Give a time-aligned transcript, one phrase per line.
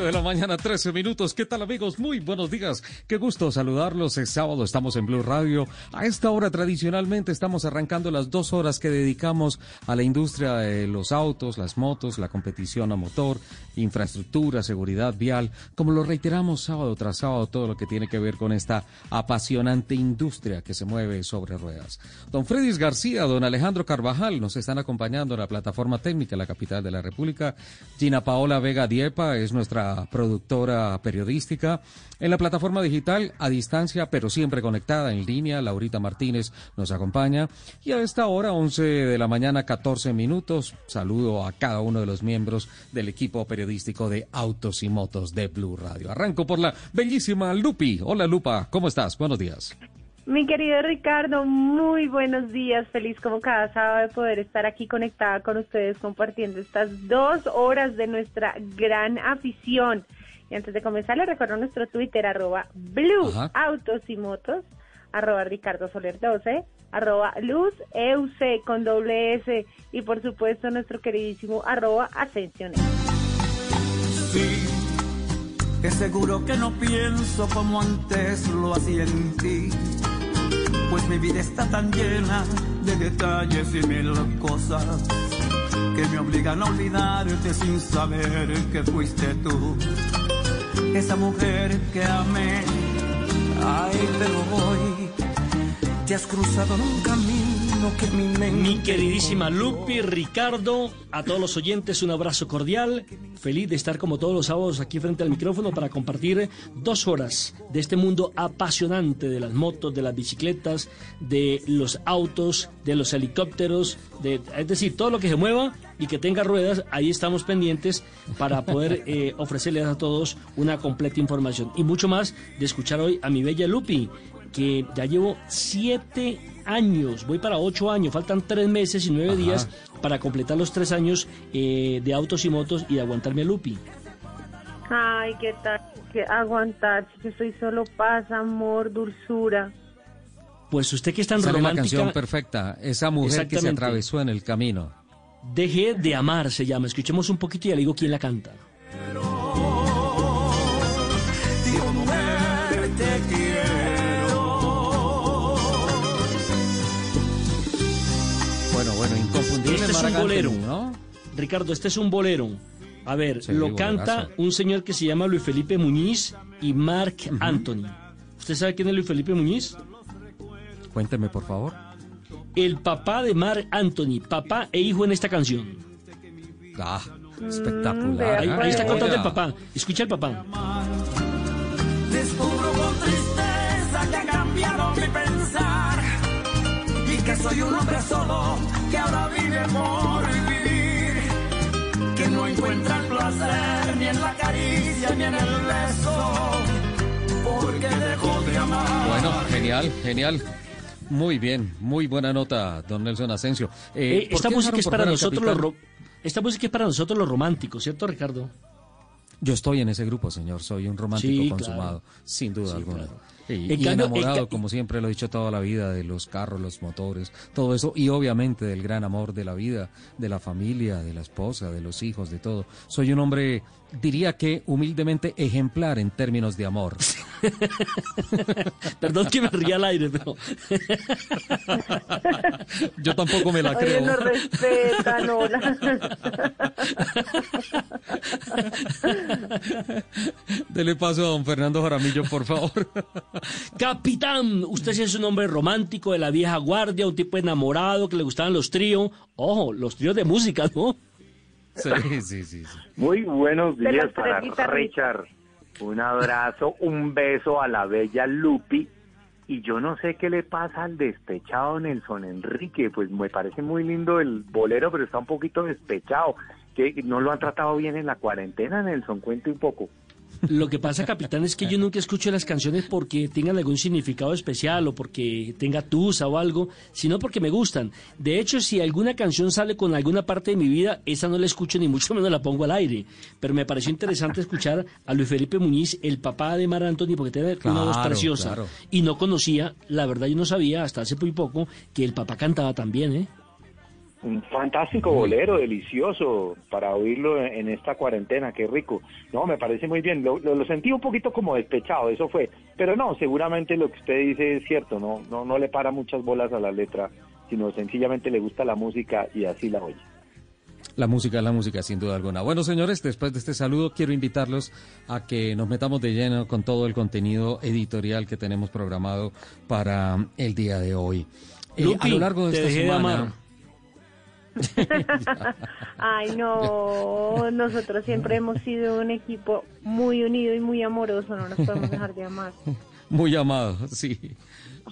[0.00, 1.34] De la mañana, 13 minutos.
[1.34, 2.00] ¿Qué tal amigos?
[2.00, 2.82] Muy buenos días.
[3.06, 4.18] Qué gusto saludarlos.
[4.18, 5.68] Es sábado, estamos en Blue Radio.
[5.92, 10.88] A esta hora tradicionalmente estamos arrancando las dos horas que dedicamos a la industria de
[10.88, 13.38] los autos, las motos, la competición a motor,
[13.76, 15.52] infraestructura, seguridad vial.
[15.76, 19.94] Como lo reiteramos sábado tras sábado, todo lo que tiene que ver con esta apasionante
[19.94, 22.00] industria que se mueve sobre ruedas.
[22.32, 26.82] Don Fredis García, don Alejandro Carvajal nos están acompañando en la plataforma técnica la capital
[26.82, 27.54] de la República.
[27.96, 31.80] Gina Paola Vega Diepa es nuestra productora periodística.
[32.20, 37.48] En la plataforma digital, a distancia, pero siempre conectada en línea, Laurita Martínez nos acompaña.
[37.84, 42.06] Y a esta hora, 11 de la mañana, 14 minutos, saludo a cada uno de
[42.06, 46.10] los miembros del equipo periodístico de Autos y Motos de Blue Radio.
[46.10, 48.00] Arranco por la bellísima Lupi.
[48.02, 49.18] Hola Lupa, ¿cómo estás?
[49.18, 49.76] Buenos días.
[50.26, 52.88] Mi querido Ricardo, muy buenos días.
[52.88, 57.94] Feliz como cada sábado de poder estar aquí conectada con ustedes compartiendo estas dos horas
[57.96, 60.06] de nuestra gran afición.
[60.48, 64.64] Y antes de comenzar, les recuerdo nuestro Twitter, arroba Blue Autos y Motos,
[65.12, 71.62] arroba Ricardo Soler 12, arroba Luz EUC con doble S y por supuesto nuestro queridísimo
[71.66, 72.80] arroba Ascensiones.
[74.32, 74.73] Sí,
[75.84, 79.70] es seguro que no pienso como antes lo hacía en ti
[80.90, 82.44] pues mi vida está tan llena
[82.84, 85.02] de detalles y mil cosas
[85.96, 89.76] que me obligan a olvidarte sin saber que fuiste tú,
[90.94, 92.62] esa mujer que amé.
[93.64, 95.10] Ay, pero hoy
[96.06, 97.53] te has cruzado un camino que
[98.62, 103.04] mi queridísima Lupi, Ricardo, a todos los oyentes un abrazo cordial.
[103.38, 107.54] Feliz de estar como todos los sábados aquí frente al micrófono para compartir dos horas
[107.70, 110.88] de este mundo apasionante de las motos, de las bicicletas,
[111.20, 116.06] de los autos, de los helicópteros, de, es decir, todo lo que se mueva y
[116.06, 118.02] que tenga ruedas, ahí estamos pendientes
[118.38, 121.70] para poder eh, ofrecerles a todos una completa información.
[121.76, 124.08] Y mucho más de escuchar hoy a mi bella Lupi,
[124.54, 129.68] que ya llevo siete años, voy para ocho años, faltan tres meses y nueve días
[130.00, 133.76] para completar los tres años eh, de autos y motos y de aguantarme a Lupi.
[134.90, 135.80] Ay, qué tal,
[136.12, 139.72] que aguantar, que soy solo paz, amor, dulzura.
[140.70, 141.74] Pues usted que es tan Sale romántica...
[141.74, 144.92] la canción perfecta, esa mujer que se atravesó en el camino.
[145.54, 146.86] Deje de amar se llama.
[146.86, 148.52] Escuchemos un poquito y ya le digo quién la canta.
[160.08, 160.52] Es un bolero.
[160.52, 160.92] ¿no?
[161.36, 162.50] Ricardo, este es un bolero.
[163.06, 164.42] A ver, Sí, lo canta bolerazo.
[164.42, 167.84] un señor que se llama Luis Felipe Muñiz y Mark Anthony.
[168.38, 169.76] ¿Usted sabe quién es Luis Felipe Muñiz?
[170.92, 171.74] Cuénteme, por favor.
[172.56, 175.76] El papá de Mark Anthony, papá e hijo en esta canción.
[176.78, 177.00] Ah,
[177.38, 178.38] vea, espectacular.
[178.38, 179.52] Ahí, ahí está contando el papá.
[179.74, 180.44] Escucha el papá.
[182.10, 182.72] Descubro
[187.44, 188.56] soy un hombre solo
[188.90, 191.14] que ahora vive por vivir,
[192.16, 196.34] que no encuentra el placer ni en la caricia ni en el beso,
[197.44, 199.08] porque dejó de amar.
[199.08, 200.42] Bueno, genial, genial.
[201.10, 203.68] Muy bien, muy buena nota, don Nelson Asensio.
[203.94, 205.74] Eh, Eh, ¿por esta música es para nosotros los ro-
[206.22, 208.48] esta música es para nosotros los románticos, ¿cierto, Ricardo?
[209.40, 210.62] Yo estoy en ese grupo, señor.
[210.62, 212.02] Soy un romántico Sí, consumado, claro.
[212.24, 212.96] sin duda Sí, alguna.
[213.04, 213.20] claro.
[213.48, 217.32] Y enamorado, como siempre lo he dicho toda la vida, de los carros, los motores,
[217.52, 221.20] todo eso, y obviamente del gran amor de la vida, de la familia, de la
[221.20, 222.66] esposa, de los hijos, de todo.
[222.86, 223.62] Soy un hombre,
[224.00, 226.96] diría que humildemente ejemplar en términos de amor.
[229.00, 230.36] Perdón que me ría al aire, pero...
[232.98, 234.00] Yo tampoco me la creo.
[234.00, 235.30] no respetan,
[240.68, 242.90] Dele paso a don Fernando Jaramillo, por favor.
[243.78, 248.22] Capitán, usted es un hombre romántico de la vieja guardia, un tipo enamorado que le
[248.22, 249.10] gustaban los tríos.
[249.36, 250.96] Ojo, los tríos de música, ¿no?
[251.74, 252.62] Sí, sí, sí.
[252.96, 255.24] Muy buenos días para Richard.
[255.80, 258.88] Un abrazo, un beso a la bella Lupi.
[259.46, 262.90] Y yo no sé qué le pasa al despechado Nelson Enrique.
[262.90, 266.36] Pues me parece muy lindo el bolero, pero está un poquito despechado.
[266.74, 269.20] Que no lo han tratado bien en la cuarentena, Nelson.
[269.20, 269.88] Cuente un poco.
[270.48, 274.32] Lo que pasa, capitán, es que yo nunca escucho las canciones porque tengan algún significado
[274.32, 277.92] especial o porque tenga tusa o algo, sino porque me gustan.
[278.18, 281.46] De hecho, si alguna canción sale con alguna parte de mi vida, esa no la
[281.46, 283.06] escucho ni mucho menos la pongo al aire.
[283.40, 287.30] Pero me pareció interesante escuchar a Luis Felipe Muñiz, el papá de Mar Anthony, porque
[287.30, 288.56] tiene una voz preciosa.
[288.90, 292.36] Y no conocía, la verdad yo no sabía hasta hace muy poco, que el papá
[292.36, 293.28] cantaba también, ¿eh?
[294.24, 299.02] Un fantástico bolero, delicioso para oírlo en esta cuarentena, qué rico.
[299.32, 303.14] No, me parece muy bien, lo, sentí un poquito como despechado, eso fue, pero no,
[303.16, 306.58] seguramente lo que usted dice es cierto, no, no, no le para muchas bolas a
[306.58, 307.10] la letra,
[307.50, 310.00] sino sencillamente le gusta la música y así la oye.
[310.96, 312.42] La música la música, sin duda alguna.
[312.42, 314.72] Bueno, señores, después de este saludo, quiero invitarlos
[315.08, 319.32] a que nos metamos de lleno con todo el contenido editorial que tenemos programado
[319.66, 321.26] para el día de hoy.
[321.76, 323.34] Eh, a lo largo de esta semana.
[325.98, 331.58] Ay, no, nosotros siempre hemos sido un equipo muy unido y muy amoroso, no nos
[331.58, 332.52] podemos dejar de amar.
[333.10, 334.18] Muy amado, sí.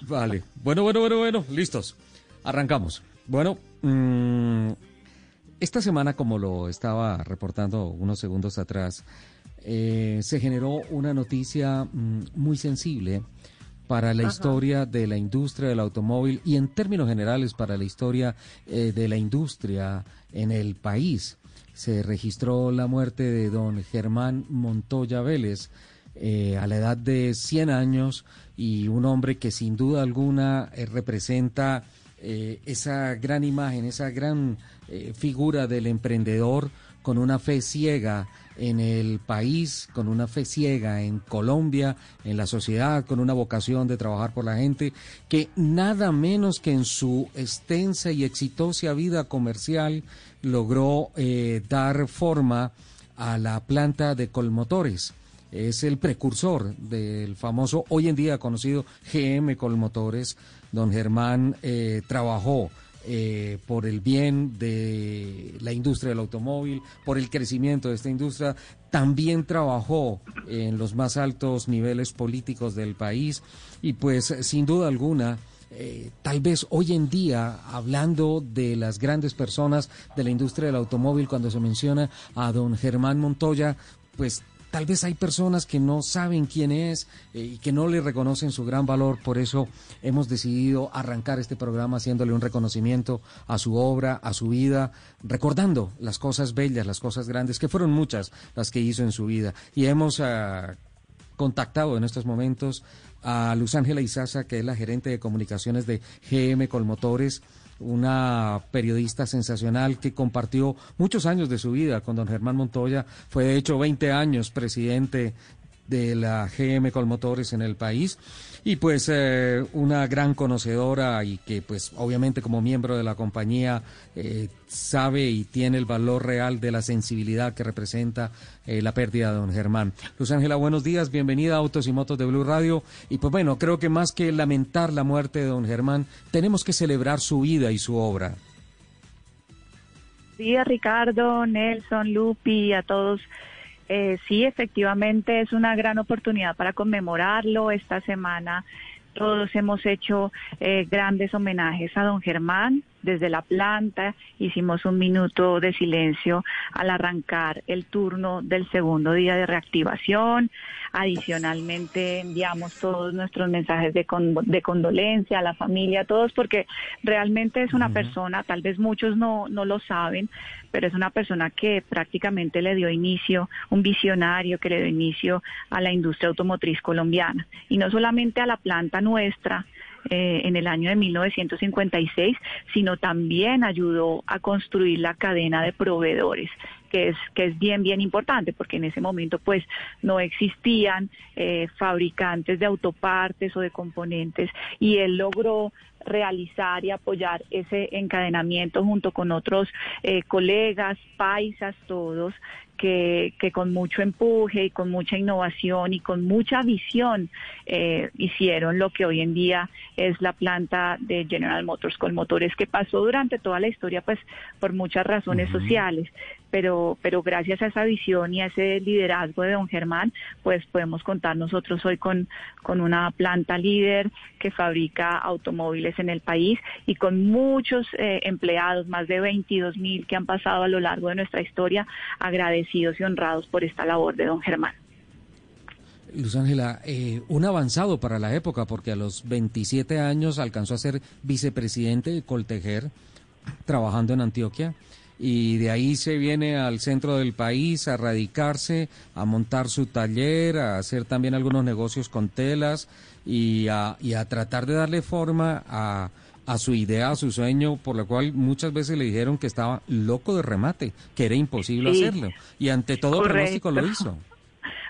[0.02, 0.42] Vale.
[0.62, 1.96] Bueno, bueno, bueno, bueno, listos.
[2.44, 3.02] Arrancamos.
[3.26, 4.68] Bueno, mm,
[5.58, 9.02] esta semana, como lo estaba reportando unos segundos atrás,
[9.64, 13.22] eh, se generó una noticia mm, muy sensible
[13.87, 18.34] para la historia de la industria del automóvil y en términos generales para la historia
[18.67, 21.37] eh, de la industria en el país.
[21.75, 25.70] Se registró la muerte de don Germán Montoya Vélez
[26.14, 28.25] eh, a la edad de 100 años
[28.56, 31.84] y un hombre que sin duda alguna eh, representa
[32.25, 34.56] esa gran imagen, esa gran
[35.12, 36.70] figura del emprendedor
[37.02, 42.46] con una fe ciega en el país, con una fe ciega en Colombia, en la
[42.46, 44.93] sociedad, con una vocación de trabajar por la gente,
[45.28, 50.02] que nada menos que en su extensa y exitosa vida comercial
[50.43, 52.72] logró eh, dar forma
[53.16, 55.14] a la planta de Colmotores.
[55.50, 60.37] Es el precursor del famoso, hoy en día conocido GM Colmotores.
[60.72, 62.70] Don Germán eh, trabajó
[63.04, 68.56] eh, por el bien de la industria del automóvil, por el crecimiento de esta industria.
[68.90, 73.43] También trabajó en los más altos niveles políticos del país
[73.81, 75.38] y pues sin duda alguna
[75.75, 80.76] eh, tal vez hoy en día, hablando de las grandes personas de la industria del
[80.76, 83.76] automóvil, cuando se menciona a don Germán Montoya,
[84.16, 88.00] pues Tal vez hay personas que no saben quién es eh, y que no le
[88.00, 89.69] reconocen su gran valor, por eso
[90.00, 94.90] hemos decidido arrancar este programa haciéndole un reconocimiento a su obra, a su vida,
[95.22, 99.26] recordando las cosas bellas, las cosas grandes, que fueron muchas las que hizo en su
[99.26, 99.52] vida.
[99.74, 100.74] Y hemos ah,
[101.36, 102.82] contactado en estos momentos
[103.22, 106.00] a Luz Ángela Izaza, que es la gerente de comunicaciones de
[106.31, 107.43] GM Colmotores
[107.82, 113.44] una periodista sensacional que compartió muchos años de su vida con don Germán Montoya, fue
[113.44, 115.34] de hecho 20 años presidente
[115.89, 118.19] de la GM Colmotores en el país
[118.64, 123.82] y pues eh, una gran conocedora y que pues obviamente como miembro de la compañía
[124.14, 128.31] eh, sabe y tiene el valor real de la sensibilidad que representa
[128.66, 129.92] eh, la pérdida de don Germán.
[130.19, 133.58] Luz Ángela, buenos días, bienvenida a Autos y Motos de Blue Radio y pues bueno,
[133.58, 137.72] creo que más que lamentar la muerte de don Germán, tenemos que celebrar su vida
[137.72, 138.36] y su obra.
[140.36, 143.20] Sí, a Ricardo, Nelson, Lupi, a todos
[143.94, 147.70] eh, sí, efectivamente es una gran oportunidad para conmemorarlo.
[147.70, 148.65] Esta semana
[149.13, 152.84] todos hemos hecho eh, grandes homenajes a don Germán.
[153.02, 159.36] Desde la planta, hicimos un minuto de silencio al arrancar el turno del segundo día
[159.36, 160.50] de reactivación.
[160.92, 164.06] Adicionalmente enviamos todos nuestros mensajes de,
[164.42, 166.66] de condolencia a la familia, a todos, porque
[167.02, 170.28] realmente es una persona, tal vez muchos no, no lo saben,
[170.70, 175.42] pero es una persona que prácticamente le dio inicio, un visionario que le dio inicio
[175.70, 177.46] a la industria automotriz colombiana.
[177.68, 179.66] Y no solamente a la planta nuestra,
[180.10, 182.36] eh, en el año de 1956,
[182.72, 186.50] sino también ayudó a construir la cadena de proveedores
[186.92, 189.64] que es, que es bien, bien importante, porque en ese momento pues
[190.02, 195.72] no existían eh, fabricantes de autopartes o de componentes y él logró
[196.04, 199.68] realizar y apoyar ese encadenamiento junto con otros
[200.02, 202.34] eh, colegas, paisas, todos,
[202.76, 207.31] que, que, con mucho empuje y con mucha innovación y con mucha visión
[207.67, 212.55] eh, hicieron lo que hoy en día es la planta de General Motors con motores
[212.56, 214.19] que pasó durante toda la historia pues
[214.58, 216.08] por muchas razones sociales
[216.52, 221.02] pero, pero gracias a esa visión y a ese liderazgo de don Germán, pues podemos
[221.02, 222.28] contar nosotros hoy con,
[222.62, 228.86] con una planta líder que fabrica automóviles en el país y con muchos eh, empleados,
[228.86, 231.86] más de 22 mil que han pasado a lo largo de nuestra historia,
[232.18, 234.74] agradecidos y honrados por esta labor de don Germán.
[236.14, 240.78] Luz Ángela, eh, un avanzado para la época, porque a los 27 años alcanzó a
[240.78, 242.90] ser vicepresidente de Coltejer,
[243.64, 244.74] trabajando en Antioquia
[245.19, 250.58] y de ahí se viene al centro del país a radicarse, a montar su taller,
[250.58, 252.88] a hacer también algunos negocios con telas
[253.24, 256.10] y a, y a tratar de darle forma a,
[256.46, 259.82] a su idea, a su sueño, por lo cual muchas veces le dijeron que estaba
[259.86, 262.31] loco de remate, que era imposible hacerlo.
[262.58, 264.16] Y ante todo pronóstico lo hizo.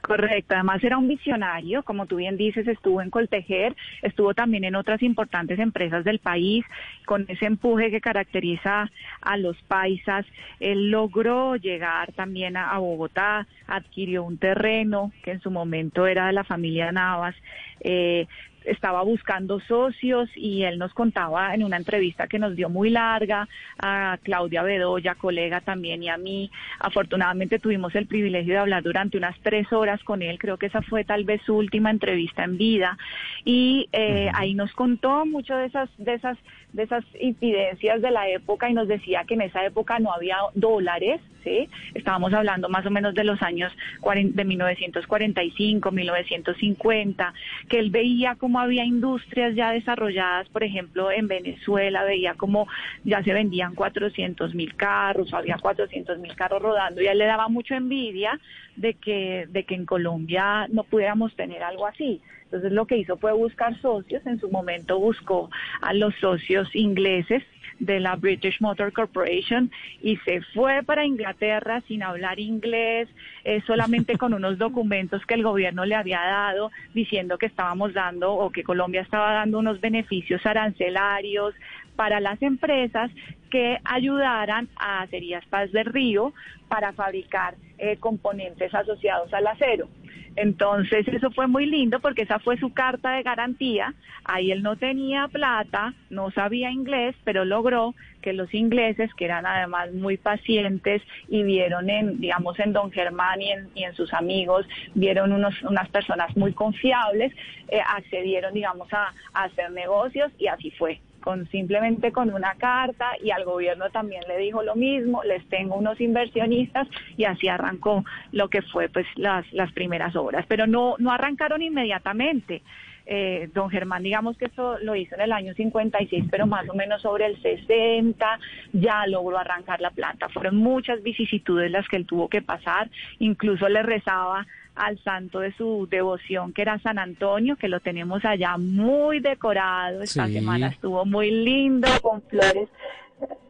[0.02, 4.74] Correcto, además era un visionario, como tú bien dices, estuvo en Coltejer, estuvo también en
[4.74, 6.64] otras importantes empresas del país,
[7.06, 8.90] con ese empuje que caracteriza
[9.20, 10.26] a los paisas.
[10.58, 16.32] Él logró llegar también a, Bogotá, adquirió un terreno que en su momento era de
[16.32, 17.36] la familia Navas,
[17.78, 18.26] eh,
[18.64, 23.48] estaba buscando socios y él nos contaba en una entrevista que nos dio muy larga
[23.78, 26.50] a Claudia Bedoya, colega también, y a mí.
[26.78, 30.82] Afortunadamente tuvimos el privilegio de hablar durante unas tres horas con él, creo que esa
[30.82, 32.98] fue tal vez su última entrevista en vida,
[33.44, 36.38] y eh, ahí nos contó mucho de esas, de esas
[36.72, 40.36] de esas incidencias de la época y nos decía que en esa época no había
[40.54, 41.68] dólares, ¿sí?
[41.94, 47.34] Estábamos hablando más o menos de los años de 1945, 1950,
[47.68, 52.68] que él veía cómo había industrias ya desarrolladas, por ejemplo, en Venezuela, veía cómo
[53.04, 57.48] ya se vendían 400 mil carros, había 400 mil carros rodando y él le daba
[57.48, 58.40] mucha envidia
[58.76, 62.20] de que, de que en Colombia no pudiéramos tener algo así.
[62.52, 65.48] Entonces lo que hizo fue buscar socios, en su momento buscó
[65.80, 67.42] a los socios ingleses
[67.78, 69.70] de la British Motor Corporation
[70.02, 73.08] y se fue para Inglaterra sin hablar inglés,
[73.44, 78.34] eh, solamente con unos documentos que el gobierno le había dado diciendo que estábamos dando
[78.34, 81.54] o que Colombia estaba dando unos beneficios arancelarios
[81.96, 83.10] para las empresas
[83.50, 86.32] que ayudaran a Acerías Paz del Río
[86.68, 89.88] para fabricar eh, componentes asociados al acero.
[90.36, 93.94] Entonces eso fue muy lindo porque esa fue su carta de garantía.
[94.24, 99.44] Ahí él no tenía plata, no sabía inglés, pero logró que los ingleses, que eran
[99.44, 105.32] además muy pacientes y vieron en, digamos, en Don Germán y en, sus amigos, vieron
[105.32, 107.34] unos, unas personas muy confiables,
[107.68, 113.30] eh, accedieron, digamos, a hacer negocios y así fue con simplemente con una carta y
[113.30, 116.86] al gobierno también le dijo lo mismo, les tengo unos inversionistas
[117.16, 121.62] y así arrancó lo que fue pues las, las primeras obras, pero no, no arrancaron
[121.62, 122.62] inmediatamente.
[123.04, 126.74] Eh, don Germán, digamos que eso lo hizo en el año 56, pero más o
[126.74, 128.38] menos sobre el 60
[128.72, 130.28] ya logró arrancar la planta.
[130.28, 132.88] Fueron muchas vicisitudes las que él tuvo que pasar,
[133.18, 138.24] incluso le rezaba al santo de su devoción, que era San Antonio, que lo tenemos
[138.24, 140.02] allá muy decorado.
[140.02, 142.68] Esta semana estuvo muy lindo, con flores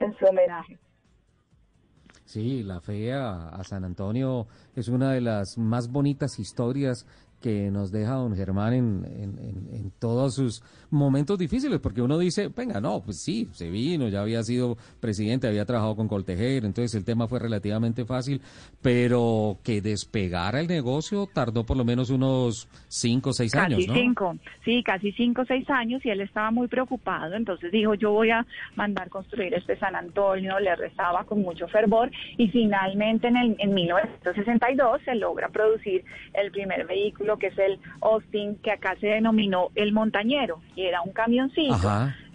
[0.00, 0.78] en su homenaje.
[2.24, 7.06] Sí, la fe a, San Antonio es una de las más bonitas historias
[7.42, 12.80] que nos deja don Germán en, en, todos sus momentos difíciles, porque uno dice, venga,
[12.80, 17.04] no, pues sí, se vino, ya había sido presidente, había trabajado con Coltejer, entonces el
[17.04, 18.40] tema fue relativamente fácil,
[18.80, 23.94] pero que despegara el negocio tardó por lo menos unos cinco o seis años, ¿no?
[23.94, 28.12] cinco, sí, casi cinco o seis años y él estaba muy preocupado, entonces dijo, yo
[28.12, 28.46] voy a
[28.76, 33.74] mandar construir este San Antonio, le rezaba con mucho fervor y finalmente en, el, en
[33.74, 39.70] 1962 se logra producir el primer vehículo que es el Austin, que acá se denominó
[39.74, 41.76] el montañero, y era un camioncito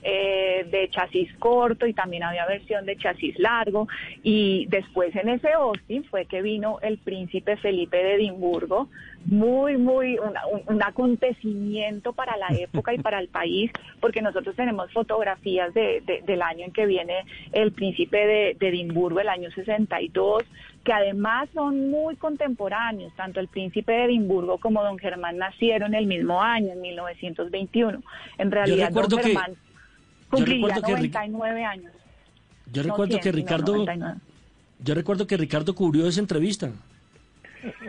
[0.04, 3.88] eh, de chasis corto y también había versión de chasis largo.
[4.24, 8.90] Y después en ese Austin fue que vino el príncipe Felipe de Edimburgo,
[9.28, 15.74] muy, muy, un, acontecimiento para la época y para el país, porque nosotros tenemos fotografías
[15.74, 20.44] de, del año en que viene el príncipe de, de Edimburgo, el año 62,
[20.84, 26.08] que además son muy contemporáneos, tanto el príncipe de Edimburgo como don Germán nacieron el
[26.08, 28.02] mismo año, en 1921.
[28.38, 29.56] En realidad, don Germán
[30.30, 31.92] cumpliría 99 años.
[32.72, 33.86] Yo recuerdo que Ricardo...
[34.80, 36.70] Yo recuerdo que Ricardo cubrió esa entrevista.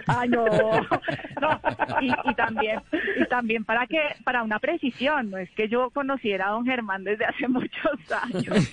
[0.07, 0.45] Ah, no,
[1.41, 1.61] no.
[2.01, 2.81] Y, también,
[3.17, 7.05] y también para que, para una precisión, no es que yo conociera a don Germán
[7.05, 8.71] desde hace muchos años.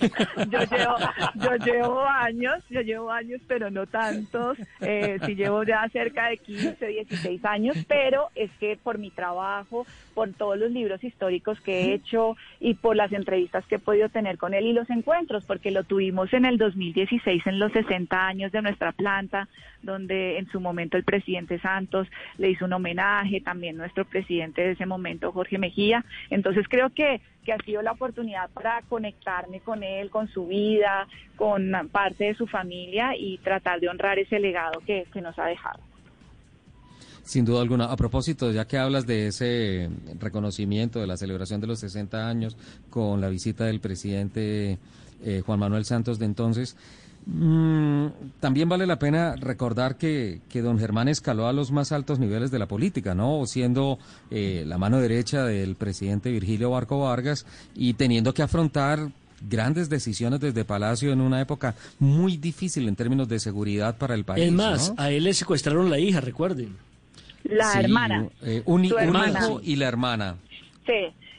[0.48, 0.96] Yo llevo,
[1.34, 4.58] yo llevo años, yo llevo años, pero no tantos.
[4.80, 9.86] Eh, sí llevo ya cerca de 15, 16 años, pero es que por mi trabajo,
[10.14, 14.08] por todos los libros históricos que he hecho y por las entrevistas que he podido
[14.08, 18.26] tener con él y los encuentros, porque lo tuvimos en el 2016 en los 60
[18.26, 19.48] años de nuestra planta,
[19.82, 22.06] donde en su momento el presidente Santos
[22.38, 26.04] le hizo un homenaje, también nuestro presidente de ese momento, Jorge Mejía.
[26.30, 31.08] Entonces creo que, que ha sido la oportunidad para conectarme con él, con su vida,
[31.36, 35.46] con parte de su familia y tratar de honrar ese legado que, que nos ha
[35.46, 35.80] dejado.
[37.26, 37.86] Sin duda alguna.
[37.86, 39.90] A propósito, ya que hablas de ese
[40.20, 42.56] reconocimiento de la celebración de los 60 años
[42.88, 44.78] con la visita del presidente
[45.24, 46.76] eh, Juan Manuel Santos de entonces,
[47.26, 48.06] Mm,
[48.38, 52.52] también vale la pena recordar que, que, don Germán escaló a los más altos niveles
[52.52, 53.44] de la política, ¿no?
[53.46, 53.98] Siendo
[54.30, 60.38] eh, la mano derecha del presidente Virgilio Barco Vargas y teniendo que afrontar grandes decisiones
[60.38, 64.44] desde Palacio en una época muy difícil en términos de seguridad para el país.
[64.44, 66.76] Es más, a él le secuestraron la hija, recuerden.
[67.42, 68.28] La hermana.
[68.42, 68.96] Eh, un, hijo
[69.62, 70.36] y la hermana.
[70.86, 71.12] Sí,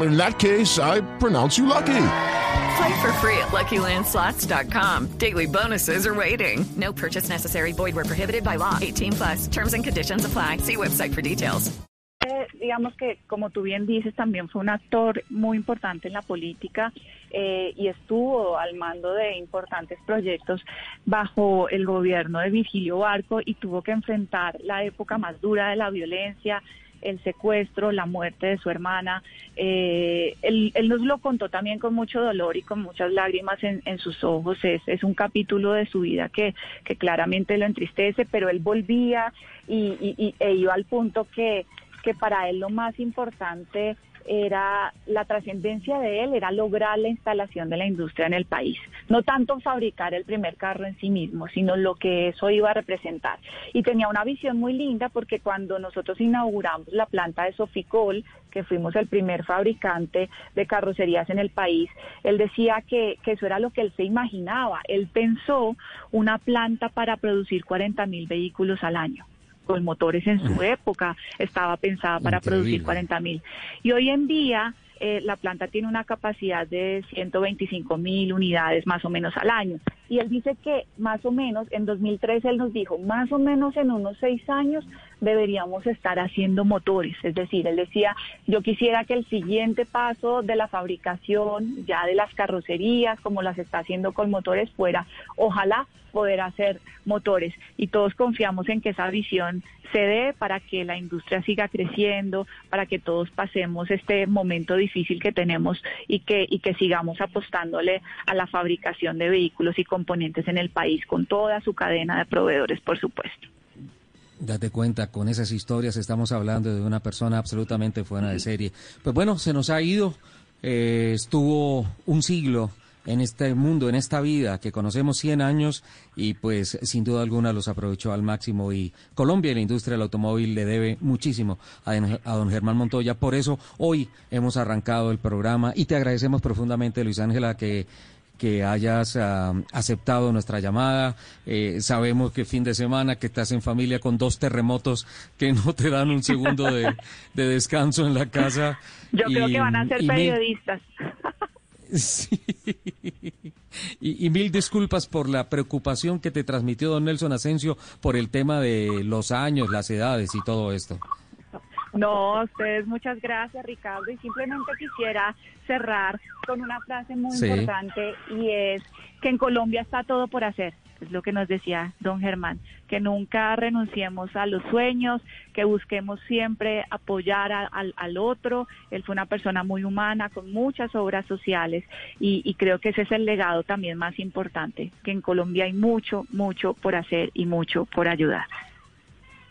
[0.00, 2.06] In that case, I pronounce you lucky.
[2.76, 5.18] Play for free at LuckyLandSlots.com.
[5.18, 6.64] Daily bonuses are waiting.
[6.76, 7.72] No purchase necessary.
[7.72, 8.78] Void were prohibited by law.
[8.80, 9.48] 18 plus.
[9.48, 10.58] Terms and conditions apply.
[10.58, 11.70] See website for details.
[12.26, 16.22] Eh, digamos que, como tú bien dices, también fue un actor muy importante en la
[16.22, 16.92] política
[17.30, 20.62] eh, y estuvo al mando de importantes proyectos
[21.06, 25.76] bajo el gobierno de Virgilio Barco y tuvo que enfrentar la época más dura de
[25.76, 26.62] la violencia,
[27.02, 29.22] el secuestro, la muerte de su hermana.
[29.56, 34.22] Eh, él, nos lo contó también con mucho dolor y con muchas lágrimas en, sus
[34.24, 34.58] ojos.
[34.62, 39.32] Es, es, un capítulo de su vida que, que claramente lo entristece, pero él volvía
[39.68, 41.66] y, e iba al punto que,
[42.02, 47.68] que para él lo más importante era la trascendencia de él era lograr la instalación
[47.70, 48.78] de la industria en el país,
[49.08, 52.74] no tanto fabricar el primer carro en sí mismo, sino lo que eso iba a
[52.74, 53.38] representar.
[53.72, 58.64] Y tenía una visión muy linda porque cuando nosotros inauguramos la planta de Soficol, que
[58.64, 61.88] fuimos el primer fabricante de carrocerías en el país,
[62.24, 64.80] él decía que, que eso era lo que él se imaginaba.
[64.88, 65.76] Él pensó
[66.10, 69.24] una planta para producir 40 mil vehículos al año
[69.80, 73.42] motores en su época estaba pensada para producir 40 mil.
[73.82, 79.04] Y hoy en día eh, la planta tiene una capacidad de 125 mil unidades más
[79.04, 79.78] o menos al año.
[80.10, 83.76] Y él dice que más o menos, en 2013 él nos dijo, más o menos
[83.76, 84.84] en unos seis años
[85.20, 87.16] deberíamos estar haciendo motores.
[87.22, 88.16] Es decir, él decía,
[88.48, 93.56] yo quisiera que el siguiente paso de la fabricación ya de las carrocerías, como las
[93.56, 97.54] está haciendo con motores, fuera, ojalá poder hacer motores.
[97.76, 102.46] Y todos confiamos en que esa visión se dé para que la industria siga creciendo,
[102.68, 108.02] para que todos pasemos este momento difícil que tenemos y que, y que sigamos apostándole
[108.26, 112.24] a la fabricación de vehículos y componentes en el país con toda su cadena de
[112.24, 113.48] proveedores, por supuesto.
[114.38, 118.72] Date cuenta, con esas historias estamos hablando de una persona absolutamente fuera de serie.
[119.02, 120.14] Pues bueno, se nos ha ido,
[120.62, 122.70] eh, estuvo un siglo
[123.04, 125.84] en este mundo, en esta vida, que conocemos 100 años
[126.16, 130.02] y pues sin duda alguna los aprovechó al máximo y Colombia y la industria del
[130.02, 133.14] automóvil le debe muchísimo a, a, don Germán Montoya.
[133.14, 137.86] Por eso hoy hemos arrancado el programa y te agradecemos profundamente, Luis Ángela, que
[138.40, 141.14] que hayas ah, aceptado nuestra llamada.
[141.44, 145.74] Eh, sabemos que fin de semana, que estás en familia con dos terremotos que no
[145.74, 146.96] te dan un segundo de,
[147.34, 148.78] descanso en la casa.
[149.12, 150.80] Yo creo que van a ser periodistas.
[151.92, 152.40] Sí.
[154.00, 158.30] Y, y, mil disculpas por la preocupación que te transmitió don Nelson Asensio por el
[158.30, 161.00] tema de los años, las edades y todo esto.
[161.92, 164.08] No, ustedes muchas gracias, Ricardo.
[164.08, 165.34] Y simplemente quisiera
[165.70, 168.82] cerrar con una frase muy importante y es
[169.22, 173.00] que en Colombia está todo por hacer es lo que nos decía don Germán, que
[173.00, 175.22] nunca renunciemos a los sueños,
[175.54, 178.68] que busquemos siempre apoyar al otro.
[178.90, 181.84] Él fue una persona muy humana, con muchas obras sociales
[182.18, 185.72] y, y creo que ese es el legado también más importante, que en Colombia hay
[185.72, 188.44] mucho, mucho por hacer y mucho por ayudar.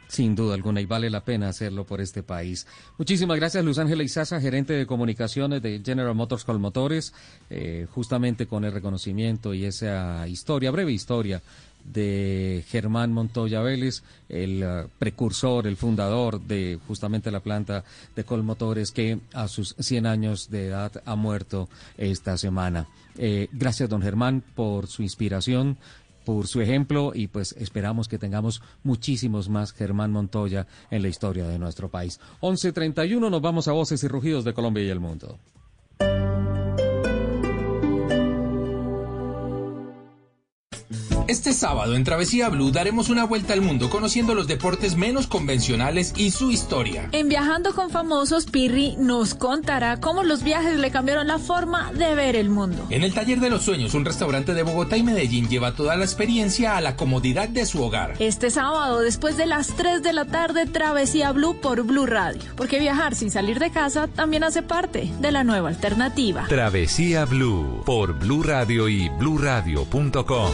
[0.10, 2.66] Sin duda alguna, y vale la pena hacerlo por este país.
[2.98, 7.14] Muchísimas gracias, Luz Ángela Izaza, gerente de comunicaciones de General Motors Colmotores,
[7.52, 11.44] eh, justamente con el reconocimiento y esa historia, breve historia
[11.86, 17.84] de Germán Montoya Vélez, el uh, precursor, el fundador de justamente la planta
[18.16, 22.88] de Colmotores que a sus 100 años de edad ha muerto esta semana.
[23.18, 25.78] Eh, gracias, don Germán, por su inspiración,
[26.36, 31.48] por su ejemplo y pues esperamos que tengamos muchísimos más Germán Montoya en la historia
[31.48, 32.20] de nuestro país.
[32.42, 35.40] 11.31 nos vamos a Voces y Rugidos de Colombia y el Mundo.
[41.30, 46.12] Este sábado en Travesía Blue daremos una vuelta al mundo conociendo los deportes menos convencionales
[46.18, 47.08] y su historia.
[47.12, 52.16] En Viajando con Famosos, Pirri nos contará cómo los viajes le cambiaron la forma de
[52.16, 52.84] ver el mundo.
[52.90, 56.04] En el Taller de los Sueños, un restaurante de Bogotá y Medellín lleva toda la
[56.04, 58.16] experiencia a la comodidad de su hogar.
[58.18, 62.42] Este sábado, después de las 3 de la tarde, Travesía Blue por Blue Radio.
[62.56, 66.48] Porque viajar sin salir de casa también hace parte de la nueva alternativa.
[66.50, 70.54] Travesía Blue por Blue Radio y bluradio.com.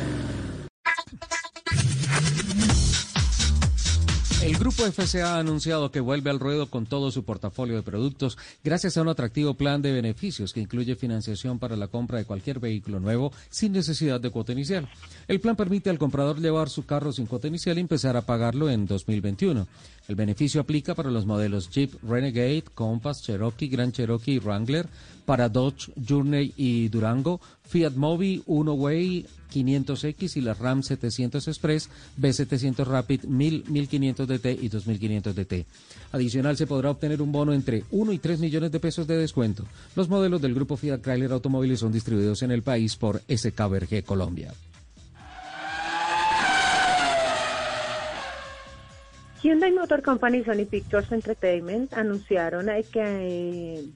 [4.51, 8.37] El grupo FCA ha anunciado que vuelve al ruedo con todo su portafolio de productos
[8.65, 12.59] gracias a un atractivo plan de beneficios que incluye financiación para la compra de cualquier
[12.59, 14.89] vehículo nuevo sin necesidad de cuota inicial.
[15.29, 18.69] El plan permite al comprador llevar su carro sin cuota inicial y empezar a pagarlo
[18.69, 19.67] en 2021.
[20.09, 24.89] El beneficio aplica para los modelos Jeep Renegade, Compass, Cherokee, Grand Cherokee y Wrangler,
[25.31, 31.89] para Dodge Journey y Durango, Fiat Mobi, Uno Way, 500X y la Ram 700 Express,
[32.19, 35.65] B700 Rapid 1000, 1500 DT y 2500 DT.
[36.11, 39.63] Adicional se podrá obtener un bono entre 1 y 3 millones de pesos de descuento.
[39.95, 44.53] Los modelos del grupo Fiat Chrysler Automóviles son distribuidos en el país por SKBRG Colombia.
[49.41, 53.89] Hyundai Motor Company y Sony Pictures Entertainment anunciaron que eh,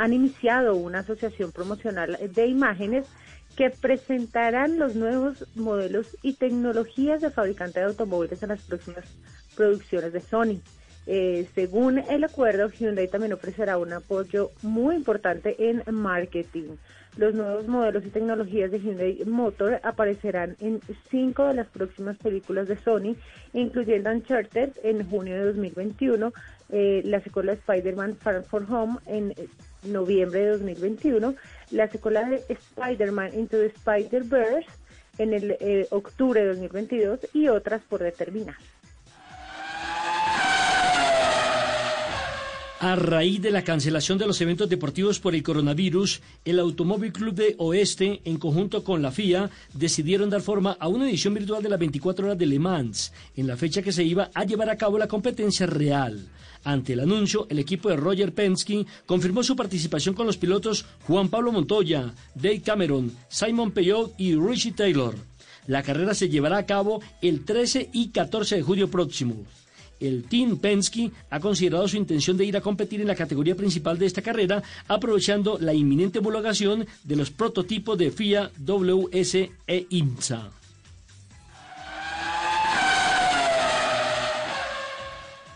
[0.00, 3.06] han iniciado una asociación promocional de imágenes
[3.54, 9.04] que presentarán los nuevos modelos y tecnologías de fabricante de automóviles en las próximas
[9.54, 10.62] producciones de Sony.
[11.06, 16.76] Eh, según el acuerdo, Hyundai también ofrecerá un apoyo muy importante en marketing.
[17.18, 22.68] Los nuevos modelos y tecnologías de Hyundai Motor aparecerán en cinco de las próximas películas
[22.68, 23.16] de Sony,
[23.52, 26.32] incluyendo Uncharted en junio de 2021,
[26.70, 29.34] eh, la secuela de Spider-Man Far For Home en
[29.84, 31.34] noviembre de 2021,
[31.70, 34.68] la secuela de Spider-Man Into the Spider-Verse
[35.18, 38.56] en el eh, octubre de 2022 y otras por determinar.
[42.82, 47.34] A raíz de la cancelación de los eventos deportivos por el coronavirus, el Automóvil Club
[47.34, 51.68] de Oeste, en conjunto con la FIA, decidieron dar forma a una edición virtual de
[51.68, 54.78] las 24 horas de Le Mans, en la fecha que se iba a llevar a
[54.78, 56.26] cabo la competencia real.
[56.64, 61.28] Ante el anuncio, el equipo de Roger Penske confirmó su participación con los pilotos Juan
[61.28, 65.14] Pablo Montoya, Dave Cameron, Simon Peyot y Richie Taylor.
[65.66, 69.44] La carrera se llevará a cabo el 13 y 14 de julio próximo
[70.00, 73.98] el Team Penske ha considerado su intención de ir a competir en la categoría principal
[73.98, 79.34] de esta carrera, aprovechando la inminente homologación de los prototipos de FIA, WS
[79.66, 80.59] e IMSA.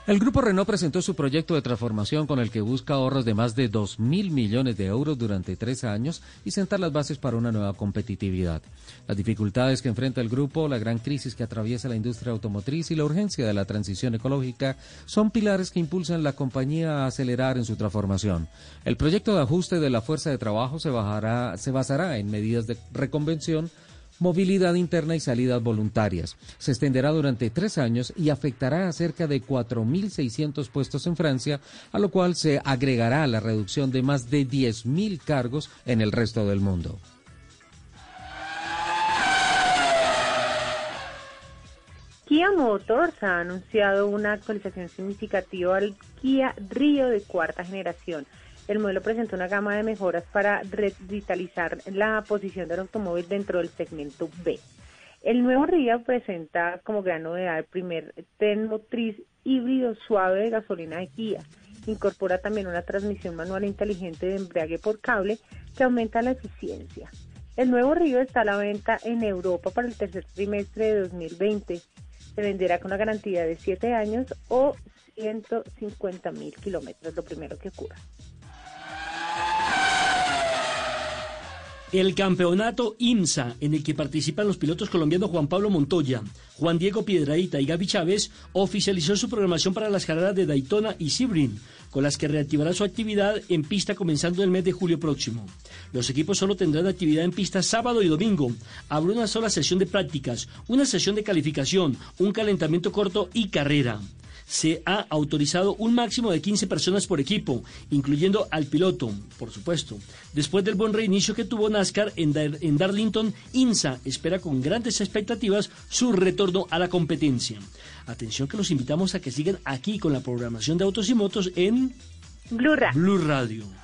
[0.07, 3.57] El grupo Renault presentó su proyecto de transformación con el que busca ahorros de más
[3.57, 7.51] de 2 mil millones de euros durante tres años y sentar las bases para una
[7.51, 8.61] nueva competitividad.
[9.09, 12.97] Las dificultades que enfrenta el grupo, la gran crisis que atraviesa la industria automotriz y
[12.97, 17.64] la urgencia de la transición ecológica son pilares que impulsan la compañía a acelerar en
[17.64, 18.47] su transformación.
[18.85, 23.71] El proyecto de ajuste de la fuerza de trabajo se, basará en medidas de reconvención
[24.18, 26.37] movilidad interna y salidas voluntarias.
[26.59, 31.61] Se extenderá durante tres años y afectará a cerca de 4.600 puestos en Francia,
[31.92, 36.46] a lo cual se agregará la reducción de más de 10.000 cargos en el resto
[36.46, 36.98] del mundo.
[42.27, 48.27] Kia Motors ha anunciado una actualización significativa al Kia Río de cuarta generación
[48.68, 53.68] el modelo presenta una gama de mejoras para revitalizar la posición del automóvil dentro del
[53.68, 54.59] segmento B.
[55.22, 60.98] El nuevo Río presenta como gran novedad el primer tren motriz híbrido suave de gasolina
[60.98, 61.40] de Kia.
[61.87, 65.38] Incorpora también una transmisión manual inteligente de embrague por cable
[65.77, 67.11] que aumenta la eficiencia.
[67.57, 71.81] El nuevo Río está a la venta en Europa para el tercer trimestre de 2020.
[72.35, 74.74] Se venderá con una garantía de 7 años o
[75.14, 77.96] 150 mil kilómetros, lo primero que ocurra.
[81.94, 86.24] El campeonato IMSA, en el que participan los pilotos colombianos Juan Pablo Montoya,
[86.57, 91.11] Juan Diego Piedraíta y Gaby Chávez, oficializó su programación para las carreras de Daytona y
[91.11, 91.57] Sebring,
[91.92, 95.46] con las que reactivará su actividad en pista comenzando el mes de julio próximo.
[95.92, 98.50] Los equipos solo tendrán actividad en pista sábado y domingo.
[98.88, 104.00] Habrá una sola sesión de prácticas, una sesión de calificación, un calentamiento corto y carrera
[104.46, 109.98] se ha autorizado un máximo de 15 personas por equipo, incluyendo al piloto, por supuesto.
[110.33, 116.12] Después del buen reinicio que tuvo NASCAR en, Darlington, INSA espera con grandes expectativas su
[116.12, 117.59] retorno a la competencia.
[118.07, 121.50] Atención que los invitamos a que sigan aquí con la programación de autos y motos
[121.57, 121.94] en
[122.50, 123.84] Blue Blue Radio.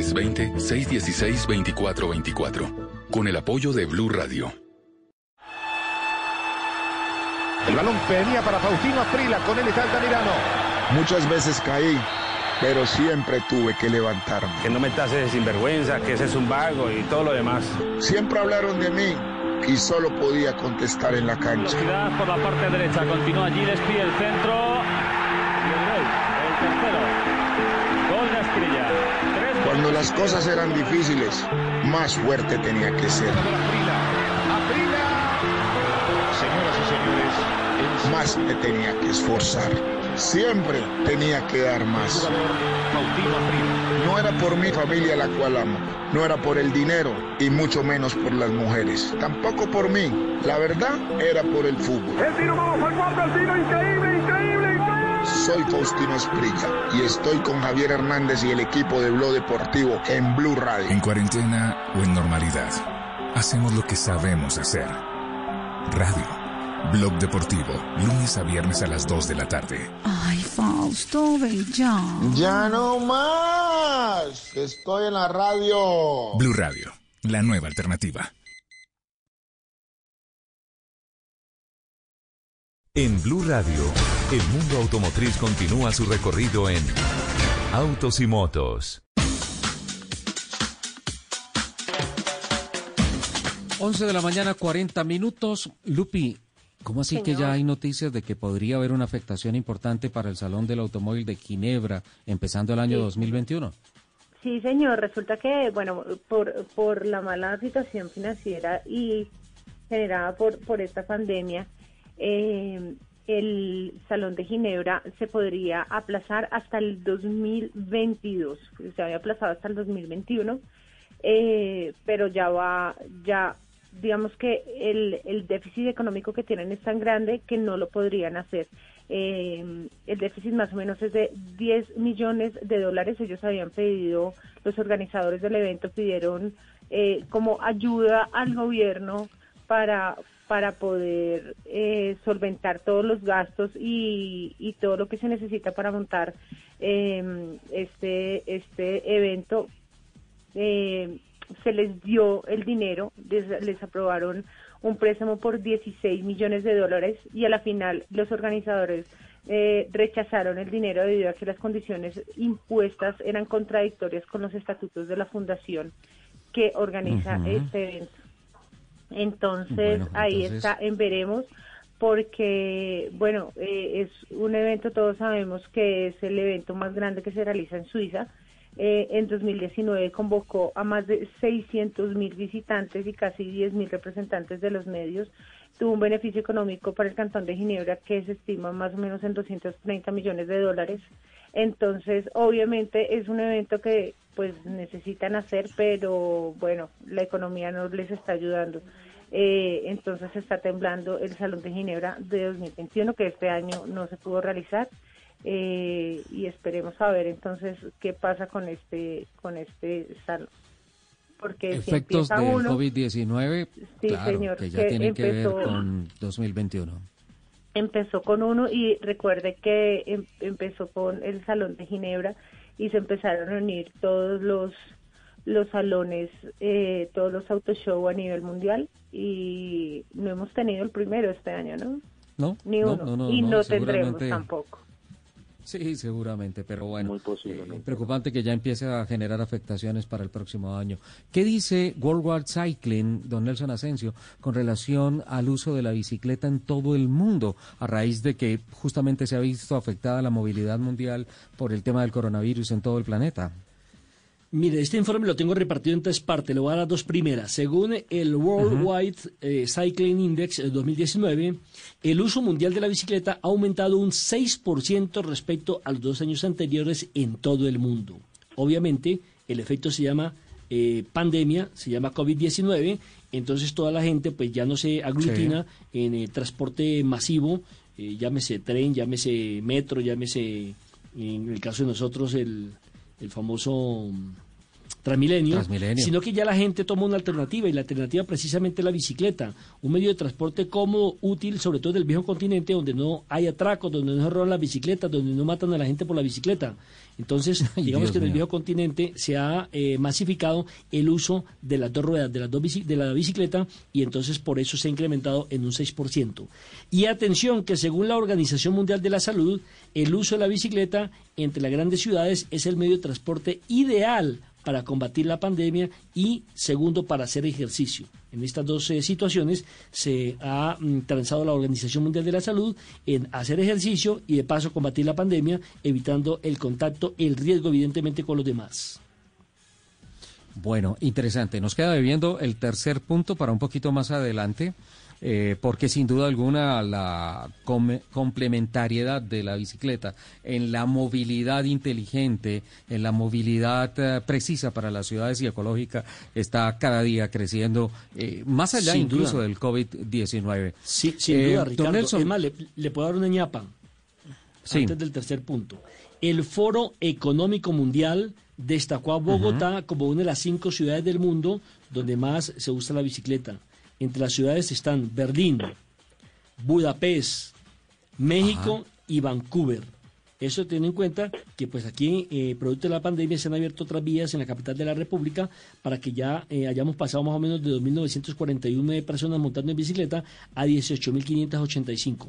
[0.00, 4.52] 320-616-2424 con el apoyo de Blue Radio.
[7.68, 10.30] El balón venía para Faustino Aprila, con él está Altamirano.
[10.92, 12.00] Muchas veces caí,
[12.60, 14.50] pero siempre tuve que levantarme.
[14.62, 17.62] Que no me tases sinvergüenza, que ese es un vago y todo lo demás.
[17.98, 19.14] Siempre hablaron de mí
[19.68, 21.76] y solo podía contestar en la cancha.
[22.16, 24.80] por la parte derecha, continúa allí, despide el centro.
[30.00, 31.46] Las cosas eran difíciles,
[31.84, 33.34] más fuerte tenía que ser.
[36.40, 39.70] Señoras y señores, más me tenía que esforzar.
[40.14, 42.26] Siempre tenía que dar más.
[44.06, 45.78] No era por mi familia la cual amo,
[46.14, 49.14] no era por el dinero y mucho menos por las mujeres.
[49.20, 50.10] Tampoco por mí.
[50.46, 52.18] La verdad era por el fútbol.
[52.18, 54.69] El tiro, vamos al el tiro, increíble, increíble, increíble.
[55.24, 60.34] Soy Faustino Esprilla y estoy con Javier Hernández y el equipo de Blog Deportivo en
[60.36, 60.88] Blue Radio.
[60.88, 62.70] En cuarentena o en normalidad,
[63.34, 64.88] hacemos lo que sabemos hacer.
[65.92, 66.40] Radio.
[66.92, 69.90] Blog Deportivo, lunes a viernes a las 2 de la tarde.
[70.04, 72.02] Ay, Fausto, ven ya.
[72.34, 74.56] Ya no más.
[74.56, 76.36] Estoy en la radio.
[76.38, 78.32] Blue Radio, la nueva alternativa.
[82.96, 83.84] En Blue Radio,
[84.32, 86.82] el mundo automotriz continúa su recorrido en
[87.72, 89.00] Autos y Motos.
[93.78, 95.70] 11 de la mañana, 40 minutos.
[95.84, 96.36] Lupi,
[96.82, 100.34] ¿Cómo así que ya hay noticias de que podría haber una afectación importante para el
[100.36, 103.72] Salón del Automóvil de Ginebra empezando el año 2021?
[104.42, 104.98] Sí, señor.
[104.98, 109.28] Resulta que, bueno, por, por la mala situación financiera y
[109.88, 111.68] generada por, por esta pandemia,
[112.20, 112.94] eh,
[113.26, 118.58] el Salón de Ginebra se podría aplazar hasta el 2022.
[118.94, 120.60] Se había aplazado hasta el 2021,
[121.22, 123.56] eh, pero ya va, ya
[123.92, 128.68] digamos que el, déficit económico que tienen es tan grande que no lo podrían hacer.
[129.08, 133.20] Eh, el déficit más o menos es de 10 millones de dólares.
[133.20, 136.54] Ellos habían pedido, los organizadores del evento pidieron
[136.90, 139.28] eh, como ayuda al gobierno
[139.66, 140.16] para
[140.50, 145.92] para poder eh, solventar todos los gastos y, y, todo lo que se necesita para
[145.92, 146.34] montar
[146.80, 149.68] eh, este, este evento.
[150.56, 151.18] Eh,
[151.62, 154.44] se les dio el dinero, les, les, aprobaron
[154.82, 159.06] un préstamo por 16 millones de dólares y a la final los organizadores
[159.46, 165.06] eh, rechazaron el dinero debido a que las condiciones impuestas eran contradictorias con los estatutos
[165.06, 165.92] de la fundación
[166.52, 168.19] que organiza este evento.
[169.10, 171.44] Entonces, ahí está en veremos
[171.98, 177.30] porque, bueno, eh, es un evento, todos sabemos que es el evento más grande que
[177.30, 178.28] se realiza en Suiza.
[178.78, 184.62] Eh, en 2019 convocó a más de 600 mil visitantes y casi 10 mil representantes
[184.62, 185.28] de los medios.
[185.78, 189.22] Tuvo un beneficio económico para el Cantón de Ginebra que se estima más o menos
[189.22, 191.00] en 230 millones de dólares.
[191.52, 198.10] Entonces, obviamente es un evento que pues necesitan hacer, pero bueno, la economía no les
[198.10, 198.80] está ayudando.
[199.32, 204.16] Eh, entonces está temblando el Salón de Ginebra de 2021, que este año no se
[204.16, 204.88] pudo realizar.
[205.44, 210.50] Eh, y esperemos a ver entonces qué pasa con este con este salón
[211.38, 213.68] porque efectos del COVID-19
[214.00, 217.00] claro, que ya tienen que ver con 2021
[217.80, 222.36] empezó con uno y recuerde que em, empezó con el Salón de Ginebra
[222.78, 224.72] y se empezaron a unir todos los
[225.46, 231.30] los salones, eh, todos los autoshow a nivel mundial y no hemos tenido el primero
[231.30, 232.00] este año, ¿no?
[232.36, 233.30] No, ni uno.
[233.30, 234.80] y no tendremos tampoco.
[235.70, 240.76] Sí, seguramente, pero bueno, eh, preocupante que ya empiece a generar afectaciones para el próximo
[240.76, 240.98] año.
[241.30, 246.58] ¿Qué dice Worldwide Cycling, don Nelson Asensio, con relación al uso de la bicicleta en
[246.58, 251.28] todo el mundo, a raíz de que justamente se ha visto afectada la movilidad mundial
[251.56, 253.52] por el tema del coronavirus en todo el planeta?
[254.52, 257.52] Mire, este informe lo tengo repartido en tres partes, le voy a dar dos primeras.
[257.52, 261.54] Según el Worldwide eh, Cycling Index 2019,
[262.02, 266.42] el uso mundial de la bicicleta ha aumentado un 6% respecto a los dos años
[266.42, 268.18] anteriores en todo el mundo.
[268.56, 270.34] Obviamente, el efecto se llama
[270.68, 272.98] eh, pandemia, se llama COVID-19,
[273.30, 277.62] entonces toda la gente pues ya no se aglutina en el transporte masivo,
[277.96, 280.74] eh, llámese tren, llámese metro, llámese,
[281.16, 282.70] en el caso de nosotros, el
[283.20, 284.10] el famoso
[285.02, 285.62] Transmilenio,
[285.96, 289.54] sino que ya la gente toma una alternativa y la alternativa precisamente es la bicicleta,
[289.80, 293.90] un medio de transporte cómodo, útil, sobre todo del viejo continente donde no hay atracos,
[293.90, 296.74] donde no se roban las bicicletas, donde no matan a la gente por la bicicleta.
[297.20, 301.92] Entonces, digamos que en el viejo continente se ha eh, masificado el uso de las
[301.92, 305.46] dos ruedas, de, las dos de la bicicleta, y entonces por eso se ha incrementado
[305.50, 306.46] en un 6%.
[306.90, 309.60] Y atención, que según la Organización Mundial de la Salud,
[309.94, 314.40] el uso de la bicicleta entre las grandes ciudades es el medio de transporte ideal
[314.64, 318.06] para combatir la pandemia y segundo para hacer ejercicio.
[318.32, 322.76] En estas dos eh, situaciones se ha mm, transado la Organización Mundial de la Salud
[323.06, 328.24] en hacer ejercicio y de paso combatir la pandemia, evitando el contacto, el riesgo evidentemente
[328.24, 329.00] con los demás.
[330.54, 331.60] Bueno, interesante.
[331.60, 334.74] Nos queda bebiendo el tercer punto para un poquito más adelante.
[335.22, 337.50] Eh, porque sin duda alguna la
[338.10, 345.06] complementariedad de la bicicleta en la movilidad inteligente, en la movilidad eh, precisa para las
[345.06, 350.72] ciudades y ecológica está cada día creciendo, eh, más allá incluso del COVID-19.
[350.82, 351.98] Sí, sin duda, Ricardo.
[351.98, 353.64] Es más, le, puedo dar una ñapa
[354.72, 355.82] antes del tercer punto.
[356.22, 361.60] El Foro Económico Mundial destacó a Bogotá como una de las cinco ciudades del mundo
[361.90, 363.58] donde más se usa la bicicleta.
[364.00, 365.60] Entre las ciudades están Berlín,
[366.64, 367.54] Budapest,
[368.18, 369.84] México y Vancouver.
[370.40, 373.84] Eso tiene en cuenta que pues aquí, eh, producto de la pandemia, se han abierto
[373.84, 375.50] otras vías en la capital de la República
[375.82, 380.24] para que ya eh, hayamos pasado más o menos de 2.941 personas montando en bicicleta
[380.54, 382.28] a 18.585.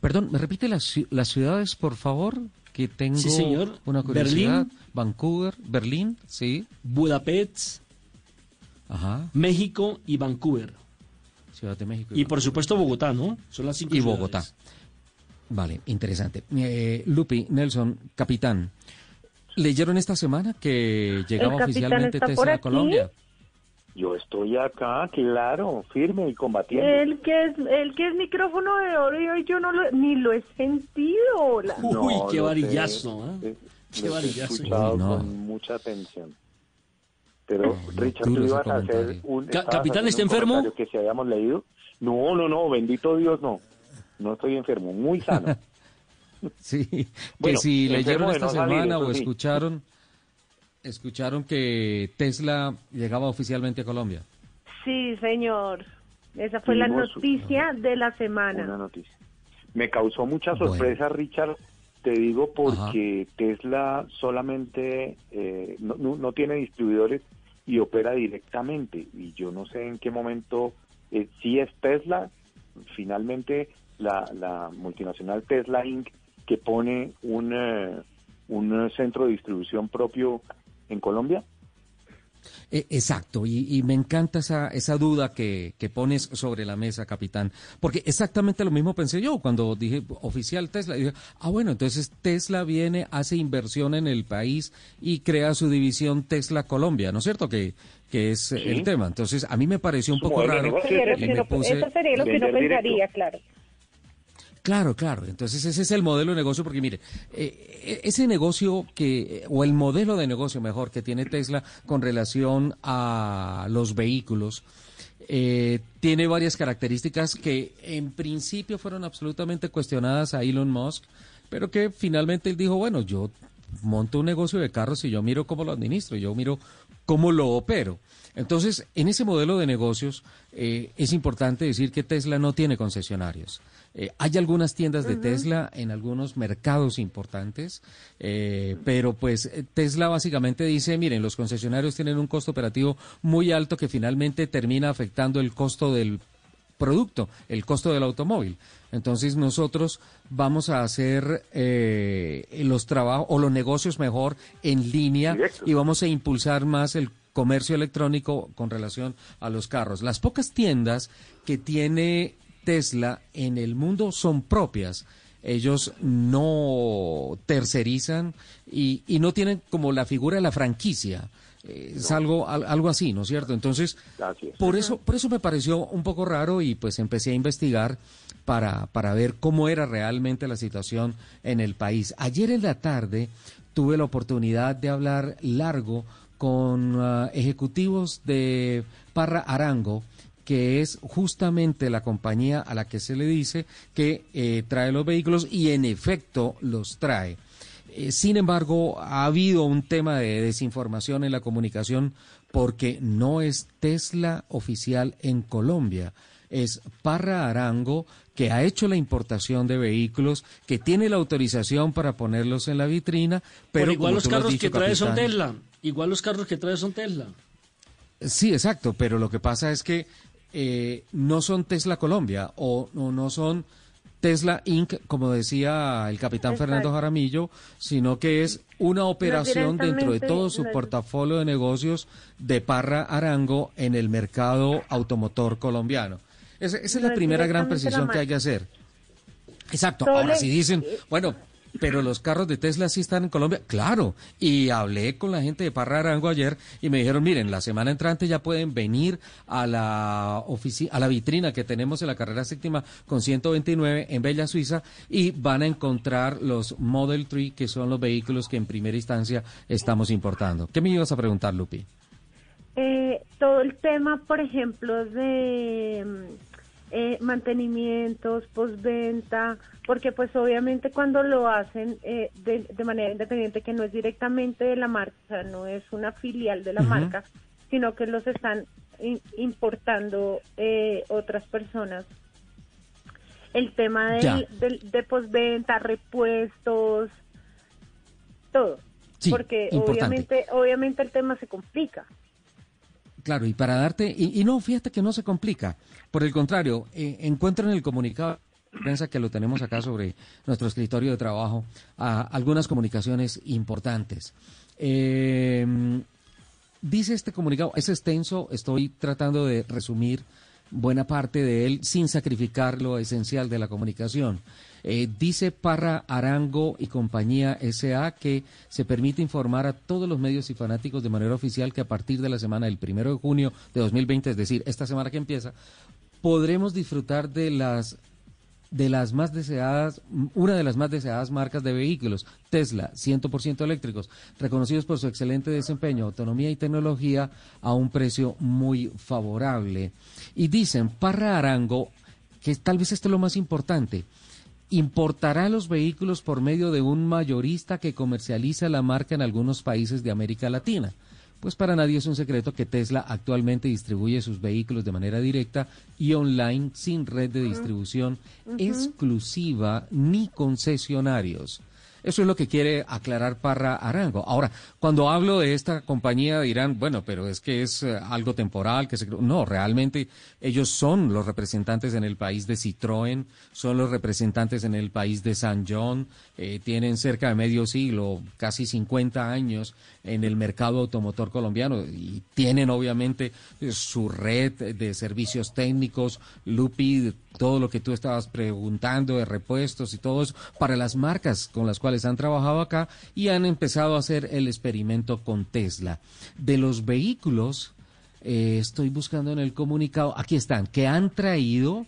[0.00, 2.40] Perdón, ¿me repite las, las ciudades, por favor?
[2.72, 3.78] Que tengo sí, señor.
[3.84, 4.66] una curiosidad.
[4.66, 6.66] Berlín, Vancouver, Berlín, sí.
[6.82, 7.82] Budapest,
[9.32, 10.72] México y Vancouver.
[11.52, 12.14] Ciudad de México.
[12.14, 13.36] Y, por supuesto Bogotá, ¿no?
[13.50, 14.44] Son las cinco Y Bogotá.
[15.50, 16.44] Vale, interesante.
[16.56, 18.70] Eh, Lupi, Nelson, capitán,
[19.56, 23.10] ¿leyeron esta semana que llegaba oficialmente Tesla a Colombia?
[23.94, 26.86] Yo estoy acá, claro, firme y combatiendo.
[26.86, 30.14] El que es, el que es micrófono de oro y hoy yo no lo, ni
[30.14, 31.62] lo he sentido.
[31.82, 33.56] Uy, qué varillazo, ¿eh?
[33.90, 34.62] Qué varillazo.
[34.68, 36.32] con mucha atención.
[37.48, 39.46] Pero, Richard, tú ibas a hacer un...
[39.46, 40.62] ¿Capitán está enfermo?
[40.76, 41.64] Que si habíamos leído.
[41.98, 43.60] No, no, no, bendito Dios, no.
[44.18, 45.56] No estoy enfermo, muy sano.
[46.56, 47.08] sí,
[47.42, 49.80] que si leyeron esta semana o escucharon,
[50.82, 54.22] escucharon que Tesla llegaba oficialmente a Colombia.
[54.84, 55.86] Sí, señor.
[56.36, 58.64] Esa fue la noticia de la semana.
[58.64, 59.12] Una noticia.
[59.72, 61.56] Me causó mucha sorpresa, Richard,
[62.02, 67.22] te digo porque Tesla solamente eh, no, tiene distribuidores
[67.68, 69.06] y opera directamente.
[69.12, 70.72] Y yo no sé en qué momento,
[71.12, 72.30] eh, si es Tesla,
[72.96, 76.08] finalmente la, la multinacional Tesla Inc.,
[76.46, 78.02] que pone un, eh,
[78.48, 80.40] un centro de distribución propio
[80.88, 81.44] en Colombia.
[82.70, 87.52] Eh, exacto, y, me encanta esa, esa duda que, que, pones sobre la mesa, capitán,
[87.80, 90.94] porque exactamente lo mismo pensé yo cuando dije oficial Tesla.
[90.94, 96.24] Dije, ah, bueno, entonces Tesla viene, hace inversión en el país y crea su división
[96.24, 97.48] Tesla Colombia, ¿no es cierto?
[97.48, 97.74] Que,
[98.10, 99.06] que es el tema.
[99.06, 100.78] Entonces, a mí me pareció un poco raro.
[100.78, 103.38] Eso sería lo que no pensaría, claro.
[104.68, 105.24] Claro, claro.
[105.24, 107.00] Entonces ese es el modelo de negocio porque mire,
[107.32, 112.74] eh, ese negocio que, o el modelo de negocio mejor que tiene Tesla con relación
[112.82, 114.64] a los vehículos,
[115.26, 121.04] eh, tiene varias características que en principio fueron absolutamente cuestionadas a Elon Musk,
[121.48, 123.30] pero que finalmente él dijo, bueno, yo
[123.80, 126.58] monto un negocio de carros y yo miro cómo lo administro, yo miro
[127.06, 127.98] cómo lo opero.
[128.38, 130.22] Entonces, en ese modelo de negocios
[130.52, 133.60] eh, es importante decir que Tesla no tiene concesionarios.
[133.94, 137.82] Eh, hay algunas tiendas de Tesla en algunos mercados importantes,
[138.20, 143.50] eh, pero pues eh, Tesla básicamente dice, miren, los concesionarios tienen un costo operativo muy
[143.50, 146.20] alto que finalmente termina afectando el costo del
[146.76, 148.56] producto, el costo del automóvil.
[148.92, 149.98] Entonces nosotros
[150.30, 151.44] vamos a hacer
[152.52, 155.36] los trabajos o los negocios mejor en línea
[155.66, 160.02] y vamos a impulsar más el comercio electrónico con relación a los carros.
[160.02, 161.08] Las pocas tiendas
[161.46, 162.34] que tiene
[162.64, 165.06] Tesla en el mundo son propias.
[165.40, 168.34] Ellos no tercerizan
[168.68, 171.28] y, no tienen como la figura de la franquicia.
[171.62, 173.54] Eh, es algo, algo así, ¿no es cierto?
[173.54, 173.96] Entonces,
[174.58, 177.98] por eso, por eso me pareció un poco raro y pues empecé a investigar
[178.44, 181.14] para, para ver cómo era realmente la situación
[181.44, 182.16] en el país.
[182.18, 183.28] Ayer en la tarde
[183.74, 186.04] tuve la oportunidad de hablar largo
[186.38, 190.02] con ah, ejecutivos de Parra Arango,
[190.44, 195.04] que es justamente la compañía a la que se le dice que eh, trae los
[195.04, 197.36] vehículos y en efecto los trae.
[197.90, 202.14] Eh, sin embargo, ha habido un tema de desinformación en la comunicación
[202.50, 206.14] porque no es Tesla oficial en Colombia
[206.50, 212.16] es Parra Arango, que ha hecho la importación de vehículos, que tiene la autorización para
[212.16, 215.54] ponerlos en la vitrina, pero, igual los carros que trae son Tesla.
[215.82, 217.26] Igual los carros que trae son Tesla.
[218.20, 220.06] Sí, exacto, pero lo que pasa es que
[220.52, 223.64] eh, no son Tesla Colombia o, no son
[224.20, 230.20] Tesla Inc., como decía el capitán Fernando Jaramillo, sino que es una operación dentro de
[230.20, 232.08] todo su portafolio de negocios
[232.38, 236.18] de Parra Arango en el mercado automotor colombiano.
[236.58, 238.66] Esa, es la primera gran precisión que hay que hacer.
[239.70, 240.08] Exacto.
[240.08, 241.34] Ahora, si dicen, bueno,
[241.80, 243.60] pero los carros de Tesla sí están en Colombia.
[243.66, 244.14] Claro.
[244.38, 247.90] Y hablé con la gente de Parra Arango ayer y me dijeron, miren, la semana
[247.90, 250.44] entrante ya pueden venir a la
[250.90, 255.30] a la vitrina que tenemos en la carrera séptima con 129 en Bella Suiza y
[255.30, 260.10] van a encontrar los Model 3 que son los vehículos que en primera instancia estamos
[260.10, 260.68] importando.
[260.72, 261.84] ¿Qué me ibas a preguntar, Lupi?
[262.76, 266.06] Eh, todo el tema, por ejemplo, de
[266.90, 269.58] eh, mantenimientos, postventa,
[269.88, 274.76] porque pues obviamente cuando lo hacen eh, de, manera independiente, que no es directamente de
[274.76, 277.24] la marca, o sea, no es una filial de la marca,
[277.70, 278.66] sino que los están
[279.38, 282.04] importando eh, otras personas.
[283.54, 287.08] El tema del, de postventa, repuestos,
[288.52, 288.76] todo.
[289.30, 292.04] porque obviamente, obviamente el tema se complica.
[293.22, 295.78] Claro, y para darte, y, no, fíjate que no se complica.
[296.10, 300.14] Por el contrario, eh, encuentro en el comunicado de prensa que lo tenemos acá sobre
[300.46, 301.64] nuestro escritorio de trabajo
[301.96, 304.32] algunas comunicaciones importantes.
[304.78, 306.02] Em,
[306.80, 310.22] dice este comunicado, es extenso, estoy tratando de resumir
[310.70, 314.40] buena parte de él sin sacrificar lo esencial de la comunicación.
[314.84, 320.50] Eh, dice Parra Arango y compañía SA que se permite informar a todos los medios
[320.50, 323.52] y fanáticos de manera oficial que a partir de la semana del primero de junio
[323.74, 325.52] de 2020, es decir, esta semana que empieza,
[326.22, 327.96] podremos disfrutar de las
[328.70, 330.02] de las más deseadas,
[330.34, 335.50] una de las más deseadas marcas de vehículos, Tesla, 100% eléctricos, reconocidos por su excelente
[335.50, 337.30] desempeño, autonomía y tecnología
[337.62, 339.92] a un precio muy favorable.
[340.34, 341.88] Y dicen, Parra Arango,
[342.42, 344.04] que tal vez esto es lo más importante,
[344.70, 350.02] importará los vehículos por medio de un mayorista que comercializa la marca en algunos países
[350.02, 350.92] de América Latina.
[351.40, 355.68] Pues para nadie es un secreto que Tesla actualmente distribuye sus vehículos de manera directa
[355.98, 358.18] y online sin red de distribución
[358.58, 361.60] exclusiva ni concesionarios.
[362.02, 364.24] Eso es lo que quiere aclarar Parra Arango.
[364.26, 368.86] Ahora, cuando hablo de esta compañía dirán, bueno, pero es que es eh, algo temporal,
[368.86, 369.06] que se...
[369.06, 370.08] No, realmente
[370.40, 375.22] ellos son los representantes en el país de Citroën, son los representantes en el país
[375.22, 379.74] de San John, eh, tienen cerca de medio siglo, casi 50 años
[380.08, 383.32] en el mercado automotor colombiano y tienen obviamente
[383.70, 389.98] su red de servicios técnicos, Lupi, todo lo que tú estabas preguntando de repuestos y
[389.98, 394.00] todo eso, para las marcas con las cuales han trabajado acá y han empezado a
[394.00, 396.00] hacer el experimento con Tesla.
[396.36, 397.74] De los vehículos,
[398.22, 401.86] eh, estoy buscando en el comunicado, aquí están, que han traído,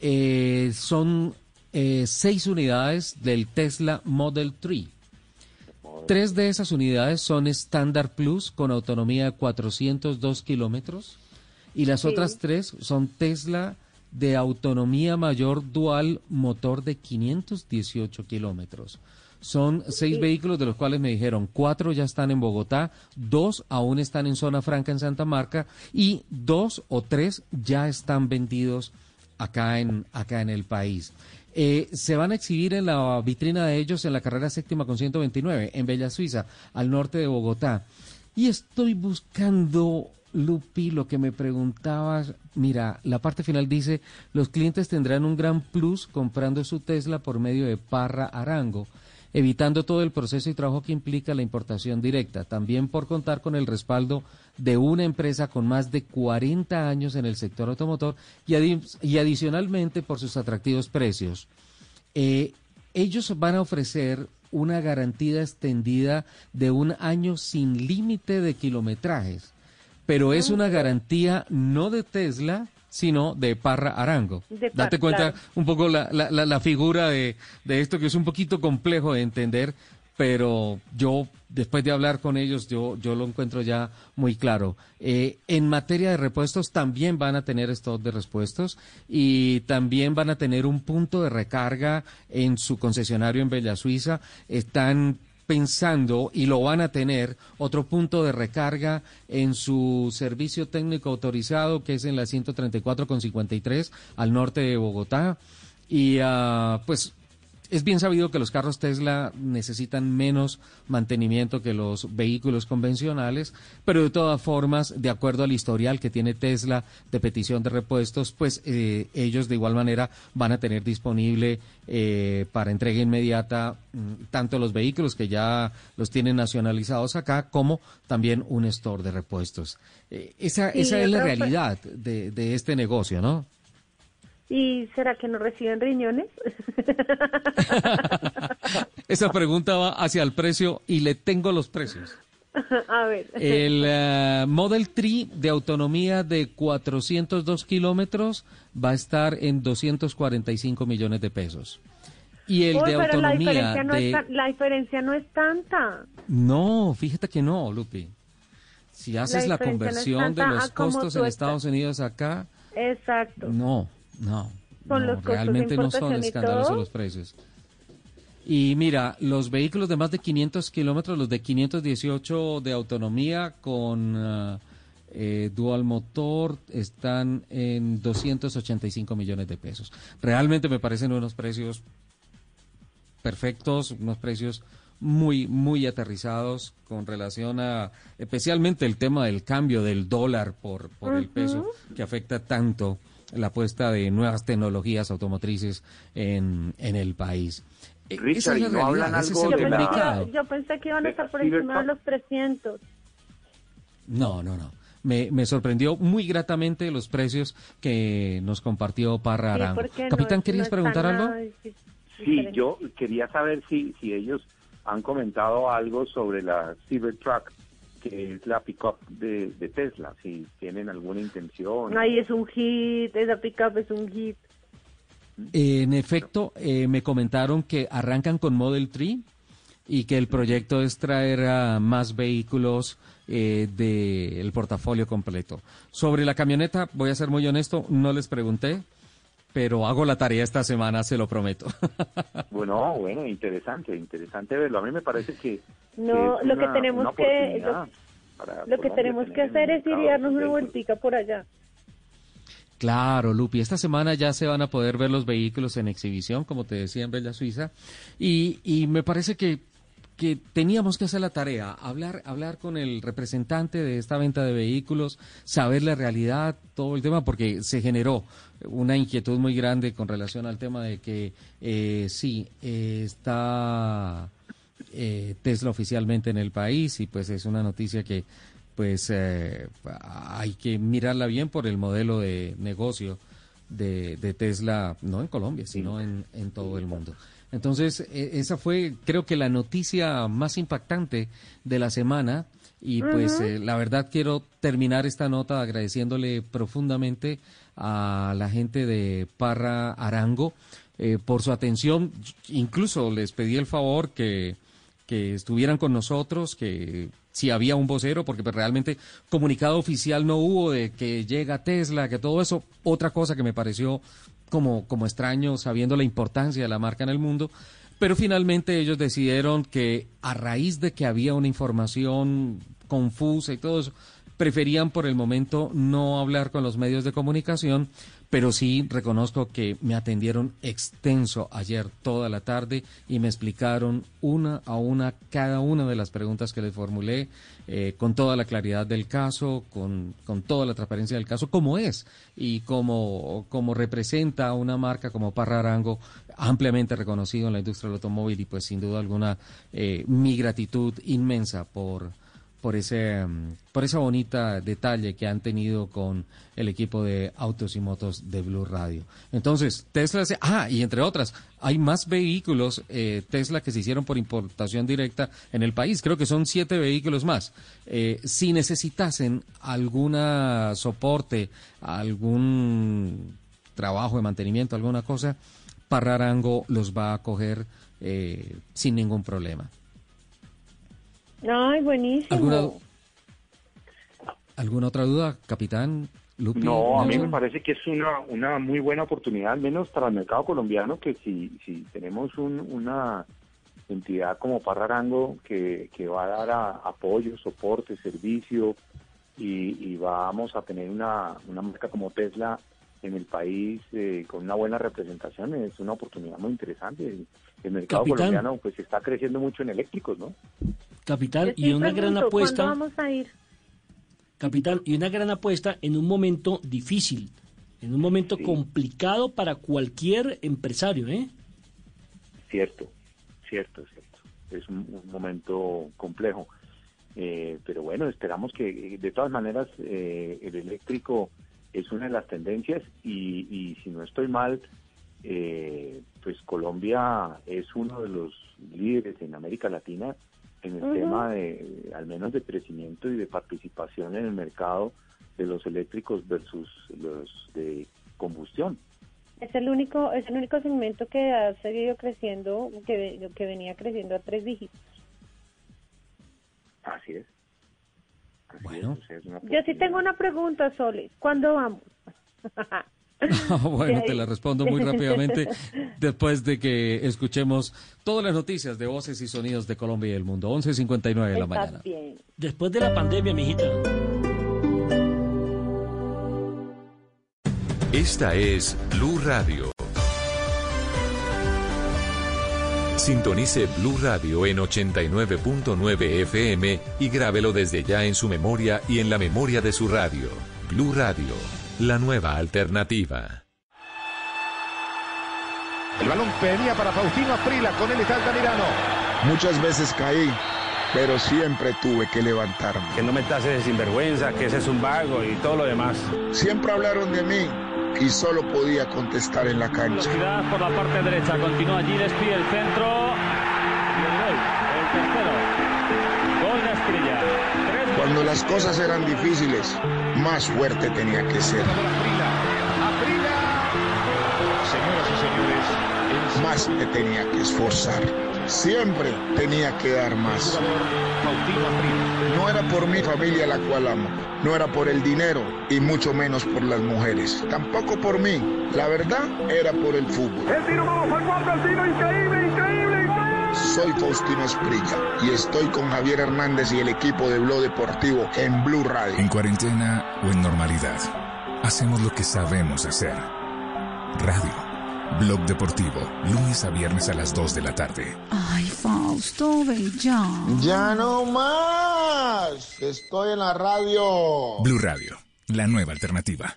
[0.00, 1.34] eh, son
[1.72, 4.86] eh, seis unidades del Tesla Model 3.
[6.06, 11.18] Tres de esas unidades son Standard Plus con autonomía de 402 kilómetros
[11.74, 13.76] y las otras tres son Tesla
[14.10, 18.98] de autonomía mayor dual motor de 518 kilómetros.
[19.40, 23.98] Son seis vehículos de los cuales me dijeron cuatro ya están en Bogotá, dos aún
[23.98, 28.92] están en zona franca en Santa Marca y dos o tres ya están vendidos
[29.38, 31.12] acá en, acá en el país.
[31.54, 34.96] Eh, se van a exhibir en la vitrina de ellos en la carrera séptima con
[34.96, 37.84] 129 en Bella Suiza, al norte de Bogotá.
[38.34, 44.00] Y estoy buscando Lupi, lo que me preguntabas, mira, la parte final dice,
[44.32, 48.86] los clientes tendrán un gran plus comprando su Tesla por medio de Parra Arango,
[49.32, 53.56] evitando todo el proceso y trabajo que implica la importación directa, también por contar con
[53.56, 54.22] el respaldo
[54.58, 58.14] de una empresa con más de 40 años en el sector automotor
[58.46, 61.48] y, adicionalmente por sus atractivos precios.
[62.14, 62.52] Eh,
[62.94, 69.52] ellos van a ofrecer una garantía extendida de un año sin límite de kilometrajes
[70.06, 74.42] pero es una garantía no de Tesla, sino de Parra Arango.
[74.74, 78.60] Date cuenta un poco la, la, la, figura de, de, esto que es un poquito
[78.60, 79.72] complejo de entender,
[80.18, 84.76] pero yo, después de hablar con ellos, yo, yo lo encuentro ya muy claro.
[85.00, 88.76] Eh, en materia de repuestos, también van a tener stock de repuestos
[89.08, 94.20] y también van a tener un punto de recarga en su concesionario en Bella Suiza.
[94.50, 95.16] Están
[95.46, 101.82] pensando y lo van a tener otro punto de recarga en su servicio técnico autorizado
[101.82, 105.38] que es en la 134 con 53 al norte de Bogotá.
[105.88, 107.12] Y uh, pues
[107.72, 113.54] es bien sabido que los carros Tesla necesitan menos mantenimiento que los vehículos convencionales,
[113.86, 118.32] pero de todas formas, de acuerdo al historial que tiene Tesla de petición de repuestos,
[118.32, 124.24] pues eh, ellos de igual manera van a tener disponible eh, para entrega inmediata mm,
[124.30, 129.78] tanto los vehículos que ya los tienen nacionalizados acá, como también un store de repuestos.
[130.10, 133.46] Eh, esa, esa es la realidad de, de este negocio, ¿no?
[134.48, 136.26] ¿Y será que no reciben riñones?
[139.08, 142.18] Esa pregunta va hacia el precio y le tengo los precios.
[142.88, 143.30] A ver.
[143.34, 148.44] El eh, Model 3 de autonomía de 402 kilómetros
[148.76, 151.80] va a estar en 245 millones de pesos.
[152.46, 153.22] Y el de autonomía.
[153.22, 156.04] La diferencia, no es la diferencia no es tanta.
[156.28, 158.10] No, fíjate que no, Lupi.
[158.90, 162.46] Si haces la, conversión de los costos en Estados Unidos acá.
[162.76, 163.48] Exacto.
[163.48, 163.88] No,
[164.20, 164.50] no,
[165.22, 167.34] realmente no son escandalosos los precios.
[168.44, 174.16] Y mira, los vehículos de más de 500 kilómetros, los de 518 de autonomía con
[174.16, 174.58] uh,
[175.12, 179.92] eh, dual motor, están en 285 millones de pesos.
[180.20, 181.82] Realmente me parecen unos precios
[183.22, 184.62] perfectos, unos precios
[184.98, 191.14] muy, muy aterrizados con relación a especialmente el tema del cambio del dólar por, por
[191.14, 192.98] el peso que afecta tanto
[193.32, 195.82] la apuesta de nuevas tecnologías automotrices
[196.14, 197.64] en, en el país.
[198.08, 200.26] E, Richard, es no hablan algo de la...
[200.32, 202.80] yo, pensé que iban a estar por encima de los 300.
[204.08, 204.70] No, no, no.
[205.02, 209.82] Me, me, sorprendió muy gratamente los precios que nos compartió Parra Arango.
[210.08, 211.34] Capitán, ¿querías preguntar algo?
[212.24, 214.46] Sí, yo quería saber si, si ellos
[214.84, 217.50] han comentado algo sobre la Cybertruck
[218.02, 221.96] que es la pickup de, de Tesla, si tienen alguna intención.
[221.96, 224.36] Ay, es un hit, esa pickup es un hit.
[225.52, 229.18] En efecto, eh, me comentaron que arrancan con Model 3
[229.88, 232.98] y que el proyecto es traer a más vehículos
[233.28, 235.60] eh, del portafolio completo.
[235.90, 238.82] Sobre la camioneta, voy a ser muy honesto, no les pregunté,
[239.52, 241.66] pero hago la tarea esta semana, se lo prometo.
[242.50, 244.78] bueno, bueno, interesante, interesante verlo.
[244.78, 245.60] A mí me parece que
[245.96, 247.62] no, lo que tenemos que
[248.36, 251.44] para Lo que tenemos que hacer es ir y darnos una vueltica por allá.
[252.78, 256.64] Claro, Lupi, esta semana ya se van a poder ver los vehículos en exhibición, como
[256.64, 257.70] te decía en Bella Suiza,
[258.18, 259.60] y, y me parece que,
[260.16, 264.52] que teníamos que hacer la tarea, hablar, hablar con el representante de esta venta de
[264.52, 268.24] vehículos, saber la realidad, todo el tema, porque se generó
[268.66, 274.28] una inquietud muy grande con relación al tema de que eh, sí, eh, está
[274.92, 278.24] eh, Tesla oficialmente en el país y pues es una noticia que
[278.74, 283.18] pues eh, hay que mirarla bien por el modelo de negocio
[283.68, 287.14] de, de Tesla, no en Colombia, sino en, en todo el mundo.
[287.52, 291.28] Entonces, eh, esa fue creo que la noticia más impactante
[291.64, 292.46] de la semana
[292.80, 297.38] y pues eh, la verdad quiero terminar esta nota agradeciéndole profundamente
[297.76, 300.52] a la gente de Parra Arango
[300.98, 302.10] eh, por su atención.
[302.48, 304.56] Incluso les pedí el favor que,
[305.06, 308.98] que estuvieran con nosotros, que si había un vocero, porque pues, realmente
[309.30, 312.64] comunicado oficial no hubo de que llega Tesla, que todo eso.
[312.82, 314.00] Otra cosa que me pareció
[314.52, 317.50] como, como extraño, sabiendo la importancia de la marca en el mundo.
[317.98, 323.80] Pero finalmente ellos decidieron que a raíz de que había una información confusa y todo
[323.80, 323.92] eso,
[324.36, 327.88] preferían por el momento no hablar con los medios de comunicación,
[328.32, 334.62] pero sí reconozco que me atendieron extenso ayer toda la tarde y me explicaron una
[334.64, 337.28] a una cada una de las preguntas que les formulé,
[337.68, 341.76] eh, con toda la claridad del caso, con, con toda la transparencia del caso, como
[341.76, 345.98] es y como, como representa una marca como Parrarango,
[346.38, 349.36] ampliamente reconocido en la industria del automóvil y pues sin duda alguna
[349.74, 352.12] eh, mi gratitud inmensa por
[352.62, 356.24] por ese mm, por esa bonita detalle que han tenido con
[356.56, 359.04] el equipo de autos y motos de Blue Radio.
[359.32, 364.04] Entonces, Tesla se- ah, y entre otras, hay más vehículos eh, Tesla que se hicieron
[364.04, 366.02] por importación directa en el país.
[366.02, 367.52] Creo que son siete vehículos más.
[367.86, 371.48] Eh, si necesitasen alguna soporte,
[371.80, 373.36] algún
[373.74, 375.36] trabajo de mantenimiento, alguna cosa,
[375.88, 377.66] Parrarango los va a coger
[378.00, 379.68] eh, sin ningún problema.
[381.48, 382.28] Ay, buenísimo.
[382.36, 382.70] ¿Alguna,
[384.56, 386.08] ¿Alguna otra duda, capitán?
[386.38, 389.88] Lupi, No, a mí me parece que es una, una muy buena oportunidad, al menos
[389.90, 393.26] para el mercado colombiano, que si, si tenemos un- una
[393.88, 398.74] entidad como Parrarango que, que va a dar a- apoyo, soporte, servicio
[399.36, 402.58] y, y vamos a tener una, una marca como Tesla
[403.02, 407.16] en el país eh, con una buena representación, es una oportunidad muy interesante.
[407.62, 408.16] El, el mercado Capitán.
[408.16, 410.34] colombiano pues está creciendo mucho en eléctricos, ¿no?
[411.04, 412.64] Capitán, y una gran apuesta.
[412.64, 413.28] ¿Cuándo vamos a ir?
[414.38, 417.30] Capitán, y una gran apuesta en un momento difícil,
[417.80, 421.28] en un momento complicado para cualquier empresario, ¿eh?
[422.50, 422.90] Cierto,
[423.48, 424.18] cierto, cierto.
[424.50, 426.48] Es un, un momento complejo.
[427.14, 431.30] Eh, pero bueno, esperamos que de todas maneras eh, el eléctrico
[431.72, 434.60] es una de las tendencias y, y si no estoy mal,
[435.24, 438.32] eh, pues Colombia es uno de los
[438.74, 440.16] líderes en América Latina
[440.62, 444.92] en el tema de, al menos de crecimiento y de participación en el mercado
[445.36, 446.68] de los eléctricos versus
[447.00, 448.78] los de combustión.
[449.40, 454.14] Es el único, es el único segmento que ha seguido creciendo, que, que venía creciendo
[454.14, 454.80] a tres dígitos.
[456.84, 457.26] Así es.
[458.48, 458.92] Así Bueno.
[458.92, 461.10] es, o sea, es una Yo sí tengo una pregunta, Soles.
[461.18, 461.82] ¿Cuándo vamos?
[463.62, 465.48] bueno, te la respondo muy rápidamente
[465.98, 467.72] después de que escuchemos
[468.04, 470.50] todas las noticias de voces y sonidos de Colombia y el mundo.
[470.50, 471.80] 11.59 de la mañana.
[471.84, 472.18] bien.
[472.36, 473.64] Después de la pandemia, mijita.
[477.92, 479.70] Esta es Blue Radio.
[482.96, 489.10] Sintonice Blue Radio en 89.9 FM y grábelo desde ya en su memoria y en
[489.10, 490.28] la memoria de su radio.
[490.70, 491.34] Blue Radio,
[491.82, 493.44] la nueva alternativa.
[496.00, 498.64] El balón venía para Faustino Aprila, con él está Altamirano.
[499.24, 500.32] Muchas veces caí,
[500.94, 502.86] pero siempre tuve que levantarme.
[502.94, 505.96] Que no me tases de sinvergüenza, que ese es un vago y todo lo demás.
[506.30, 507.48] Siempre hablaron de mí
[508.00, 510.08] y solo podía contestar en la cancha.
[510.08, 511.36] Velocidad por la parte derecha.
[511.36, 513.12] Continúa allí, despide el centro.
[518.22, 519.76] Cuando las cosas eran difíciles,
[520.18, 521.64] más fuerte tenía que ser.
[524.70, 528.00] Señoras y señores, Más me tenía que esforzar.
[528.46, 530.56] Siempre tenía que dar más.
[532.36, 534.08] No era por mi familia la cual amo,
[534.44, 537.44] no era por el dinero y mucho menos por las mujeres.
[537.50, 538.40] Tampoco por mí.
[538.72, 540.46] La verdad era por el fútbol.
[540.48, 542.91] El tiro, vamos al cuarto, el tiro increíble, increíble.
[543.52, 548.64] Soy Faustino Esprilla y estoy con Javier Hernández y el equipo de Blog Deportivo en
[548.64, 549.18] Blue Radio.
[549.18, 550.98] En cuarentena o en normalidad,
[551.62, 553.14] hacemos lo que sabemos hacer.
[554.18, 554.72] Radio.
[555.20, 558.16] Blog Deportivo, lunes a viernes a las 2 de la tarde.
[558.30, 560.26] Ay, Fausto, ven ya.
[560.60, 562.80] Ya no más.
[562.80, 564.62] Estoy en la radio.
[564.62, 566.56] Blue Radio, la nueva alternativa.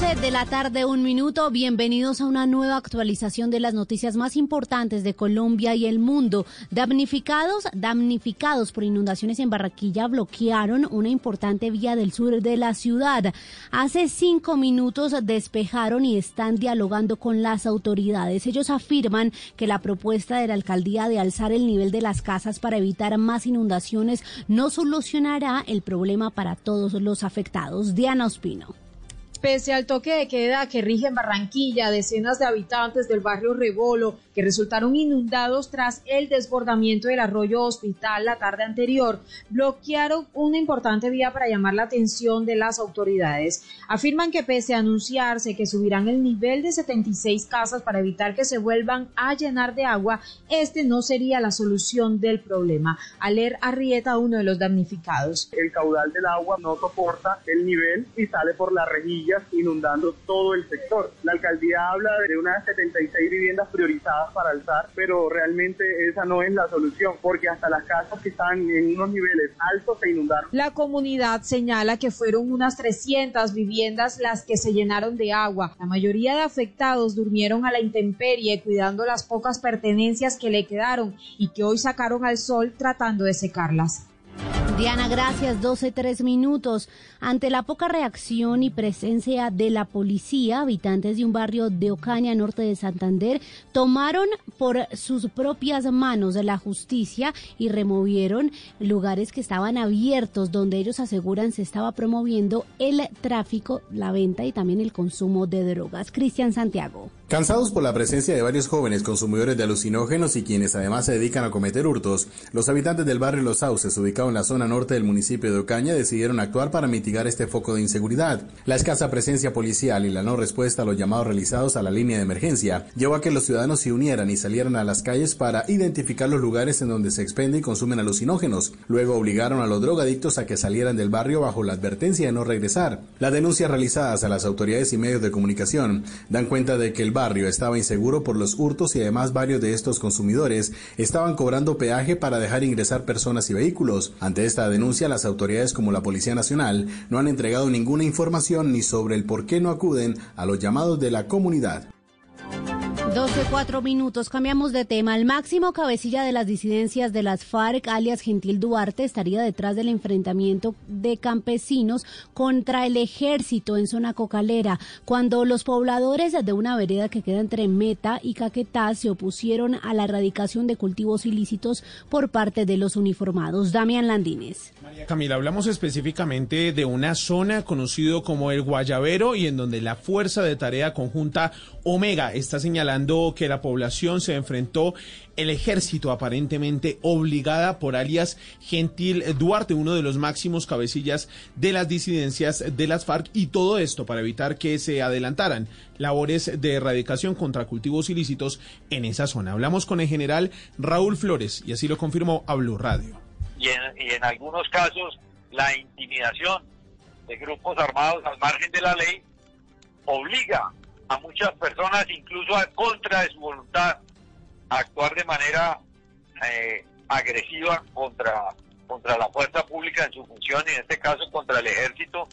[0.00, 1.50] 12 de la tarde, un minuto.
[1.50, 6.44] Bienvenidos a una nueva actualización de las noticias más importantes de Colombia y el mundo.
[6.70, 13.32] Damnificados, damnificados por inundaciones en Barranquilla bloquearon una importante vía del sur de la ciudad.
[13.70, 18.46] Hace cinco minutos despejaron y están dialogando con las autoridades.
[18.46, 22.58] Ellos afirman que la propuesta de la alcaldía de alzar el nivel de las casas
[22.58, 27.94] para evitar más inundaciones no solucionará el problema para todos los afectados.
[27.94, 28.85] Diana Ospino.
[29.40, 34.16] Pese al toque de queda que rige en Barranquilla, decenas de habitantes del barrio Rebolo
[34.34, 41.08] que resultaron inundados tras el desbordamiento del arroyo Hospital la tarde anterior, bloquearon una importante
[41.08, 43.64] vía para llamar la atención de las autoridades.
[43.88, 48.44] Afirman que pese a anunciarse que subirán el nivel de 76 casas para evitar que
[48.44, 50.20] se vuelvan a llenar de agua,
[50.50, 52.98] este no sería la solución del problema.
[53.18, 55.48] Aler Arrieta, uno de los damnificados.
[55.52, 58.86] El caudal del agua no soporta el nivel y sale por las
[59.52, 61.12] inundando todo el sector.
[61.22, 66.52] La alcaldía habla de unas 76 viviendas priorizadas para alzar, pero realmente esa no es
[66.52, 70.48] la solución, porque hasta las casas que están en unos niveles altos se inundaron.
[70.52, 75.74] La comunidad señala que fueron unas 300 viviendas las que se llenaron de agua.
[75.78, 81.16] La mayoría de afectados durmieron a la intemperie cuidando las pocas pertenencias que le quedaron
[81.38, 84.06] y que hoy sacaron al sol tratando de secarlas.
[84.78, 85.62] Diana, gracias.
[85.62, 86.90] 12, tres minutos.
[87.18, 92.34] Ante la poca reacción y presencia de la policía, habitantes de un barrio de Ocaña,
[92.34, 93.40] norte de Santander,
[93.72, 94.26] tomaron
[94.58, 101.52] por sus propias manos la justicia y removieron lugares que estaban abiertos, donde ellos aseguran
[101.52, 106.12] se estaba promoviendo el tráfico, la venta y también el consumo de drogas.
[106.12, 107.08] Cristian Santiago.
[107.28, 111.42] Cansados por la presencia de varios jóvenes consumidores de alucinógenos y quienes además se dedican
[111.42, 115.02] a cometer hurtos, los habitantes del barrio Los Sauces, ubicado en la zona norte del
[115.02, 118.42] municipio de Ocaña, decidieron actuar para mitigar este foco de inseguridad.
[118.64, 122.18] La escasa presencia policial y la no respuesta a los llamados realizados a la línea
[122.18, 125.64] de emergencia llevó a que los ciudadanos se unieran y salieran a las calles para
[125.66, 128.72] identificar los lugares en donde se expende y consumen alucinógenos.
[128.86, 132.44] Luego obligaron a los drogadictos a que salieran del barrio bajo la advertencia de no
[132.44, 133.00] regresar.
[133.18, 137.15] Las denuncias realizadas a las autoridades y medios de comunicación dan cuenta de que el
[137.16, 142.14] barrio estaba inseguro por los hurtos y además varios de estos consumidores estaban cobrando peaje
[142.14, 144.12] para dejar ingresar personas y vehículos.
[144.20, 148.82] Ante esta denuncia, las autoridades como la Policía Nacional no han entregado ninguna información ni
[148.82, 151.88] sobre el por qué no acuden a los llamados de la comunidad.
[153.16, 154.28] 12, cuatro minutos.
[154.28, 155.16] Cambiamos de tema.
[155.16, 159.88] El máximo cabecilla de las disidencias de las FARC, alias Gentil Duarte, estaría detrás del
[159.88, 167.08] enfrentamiento de campesinos contra el ejército en zona cocalera, cuando los pobladores de una vereda
[167.08, 172.28] que queda entre Meta y Caquetá se opusieron a la erradicación de cultivos ilícitos por
[172.28, 173.72] parte de los uniformados.
[173.72, 174.74] Damián Landines.
[174.82, 179.96] María Camila, hablamos específicamente de una zona conocido como el Guayabero y en donde la
[179.96, 181.52] Fuerza de Tarea Conjunta
[181.88, 184.94] Omega está señalando que la población se enfrentó
[185.36, 191.86] el ejército aparentemente obligada por alias Gentil Duarte, uno de los máximos cabecillas de las
[191.86, 197.36] disidencias de las FARC y todo esto para evitar que se adelantaran labores de erradicación
[197.36, 198.58] contra cultivos ilícitos
[198.90, 199.52] en esa zona.
[199.52, 203.20] Hablamos con el general Raúl Flores y así lo confirmó a Blue Radio.
[203.60, 205.20] Y en, y en algunos casos
[205.52, 206.64] la intimidación
[207.28, 209.22] de grupos armados al margen de la ley
[210.04, 210.72] obliga
[211.08, 213.98] a muchas personas, incluso a contra de su voluntad,
[214.68, 215.78] actuar de manera
[216.48, 218.54] eh, agresiva contra,
[218.86, 222.28] contra la fuerza pública en su función, y en este caso contra el ejército,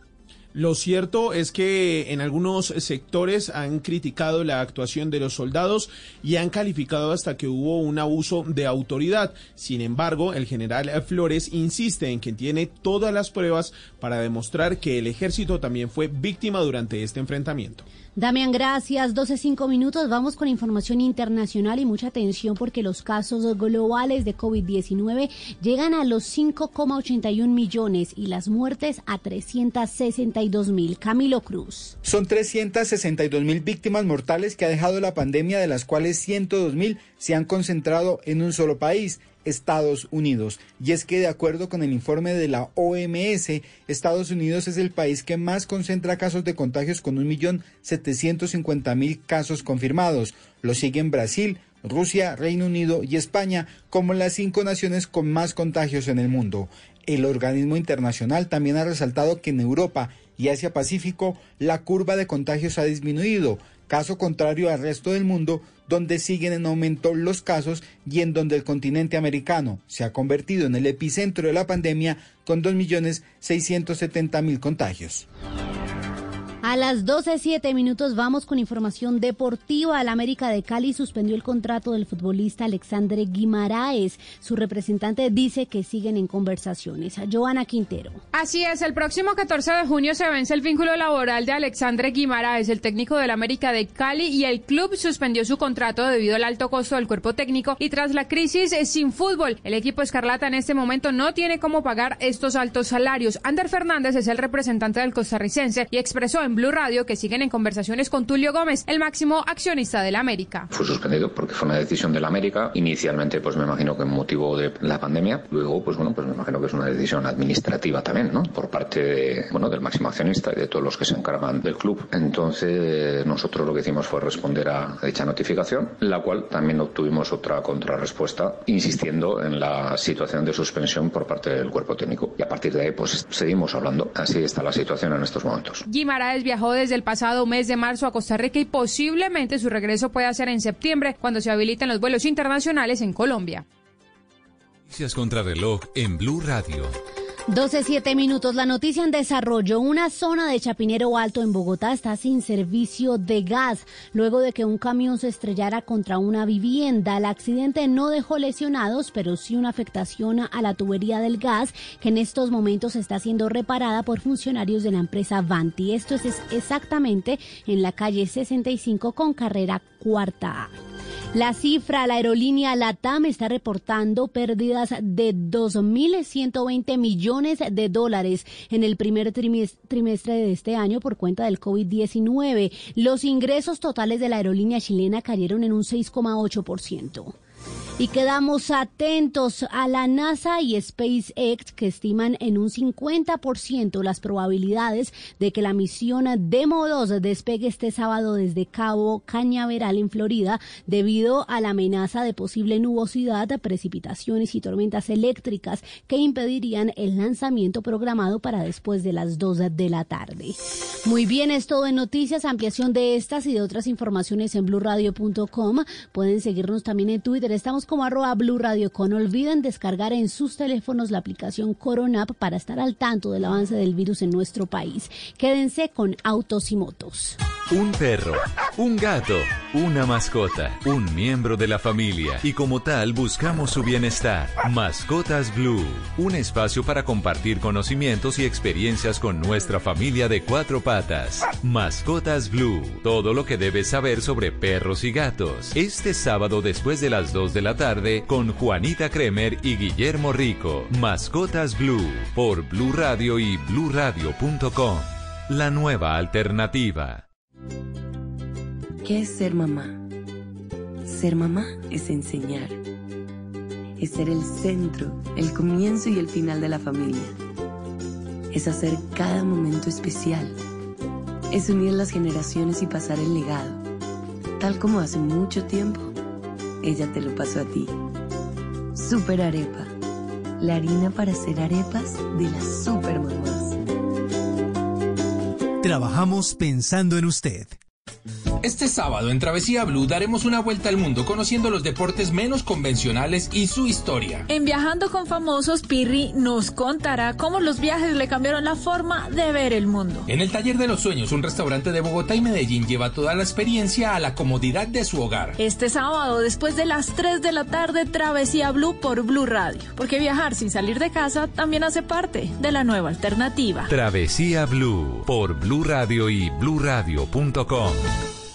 [0.53, 5.89] lo cierto es que en algunos sectores han criticado la actuación de los soldados
[6.21, 9.33] y han calificado hasta que hubo un abuso de autoridad.
[9.55, 14.99] Sin embargo, el general Flores insiste en que tiene todas las pruebas para demostrar que
[14.99, 17.83] el ejército también fue víctima durante este enfrentamiento.
[18.15, 19.15] Damián, gracias.
[19.15, 20.07] 12, 5 minutos.
[20.07, 25.31] Vamos con información internacional y mucha atención porque los casos globales de COVID-19
[25.63, 30.99] llegan a los 5,81 millones y las muertes a 360 362 mil.
[30.99, 31.97] Camilo Cruz.
[32.03, 36.99] Son 362 mil víctimas mortales que ha dejado la pandemia, de las cuales 102 mil
[37.17, 39.21] se han concentrado en un solo país.
[39.45, 40.59] Estados Unidos.
[40.83, 44.91] Y es que de acuerdo con el informe de la OMS, Estados Unidos es el
[44.91, 50.33] país que más concentra casos de contagios con 1.750.000 casos confirmados.
[50.61, 56.07] Lo siguen Brasil, Rusia, Reino Unido y España como las cinco naciones con más contagios
[56.07, 56.69] en el mundo.
[57.05, 62.27] El organismo internacional también ha resaltado que en Europa y Asia Pacífico la curva de
[62.27, 67.83] contagios ha disminuido, caso contrario al resto del mundo donde siguen en aumento los casos
[68.09, 72.17] y en donde el continente americano se ha convertido en el epicentro de la pandemia
[72.45, 75.27] con 2.670.000 contagios.
[76.65, 79.99] A las 12.07 minutos vamos con información deportiva.
[79.99, 84.17] El América de Cali suspendió el contrato del futbolista Alexandre Guimaraes.
[84.39, 87.15] Su representante dice que siguen en conversaciones.
[87.29, 88.11] Joana Quintero.
[88.31, 92.69] Así es, el próximo 14 de junio se vence el vínculo laboral de Alexandre Guimaraes,
[92.69, 96.69] el técnico del América de Cali, y el club suspendió su contrato debido al alto
[96.69, 99.59] costo del cuerpo técnico y tras la crisis sin fútbol.
[99.65, 103.37] El equipo Escarlata en este momento no tiene cómo pagar estos altos salarios.
[103.43, 107.49] Ander Fernández es el representante del costarricense y expresó en Blue Radio que siguen en
[107.49, 110.67] conversaciones con Tulio Gómez, el máximo accionista de la América.
[110.69, 112.71] Fue suspendido porque fue una decisión de la América.
[112.73, 115.43] Inicialmente, pues me imagino que en motivo de la pandemia.
[115.51, 118.43] Luego, pues bueno, pues me imagino que es una decisión administrativa también, ¿no?
[118.43, 121.75] Por parte de, bueno, del máximo accionista y de todos los que se encargan del
[121.75, 122.07] club.
[122.11, 127.61] Entonces, nosotros lo que hicimos fue responder a dicha notificación, la cual también obtuvimos otra
[127.61, 132.35] contrarrespuesta, insistiendo en la situación de suspensión por parte del cuerpo técnico.
[132.37, 134.11] Y a partir de ahí, pues seguimos hablando.
[134.15, 135.83] Así está la situación en estos momentos.
[135.87, 140.11] Guimaraes viajó desde el pasado mes de marzo a Costa Rica y posiblemente su regreso
[140.11, 143.65] pueda ser en septiembre, cuando se habiliten los vuelos internacionales en Colombia.
[144.83, 146.83] Noticias contra reloj en Blue Radio.
[147.47, 148.55] 12.7 minutos.
[148.55, 149.81] La noticia en desarrollo.
[149.81, 154.63] Una zona de Chapinero Alto en Bogotá está sin servicio de gas luego de que
[154.63, 157.17] un camión se estrellara contra una vivienda.
[157.17, 162.09] El accidente no dejó lesionados, pero sí una afectación a la tubería del gas que
[162.09, 165.93] en estos momentos está siendo reparada por funcionarios de la empresa Vanti.
[165.93, 170.92] Esto es exactamente en la calle 65 con carrera cuarta A.
[171.35, 178.97] La cifra, la aerolínea LATAM está reportando pérdidas de 2.120 millones de dólares en el
[178.97, 182.71] primer trimestre de este año por cuenta del COVID-19.
[182.93, 187.33] Los ingresos totales de la aerolínea chilena cayeron en un 6,8%.
[187.99, 195.13] Y quedamos atentos a la NASA y SpaceX que estiman en un 50% las probabilidades
[195.39, 201.47] de que la misión Demo 2 despegue este sábado desde Cabo Cañaveral en Florida debido
[201.47, 208.39] a la amenaza de posible nubosidad, precipitaciones y tormentas eléctricas que impedirían el lanzamiento programado
[208.39, 210.55] para después de las 2 de la tarde.
[211.05, 215.83] Muy bien, es todo en noticias, ampliación de estas y de otras informaciones en blurradio.com.
[216.11, 217.51] Pueden seguirnos también en Twitter.
[217.51, 219.13] Estamos como arroba Blue Radio con.
[219.13, 223.95] Olviden descargar en sus teléfonos la aplicación Coronap para estar al tanto del avance del
[223.95, 225.09] virus en nuestro país.
[225.37, 227.37] Quédense con Autos y Motos.
[227.71, 228.33] Un perro,
[228.77, 229.37] un gato,
[229.73, 234.49] una mascota, un miembro de la familia y como tal buscamos su bienestar.
[234.69, 235.83] Mascotas Blue,
[236.17, 241.41] un espacio para compartir conocimientos y experiencias con nuestra familia de cuatro patas.
[241.63, 245.71] Mascotas Blue, todo lo que debes saber sobre perros y gatos.
[245.73, 250.85] Este sábado después de las 2 de la tarde con Juanita Kremer y Guillermo Rico.
[250.99, 254.97] Mascotas Blue por Blue Radio y bluradio.com.
[255.49, 257.27] La nueva alternativa.
[259.05, 259.85] ¿Qué es ser mamá?
[261.05, 262.69] Ser mamá es enseñar.
[263.99, 267.21] Es ser el centro, el comienzo y el final de la familia.
[268.51, 270.53] Es hacer cada momento especial.
[271.51, 273.71] Es unir las generaciones y pasar el legado.
[274.59, 276.12] Tal como hace mucho tiempo,
[276.83, 277.87] ella te lo pasó a ti.
[278.93, 279.87] Super Arepa.
[280.61, 283.75] La harina para hacer arepas de las super mamás.
[285.81, 287.67] Trabajamos pensando en usted.
[288.63, 293.49] Este sábado en Travesía Blue daremos una vuelta al mundo conociendo los deportes menos convencionales
[293.51, 294.45] y su historia.
[294.47, 299.51] En Viajando con Famosos, Pirri nos contará cómo los viajes le cambiaron la forma de
[299.51, 300.23] ver el mundo.
[300.27, 303.43] En el Taller de los Sueños, un restaurante de Bogotá y Medellín lleva toda la
[303.43, 305.53] experiencia a la comodidad de su hogar.
[305.57, 309.81] Este sábado, después de las 3 de la tarde, Travesía Blue por Blue Radio.
[309.97, 313.87] Porque viajar sin salir de casa también hace parte de la nueva alternativa.
[313.89, 317.91] Travesía Blue por Blue Radio y bluradio.com.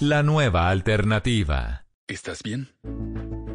[0.01, 1.85] La nueva alternativa.
[2.07, 2.69] ¿Estás bien?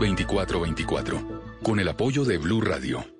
[0.00, 3.19] 320-616-2424 con el apoyo de Blue Radio.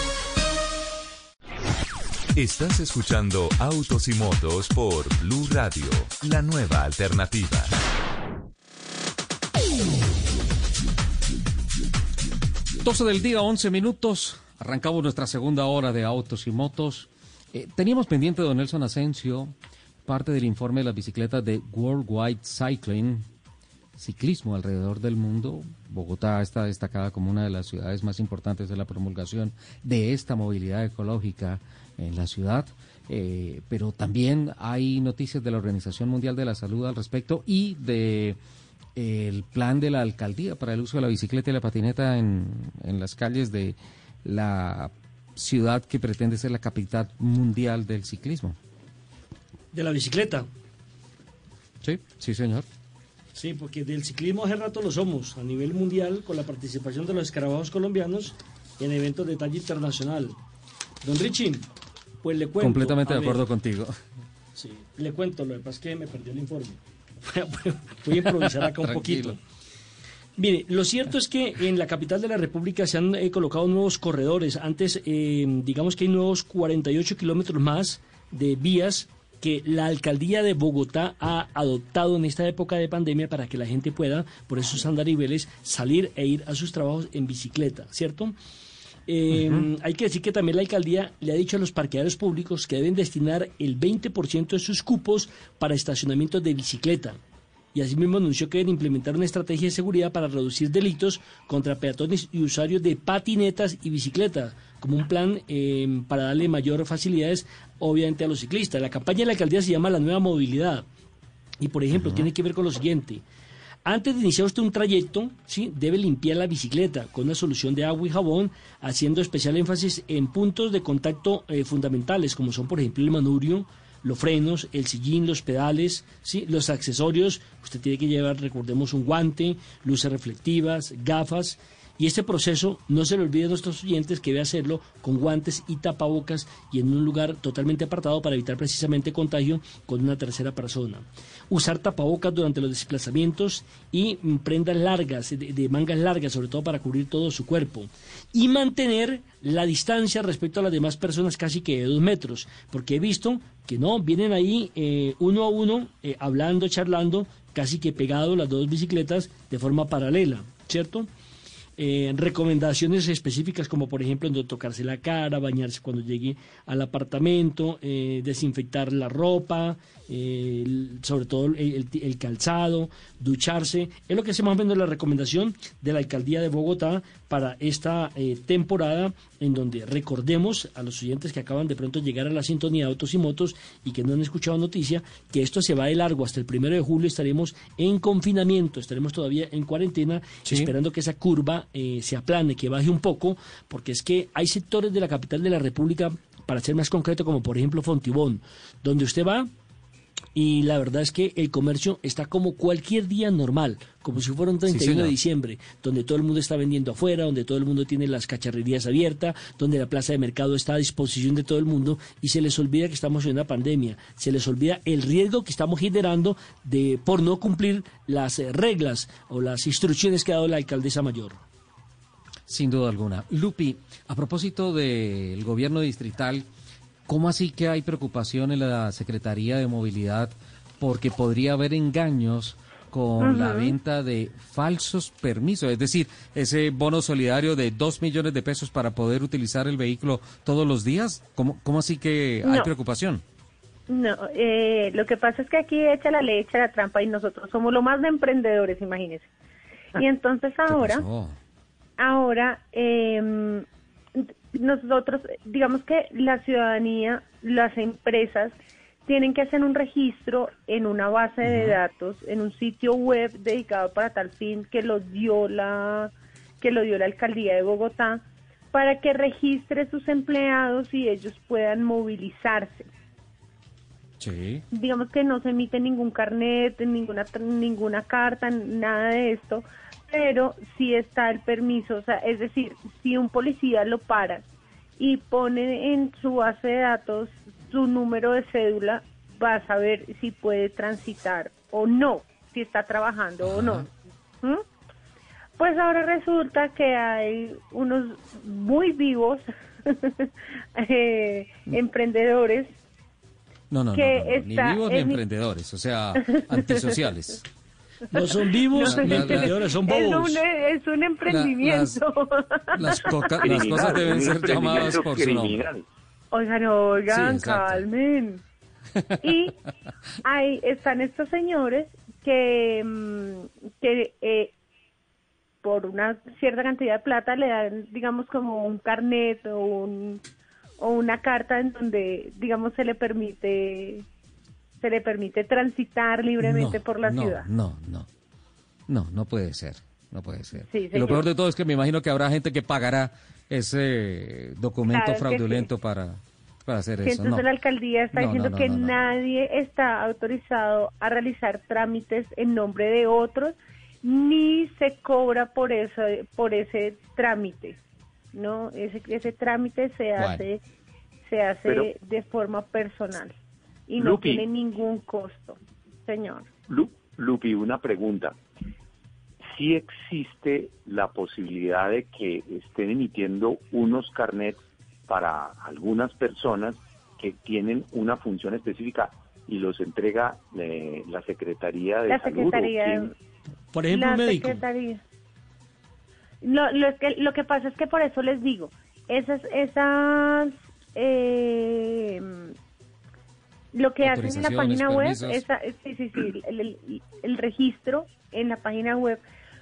[2.35, 5.83] Estás escuchando Autos y Motos por Blue Radio,
[6.29, 7.61] la nueva alternativa.
[12.85, 14.39] Doce del día, 11 minutos.
[14.59, 17.09] Arrancamos nuestra segunda hora de Autos y Motos.
[17.53, 19.49] Eh, teníamos pendiente, don Nelson Asensio,
[20.05, 23.25] parte del informe de las bicicletas de Worldwide Cycling,
[23.97, 25.63] ciclismo alrededor del mundo.
[25.89, 29.51] Bogotá está destacada como una de las ciudades más importantes de la promulgación
[29.83, 31.59] de esta movilidad ecológica
[31.97, 32.65] en la ciudad.
[33.09, 37.75] Eh, pero también hay noticias de la Organización Mundial de la Salud al respecto y
[37.75, 38.35] de
[38.95, 42.45] el plan de la alcaldía para el uso de la bicicleta y la patineta en,
[42.83, 43.75] en las calles de
[44.23, 44.91] la
[45.35, 48.55] ciudad que pretende ser la capital mundial del ciclismo.
[49.71, 50.45] De la bicicleta.
[51.81, 52.63] Sí, sí, señor.
[53.33, 57.13] Sí, porque del ciclismo hace rato lo somos, a nivel mundial, con la participación de
[57.13, 58.35] los escarabajos colombianos
[58.79, 60.29] en eventos de talla internacional.
[61.05, 61.53] Don Richie,
[62.21, 62.67] pues le cuento.
[62.67, 63.85] Completamente de acuerdo contigo.
[64.53, 66.67] Sí, le cuento, lo que pasa es que me perdió el informe.
[68.05, 69.37] Voy a improvisar acá un poquito.
[70.37, 73.67] Mire, lo cierto es que en la capital de la República se han eh, colocado
[73.67, 74.55] nuevos corredores.
[74.55, 78.01] Antes, eh, digamos que hay nuevos 48 kilómetros más
[78.31, 79.07] de vías
[79.41, 83.65] que la alcaldía de Bogotá ha adoptado en esta época de pandemia para que la
[83.65, 88.33] gente pueda, por esos andariveles, salir e ir a sus trabajos en bicicleta, ¿cierto?
[89.07, 92.67] Eh, Hay que decir que también la alcaldía le ha dicho a los parqueadores públicos
[92.67, 95.29] que deben destinar el 20% de sus cupos
[95.59, 97.13] para estacionamientos de bicicleta.
[97.73, 102.27] Y asimismo anunció que deben implementar una estrategia de seguridad para reducir delitos contra peatones
[102.31, 107.45] y usuarios de patinetas y bicicletas, como un plan eh, para darle mayor facilidades,
[107.79, 108.81] obviamente, a los ciclistas.
[108.81, 110.83] La campaña de la alcaldía se llama La Nueva Movilidad.
[111.61, 113.21] Y, por ejemplo, tiene que ver con lo siguiente.
[113.83, 115.73] Antes de iniciar usted un trayecto, ¿sí?
[115.75, 120.27] debe limpiar la bicicleta con una solución de agua y jabón, haciendo especial énfasis en
[120.27, 123.65] puntos de contacto eh, fundamentales, como son, por ejemplo, el manubrio,
[124.03, 126.45] los frenos, el sillín, los pedales, ¿sí?
[126.47, 127.41] los accesorios.
[127.63, 131.57] Usted tiene que llevar, recordemos, un guante, luces reflectivas, gafas.
[132.01, 135.63] Y este proceso, no se le olvide a nuestros oyentes que debe hacerlo con guantes
[135.67, 140.51] y tapabocas y en un lugar totalmente apartado para evitar precisamente contagio con una tercera
[140.51, 140.97] persona.
[141.51, 146.79] Usar tapabocas durante los desplazamientos y mm, prendas largas, de, mangas largas, sobre todo para
[146.79, 147.85] cubrir todo su cuerpo.
[148.33, 152.95] Y mantener la distancia respecto a las demás personas casi que de dos metros, porque
[152.95, 157.93] he visto que no, vienen ahí eh, uno a uno, eh, hablando, charlando, casi que
[157.93, 161.05] pegados las dos bicicletas de forma paralela, ¿cierto?
[161.83, 166.35] Eh, recomendaciones específicas como por ejemplo no tocarse la cara, bañarse cuando llegue
[166.67, 169.77] al apartamento, eh, desinfectar la ropa,
[170.07, 170.63] eh,
[171.01, 172.87] sobre todo el, el- calzado,
[173.19, 173.89] ducharse.
[174.07, 177.01] Es lo que se más o menos la recomendación de la alcaldía de Bogotá
[177.31, 182.27] para esta eh, temporada en donde recordemos a los oyentes que acaban de pronto llegar
[182.27, 183.55] a la sintonía de autos y motos
[183.85, 185.01] y que no han escuchado noticia
[185.31, 189.13] que esto se va de largo hasta el primero de julio estaremos en confinamiento estaremos
[189.13, 190.55] todavía en cuarentena Sí.
[190.55, 193.37] esperando que esa curva eh, se aplane que baje un poco
[193.69, 196.11] porque es que hay sectores de la capital de la república
[196.45, 198.41] para ser más concreto como por ejemplo Fontibón
[198.83, 199.47] donde usted va
[200.33, 204.51] y la verdad es que el comercio está como cualquier día normal, como si fuera
[204.51, 205.09] un 31 de señor.
[205.09, 208.85] diciembre, donde todo el mundo está vendiendo afuera, donde todo el mundo tiene las cacharrerías
[208.87, 212.41] abiertas, donde la plaza de mercado está a disposición de todo el mundo y se
[212.41, 216.37] les olvida que estamos en una pandemia, se les olvida el riesgo que estamos generando
[216.63, 221.01] de por no cumplir las eh, reglas o las instrucciones que ha dado la alcaldesa
[221.01, 221.33] mayor.
[222.45, 223.23] Sin duda alguna.
[223.29, 223.77] Lupi,
[224.09, 226.43] a propósito del gobierno distrital,
[227.07, 230.29] ¿cómo así que hay preocupación en la Secretaría de Movilidad
[230.79, 232.57] porque podría haber engaños
[232.89, 238.41] con la venta de falsos permisos, es decir, ese bono solidario de dos millones de
[238.43, 241.23] pesos para poder utilizar el vehículo todos los días.
[241.35, 242.63] ¿Cómo, cómo así que hay No.
[242.63, 243.21] preocupación?
[243.87, 247.07] No, eh, lo que pasa es que aquí echa la ley, echa la trampa y
[247.07, 249.25] nosotros somos lo más de emprendedores, imagínense.
[249.99, 251.01] Y entonces ahora,
[251.97, 253.63] ahora eh,
[254.53, 258.51] nosotros, digamos que la ciudadanía, las empresas
[259.07, 263.93] tienen que hacer un registro en una base de datos, en un sitio web dedicado
[263.93, 266.11] para tal fin que lo dio la
[266.61, 268.21] que lo dio la alcaldía de Bogotá
[268.71, 272.85] para que registre sus empleados y ellos puedan movilizarse
[274.19, 274.61] Sí.
[274.69, 279.63] digamos que no se emite ningún carnet, ninguna ninguna carta, nada de esto,
[280.11, 284.41] pero sí está el permiso, o sea, es decir, si un policía lo para
[284.99, 287.29] y pone en su base de datos
[287.71, 289.01] su número de cédula,
[289.41, 292.21] va a saber si puede transitar o no,
[292.53, 293.85] si está trabajando o no.
[294.41, 294.59] ¿Mm?
[295.57, 299.39] Pues ahora resulta que hay unos muy vivos
[300.75, 302.67] eh, emprendedores
[303.69, 306.13] No, no, no, que no, no, ni está vivos ni emprendedores, o sea,
[306.49, 307.43] antisociales.
[308.09, 310.31] No son vivos emprendedores, son Es bobos.
[310.31, 312.13] un, es un emprendimiento.
[312.79, 315.83] Las, coca- las cosas deben ser llamadas por su nombre.
[316.31, 318.39] Oigan, oigan, Sí, calmen.
[319.23, 319.53] Y
[320.23, 321.87] ahí están estos señores
[322.23, 324.51] que, mm, que eh,
[325.61, 330.21] por una cierta cantidad de plata le dan, digamos, como un carnet o, un,
[330.79, 334.03] o una carta en donde, digamos, se le permite
[334.81, 337.45] se le permite transitar libremente No, por la no, ciudad.
[337.45, 338.05] No, no,
[338.87, 339.75] no, no puede ser,
[340.11, 340.65] no puede ser.
[340.71, 343.11] Sí, y lo peor de todo es que me imagino que habrá gente que pagará
[343.49, 346.15] ese documento Claro fraudulento para,
[346.65, 347.21] para hacer Sí, eso.
[347.23, 347.43] entonces No.
[347.43, 348.87] la alcaldía está No, diciendo no, no, que no, no.
[348.87, 353.53] nadie está autorizado a realizar trámites en nombre de otros
[354.03, 356.01] ni se cobra por eso
[356.35, 357.75] por ese trámite
[358.33, 360.25] no ese ese trámite se Bueno.
[360.27, 360.61] hace
[361.29, 363.31] se hace Pero- de forma personal
[363.87, 364.29] y no Lupi.
[364.29, 365.57] tiene ningún costo
[366.05, 368.33] señor Lu- Lupi, una pregunta.
[369.57, 374.57] ¿Sí existe la posibilidad de que estén emitiendo unos carnets
[375.07, 376.75] para algunas personas
[377.19, 379.11] que tienen una función específica
[379.47, 382.45] y los entrega eh, la Secretaría de la Salud?
[382.45, 383.11] secretaría?
[383.73, 384.47] Por ejemplo, la un médico.
[384.47, 385.01] secretaría.
[386.41, 388.69] Lo, lo, es que, lo que pasa es que por eso les digo,
[389.07, 390.49] esas, esas,
[390.95, 392.19] eh,
[393.73, 398.05] lo que hacen en la página web, esa, sí, sí, sí, el, el- el registro
[398.31, 399.19] en la página web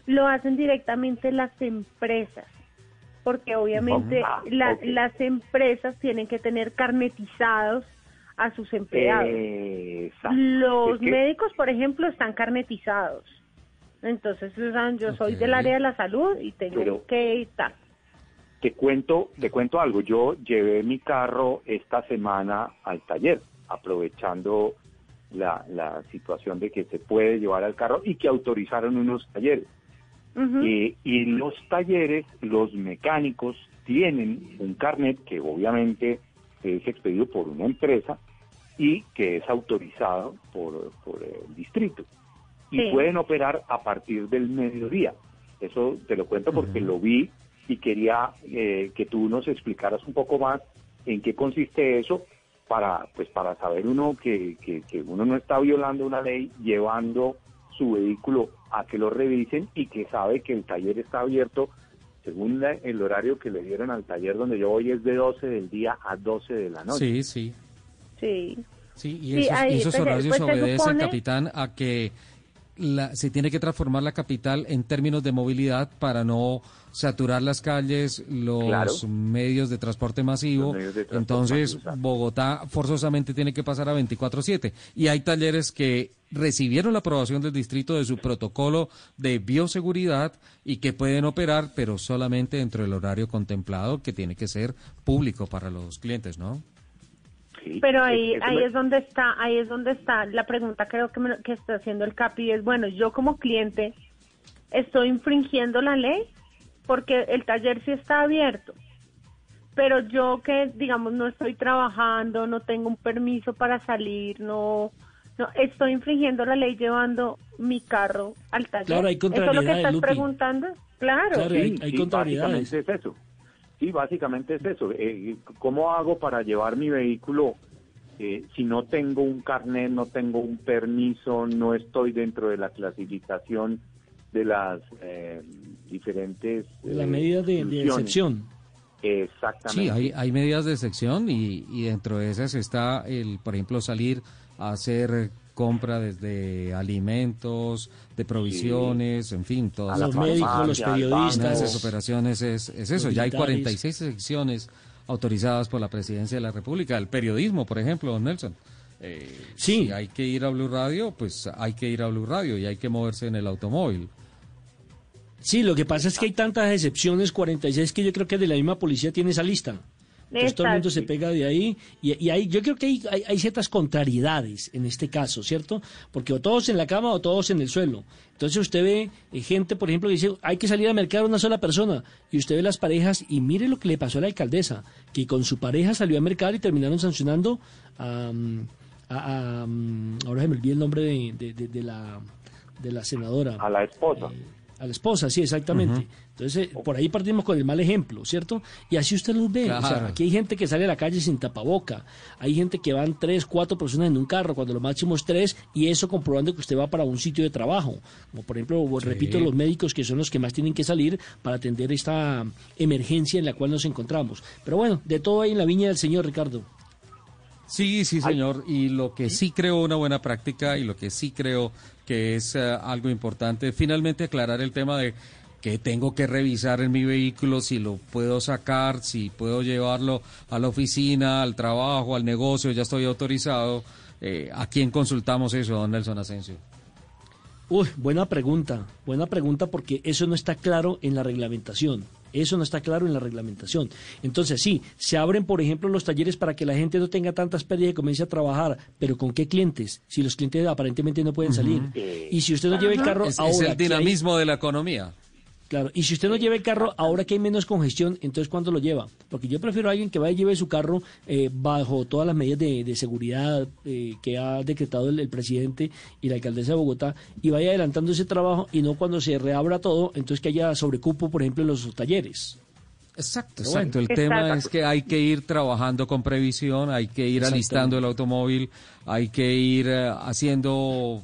[0.08, 2.46] lo hacen directamente las empresas,
[3.24, 7.86] porque obviamente Ah, la- las empresas tienen que tener carnetizados
[8.38, 9.30] a sus empleados.
[9.32, 10.36] Exacto.
[10.38, 13.26] Los Es que- médicos, por ejemplo, están carnetizados.
[14.02, 17.74] Entonces, Susan, yo soy del área de la salud y tengo Pero- que tal.
[18.62, 20.02] Te cuento, te cuento algo.
[20.02, 24.74] Yo llevé mi carro esta semana al taller, aprovechando
[25.32, 29.66] la, la situación de que se puede llevar al carro y que autorizaron unos talleres.
[30.36, 36.20] Eh, y en los talleres, los mecánicos tienen un carnet que obviamente
[36.64, 38.18] es expedido por una empresa
[38.78, 42.04] y que es autorizado por, por el distrito.
[42.72, 42.90] Y Sí.
[42.92, 45.14] pueden operar a partir del mediodía.
[45.60, 47.30] Eso te lo cuento porque lo vi
[47.68, 50.62] y quería eh, que tú nos explicaras un poco más
[51.06, 52.26] en qué consiste eso
[52.70, 57.36] para pues para saber uno que, que, que uno no está violando una ley llevando
[57.78, 61.70] su vehículo a que lo revisen y que sabe que el taller está abierto
[62.24, 65.48] según la- el horario que le dieron al taller donde yo voy es de 12
[65.48, 67.06] del día a 12 de la noche.
[67.08, 67.54] Sí, sí.
[68.20, 68.58] Sí.
[68.94, 72.12] Sí, y Sí, esos, y ahí, esos pues, horarios pues, obedecen, supone- capitán, a que
[72.80, 76.62] la- se tiene que transformar la capital en términos de movilidad para no
[76.92, 78.92] saturar las calles, los Claro.
[79.08, 80.74] medios de transporte masivo.
[80.74, 81.96] De transporte Entonces, masivo.
[81.98, 84.74] Bogotá forzosamente tiene que pasar a 24/7.
[84.96, 90.78] Y hay talleres que recibieron la aprobación del distrito de su protocolo de bioseguridad y
[90.78, 94.74] que pueden operar, pero solamente dentro del horario contemplado, que tiene que ser
[95.04, 96.62] público para los clientes, ¿no?
[97.82, 101.12] Pero ahí, eso ahí me- es donde está, ahí es donde está la pregunta creo
[101.12, 103.94] que, me- que está haciendo el CAPI es, bueno, yo como cliente
[104.72, 106.24] estoy infringiendo la ley
[106.86, 108.74] porque el taller sí está abierto,
[109.76, 114.92] pero yo que, digamos, no estoy trabajando, no tengo un permiso para salir, no,
[115.38, 118.88] no estoy infringiendo la ley llevando mi carro al taller.
[118.88, 120.08] Claro, hay ¿Eso es lo que contrariedades, estás Lupi.
[120.08, 120.68] preguntando?
[121.00, 121.50] Claro.
[121.50, 123.16] Sí, sí, Básicamente es eso.
[123.80, 124.92] Sí, básicamente es eso.
[124.92, 127.56] Eh, ¿Cómo hago para llevar mi vehículo
[128.20, 132.70] eh, si no tengo un carnet, no tengo un permiso, no estoy dentro de la
[132.70, 133.80] clasificación
[134.34, 135.42] de las eh,
[135.90, 136.66] diferentes...
[136.84, 138.44] La medida de, de excepción.
[139.02, 139.70] Exactamente.
[139.70, 143.80] Sí, hay, hay medidas de excepción y, y dentro de esas está el, por ejemplo,
[143.80, 144.22] salir
[144.58, 151.76] a hacer compra desde alimentos, de provisiones, en fin, todas los médicos, los periodistas, esas
[151.76, 153.10] operaciones es, es eso.
[153.10, 154.70] Ya hay 46 secciones
[155.08, 156.98] autorizadas por la Presidencia de la República.
[156.98, 158.56] El periodismo, por ejemplo, don Nelson.
[159.02, 159.88] Eh, sí.
[159.88, 162.66] Si hay que ir a Blue Radio, pues hay que ir a Blue Radio y
[162.66, 164.08] hay que moverse en el automóvil.
[165.42, 168.48] Sí, lo que pasa es que hay tantas excepciones, 46, que yo creo que de
[168.48, 169.76] la misma policía tiene esa lista.
[170.32, 173.04] Entonces todo el mundo se pega de ahí y, y hay, yo creo que hay,
[173.28, 175.82] hay, ciertas contrariedades en este caso, ¿cierto?
[176.12, 178.04] Porque o todos en la cama o todos en el suelo.
[178.34, 181.40] Entonces usted ve eh, gente, por ejemplo, que dice, hay que salir a mercar una
[181.40, 182.04] sola persona.
[182.32, 184.84] Y usted ve las parejas y mire lo que le pasó a la alcaldesa,
[185.14, 187.60] que con su pareja salió a mercar y terminaron sancionando
[187.98, 188.32] a...
[189.10, 189.66] a,
[190.26, 192.22] ahora se me olvidó el nombre de, de, la,
[192.82, 193.58] de la senadora.
[193.60, 194.28] A la esposa.
[194.32, 196.08] Eh, a la esposa, sí, exactamente.
[196.40, 198.62] Entonces, por ahí partimos con el mal ejemplo, ¿cierto?
[198.90, 199.70] Y así usted los ve.
[199.70, 202.06] O sea, aquí hay gente que sale a la calle sin tapaboca.
[202.40, 205.58] Hay gente que van tres, cuatro personas en un carro, cuando lo máximo es tres,
[205.74, 208.00] y eso comprobando que usted va para un sitio de trabajo.
[208.32, 211.58] Como por ejemplo, repito, los médicos que son los que más tienen que salir para
[211.58, 212.46] atender esta
[212.78, 214.42] emergencia en la cual nos encontramos.
[214.64, 216.64] Pero bueno, de todo hay en la viña del Señor, Ricardo.
[217.68, 218.64] Sí, sí, señor.
[218.68, 221.72] Y lo que sí creo una buena práctica y lo que sí creo
[222.04, 225.14] que es eh, algo importante, finalmente aclarar el tema de
[225.62, 230.60] que tengo que revisar en mi vehículo si lo puedo sacar, si puedo llevarlo a
[230.60, 233.84] la oficina, al trabajo, al negocio, ya estoy autorizado.
[234.22, 236.56] Eh, ¿A quién consultamos eso, don Nelson Asensio?
[237.70, 242.04] Uy, buena pregunta, buena pregunta porque eso no está claro en la reglamentación.
[242.34, 243.90] Eso no está claro en la reglamentación.
[244.22, 247.64] Entonces, sí, se abren, por ejemplo, los talleres para que la gente no tenga tantas
[247.64, 250.02] pérdidas y comience a trabajar, pero ¿con qué clientes?
[250.08, 251.82] Si los clientes aparentemente no pueden salir.
[252.32, 253.52] Y si usted no lleva el carro es, ahora...
[253.52, 255.14] Es el dinamismo de la economía.
[255.70, 258.72] Claro, y si usted no lleva el carro, ahora que hay menos congestión, entonces ¿cuándo
[258.72, 259.08] lo lleva?
[259.30, 262.36] Porque yo prefiero a alguien que vaya y lleve su carro eh, bajo todas las
[262.36, 265.92] medidas de, seguridad eh, que ha decretado el, presidente
[266.22, 269.78] y la alcaldesa de Bogotá y vaya adelantando ese trabajo y no cuando se reabra
[269.78, 272.58] todo, entonces que haya sobrecupo, por ejemplo, en los talleres.
[273.16, 274.00] Exacto, exacto.
[274.00, 278.06] El tema es que hay que ir trabajando con previsión, hay que ir alistando el
[278.06, 278.72] automóvil,
[279.06, 281.22] hay que ir eh, haciendo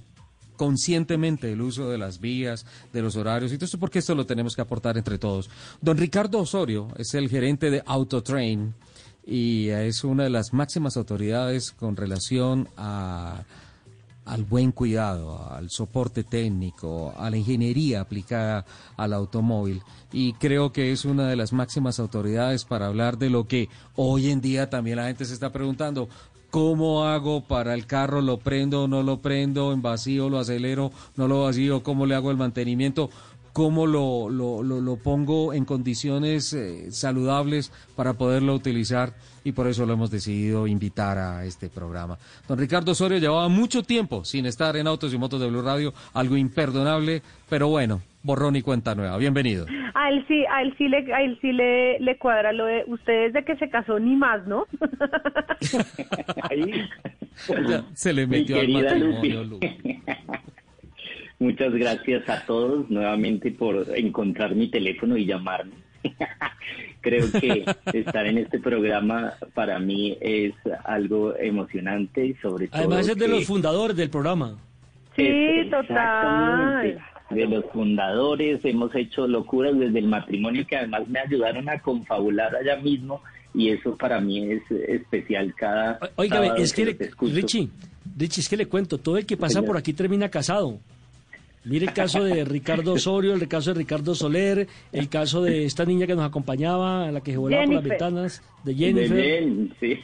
[0.56, 4.26] conscientemente el uso de las vías, de los horarios y todo esto, porque esto lo
[4.26, 5.50] tenemos que aportar entre todos.
[5.82, 8.74] Don Ricardo Osorio es el gerente de Autotrain
[9.26, 13.44] y es una de las máximas autoridades con relación a,
[14.26, 18.66] al buen cuidado, al soporte técnico, a la ingeniería aplicada
[18.98, 19.82] al automóvil.
[20.12, 24.32] Y creo que es una de las máximas autoridades para hablar de lo que hoy
[24.32, 26.10] en día también la gente se está preguntando.
[26.56, 28.22] ¿Cómo hago para el carro?
[28.22, 29.74] ¿Lo prendo o no lo prendo?
[29.74, 30.90] ¿En vacío lo acelero?
[31.18, 31.84] ¿No lo vacío?
[31.84, 33.10] ¿Cómo le hago el mantenimiento?
[33.52, 39.16] ¿Cómo lo, lo, lo, pongo en condiciones eh, saludables para poderlo utilizar?
[39.46, 42.18] Y por eso lo hemos decidido invitar a este programa.
[42.48, 45.94] Don Ricardo Osorio llevaba mucho tiempo sin estar en Autos y Motos de Blue Radio,
[46.16, 49.18] algo imperdonable, pero bueno, borrón y cuenta nueva.
[49.20, 49.68] Bienvenido.
[49.94, 52.86] A él sí, a él sí le, a él sí le, le cuadra lo de
[52.88, 54.66] ustedes de que se casó ni más, ¿no?
[56.50, 56.84] Ahí.
[57.94, 59.78] se le metió al matrimonio, Lupi.
[61.40, 65.76] Muchas gracias a todos nuevamente por encontrar mi teléfono y llamarme.
[67.06, 67.64] Creo que
[67.94, 70.54] estar en este programa para mí es
[70.86, 72.80] algo emocionante y sobre todo.
[72.80, 74.58] Además es de los fundadores del programa.
[75.16, 76.98] Sí, total
[77.30, 82.56] de los fundadores, hemos hecho locuras desde el matrimonio que además me ayudaron a confabular
[82.56, 83.22] allá mismo
[83.54, 86.00] y eso para mí es especial cada...
[86.16, 87.70] Oiga, es que, Richie,
[88.18, 90.80] Richie, es que le cuento, todo el que pasa por aquí termina casado.
[91.66, 95.84] Mire el caso de Ricardo Osorio, el caso de Ricardo Soler, el caso de esta
[95.84, 99.44] niña que nos acompañaba, la que se volaba por las ventanas, de Jennifer.
[99.80, 100.00] sí,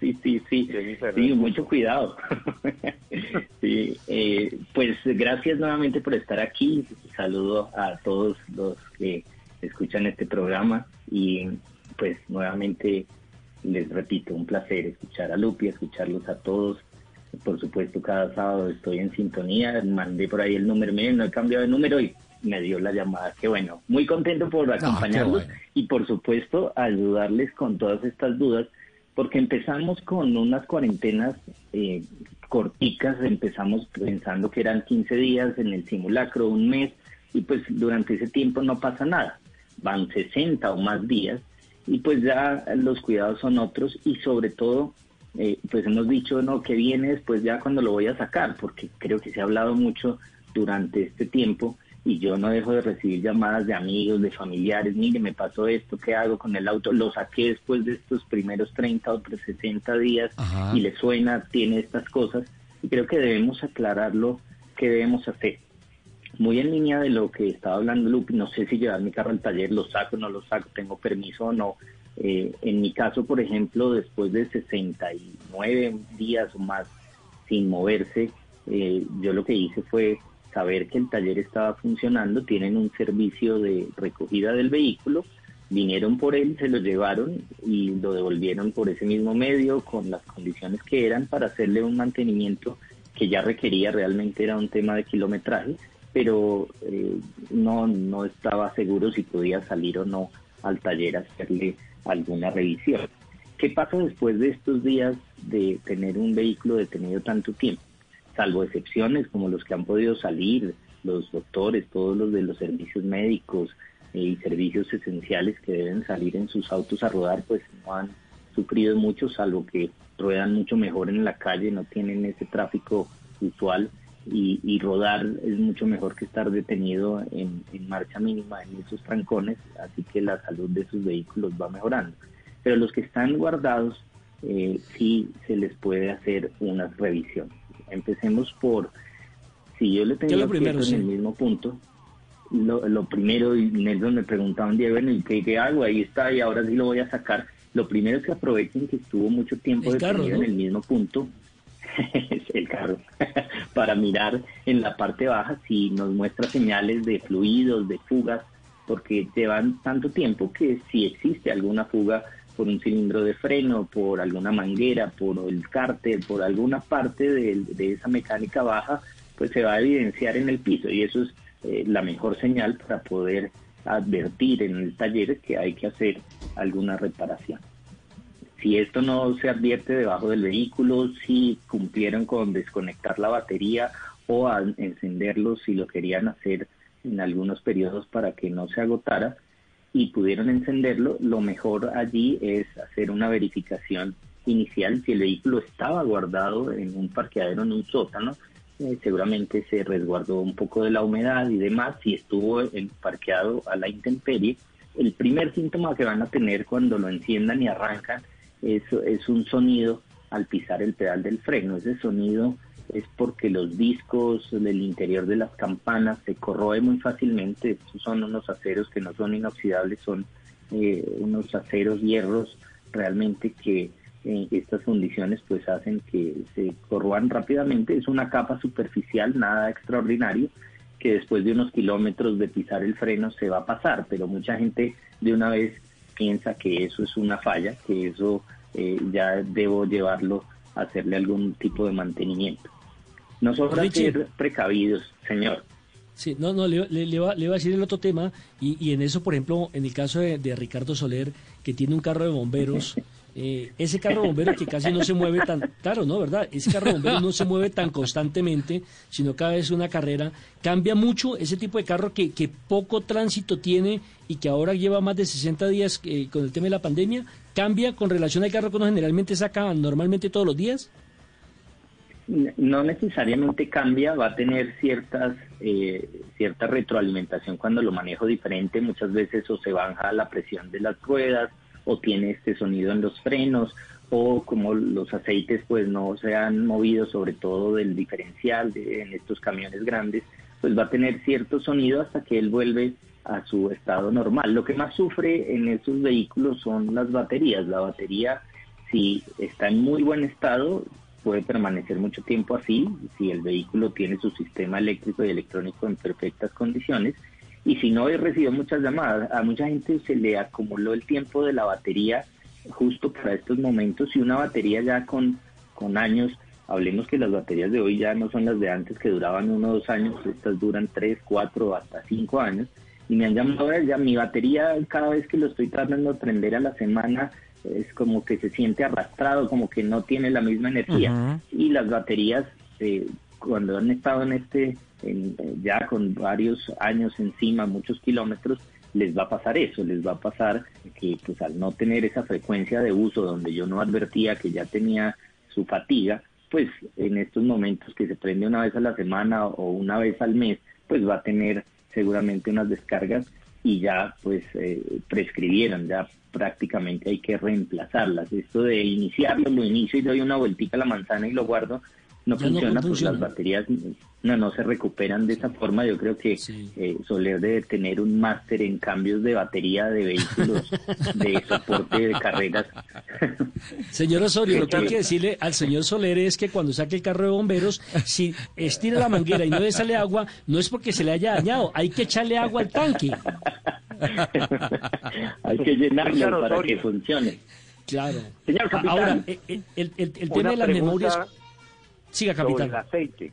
[0.00, 0.68] sí, sí, sí,
[1.14, 2.16] sí, mucho cuidado.
[3.60, 6.84] sí, eh, pues gracias nuevamente por estar aquí.
[7.16, 9.24] Saludo a todos los que
[9.62, 11.48] escuchan este programa y
[11.96, 13.06] pues nuevamente
[13.62, 16.78] les repito, un placer escuchar a Lupi, escucharlos a todos
[17.44, 21.62] por supuesto, cada sábado estoy en sintonía, mandé por ahí el número, no he cambiado
[21.62, 23.34] de número y me dio la llamada.
[23.40, 28.66] Qué bueno, muy contento por acompañarlos y por supuesto ayudarles con todas estas dudas,
[29.14, 31.36] porque empezamos con unas cuarentenas
[31.72, 32.02] eh,
[32.48, 36.92] corticas, empezamos pensando que eran 15 días en el simulacro, un mes,
[37.32, 39.40] y pues durante ese tiempo no pasa nada,
[39.82, 41.40] van 60 o más días,
[41.86, 44.92] y pues ya los cuidados son otros y sobre todo
[45.38, 48.88] eh, pues hemos dicho, no, que viene después ya cuando lo voy a sacar, porque
[48.98, 50.18] creo que se ha hablado mucho
[50.54, 55.18] durante este tiempo y yo no dejo de recibir llamadas de amigos, de familiares, mire,
[55.18, 56.92] me pasó esto, ¿qué hago con el auto?
[56.92, 60.30] Lo saqué después de estos primeros 30 o 60 días
[60.72, 62.44] y le suena, tiene estas cosas
[62.80, 64.40] y creo que debemos aclararlo,
[64.76, 65.58] qué debemos hacer.
[66.38, 69.30] Muy en línea de lo que estaba hablando Lupi, no sé si llevar mi carro
[69.30, 71.76] al taller, lo saco, no lo saco, tengo permiso o no.
[72.18, 76.88] Eh, en mi caso, por ejemplo, después de 69 días o más
[77.48, 78.30] sin moverse,
[78.66, 80.18] eh, yo lo que hice fue
[80.52, 85.24] saber que el taller estaba funcionando, tienen un servicio de recogida del vehículo,
[85.68, 90.22] vinieron por él, se lo llevaron y lo devolvieron por ese mismo medio con las
[90.22, 92.78] condiciones que eran para hacerle un mantenimiento
[93.14, 95.76] que ya requería realmente era un tema de kilometraje,
[96.12, 97.16] pero eh,
[97.50, 100.30] no, no estaba seguro si podía salir o no
[100.62, 101.76] al taller a hacerle
[102.08, 103.08] alguna revisión.
[103.58, 107.82] ¿Qué pasa después de estos días de tener un vehículo detenido tanto tiempo?
[108.36, 113.02] salvo excepciones como los que han podido salir, los doctores, todos los de los servicios
[113.02, 113.70] médicos
[114.12, 118.10] eh, y servicios esenciales que deben salir en sus autos a rodar, pues no han
[118.54, 123.08] sufrido mucho, salvo que ruedan mucho mejor en la calle, no tienen ese tráfico
[123.40, 123.90] usual
[124.28, 130.02] y, rodar es mucho mejor que estar detenido en, marcha mínima en esos trancones, así
[130.02, 132.16] que la salud de sus vehículos va mejorando.
[132.62, 134.02] Pero los que están guardados,
[134.42, 137.48] eh, sí se les puede hacer una revisión.
[137.90, 138.90] Empecemos por,
[139.78, 141.78] si yo le tengo primero, en el mismo punto,
[142.50, 145.84] lo, primero, y Nelson me preguntaba un día, bueno, ¿y qué, hago?
[145.84, 147.46] Ahí está, y ahora sí lo voy a sacar.
[147.74, 151.28] Lo primero es que aprovechen que estuvo mucho tiempo detenido en el mismo punto,
[152.54, 152.98] el carro,
[153.74, 158.42] para mirar en la parte baja si nos muestra señales de fluidos, de fugas,
[158.86, 162.24] porque llevan tanto tiempo que si existe alguna fuga
[162.56, 167.92] por un cilindro de freno, por alguna manguera, por el cárter, por alguna parte de,
[167.92, 169.00] esa mecánica baja,
[169.36, 172.76] pues se va a evidenciar en el piso y eso es eh, la mejor señal
[172.76, 173.50] para poder
[173.84, 176.20] advertir en el taller que hay que hacer
[176.56, 177.60] alguna reparación.
[178.60, 183.90] Si esto no se advierte debajo del vehículo, si cumplieron con desconectar la batería
[184.26, 186.66] o encenderlo si lo querían hacer
[187.04, 189.36] en algunos periodos para que no se agotara,
[189.92, 194.14] y pudieron encenderlo, lo mejor allí es hacer una verificación
[194.44, 195.02] inicial.
[195.04, 198.36] Si el vehículo estaba guardado en un parqueadero, en un sótano,
[198.78, 202.62] eh, seguramente se resguardó un poco de la humedad y demás, si estuvo
[203.00, 204.58] parqueado a la intemperie,
[204.98, 208.22] el primer síntoma que van a tener cuando lo enciendan y arrancan
[208.66, 212.56] es, es un sonido al pisar el pedal del freno, ese sonido
[212.92, 217.78] es porque los discos del interior de las campanas se corroe muy fácilmente.
[217.96, 220.24] son unos aceros que no son inoxidables, son
[220.70, 222.56] eh, unos aceros hierros
[222.92, 223.90] realmente que
[224.24, 227.96] eh, estas condiciones pues hacen que se corroan rápidamente.
[227.96, 230.48] Es una capa superficial, nada extraordinario,
[230.98, 234.56] que después de unos kilómetros de pisar el freno se va a pasar, pero mucha
[234.56, 235.74] gente de una vez
[236.16, 238.42] piensa que eso es una falla, que eso
[238.76, 240.44] eh, ya debo llevarlo
[240.74, 242.70] a hacerle algún tipo de mantenimiento.
[243.40, 245.64] No sobra ser precavidos, señor.
[246.14, 249.22] Sí, no, no, le, le, va, a decir el otro tema, y, y en eso,
[249.22, 251.32] por ejemplo, en el caso de, Ricardo Soler,
[251.62, 252.96] que tiene un carro de bomberos,
[253.38, 256.18] eh, ese carro de bomberos que casi no se mueve tan, claro, ¿no?
[256.18, 256.48] ¿Verdad?
[256.50, 260.32] Ese carro de bomberos no se mueve tan constantemente, sino cada vez una carrera.
[260.62, 265.02] Cambia mucho ese tipo de carro que, que poco tránsito tiene y que ahora lleva
[265.02, 267.26] más de 60 días eh, con el tema de la pandemia.
[267.54, 270.90] ¿Cambia con relación al carro que uno generalmente saca normalmente todos los días?
[272.56, 279.12] no necesariamente cambia, va a tener ciertas eh, cierta retroalimentación cuando lo manejo diferente, muchas
[279.12, 281.52] veces o se baja la presión de las ruedas
[281.86, 283.74] o tiene este sonido en los frenos
[284.10, 289.40] o como los aceites pues no se han movido sobre todo del diferencial en estos
[289.40, 290.22] camiones grandes,
[290.60, 292.92] pues va a tener cierto sonido hasta que él vuelve
[293.24, 294.54] a su estado normal.
[294.54, 297.66] Lo que más sufre en estos vehículos son las baterías.
[297.66, 298.42] La batería
[298.90, 300.84] si está en muy buen estado
[301.24, 302.88] puede permanecer mucho tiempo así
[303.18, 307.16] si el vehículo tiene su sistema eléctrico y electrónico en perfectas condiciones.
[307.66, 309.30] Y si no, he recibido muchas llamadas.
[309.32, 312.24] A mucha gente se le acumuló el tiempo de la batería
[312.70, 315.38] justo para estos momentos y una batería ya con,
[315.74, 316.32] con años.
[316.68, 319.70] Hablemos que las baterías de hoy ya no son las de antes que duraban uno
[319.70, 322.68] o dos años, estas duran tres, cuatro, hasta cinco años.
[323.08, 326.54] Y me han llamado, ya mi batería cada vez que lo estoy tratando de prender
[326.54, 327.32] a la semana
[327.64, 331.40] es como que se siente arrastrado, como que no tiene la misma energía.
[331.50, 332.44] Y las baterías,
[332.78, 333.08] eh,
[333.40, 334.76] cuando han estado en este,
[335.62, 338.58] ya con varios años encima, muchos kilómetros,
[338.94, 340.64] les va a pasar eso, les va a pasar
[340.98, 344.64] que pues al no tener esa frecuencia de uso donde yo no advertía que ya
[344.64, 345.16] tenía
[345.48, 349.70] su fatiga, pues en estos momentos que se prende una vez a la semana o
[349.70, 353.26] una vez al mes, pues va a tener seguramente unas descargas
[353.62, 358.32] y ya pues eh, prescribieron, ya prácticamente hay que reemplazarlas.
[358.32, 361.82] Esto de iniciarlo, lo inicio y doy una vueltita a la manzana y lo guardo,
[362.26, 363.64] no funciona, pues las baterías
[364.24, 365.86] no, no se recuperan de esa forma.
[365.86, 366.36] Yo creo que
[366.76, 370.68] eh, Soler debe tener un máster en cambios de batería de vehículos
[371.14, 372.66] de soporte de carreras.
[373.92, 377.02] Señor Osorio, lo que hay que decirle al señor Soler es que cuando saque el
[377.02, 380.92] carro de bomberos, si estira la manguera y no le sale agua, no es porque
[380.92, 383.12] se le haya dañado, hay que echarle agua al tanque.
[385.44, 387.38] hay que llenarlo para que funcione.
[387.86, 388.18] Claro.
[388.44, 391.18] Señor capitán, Ahora, eh, eh, el, el, el tema de las memorias...
[392.16, 392.70] Siga, capitán.
[392.70, 393.32] el aceite.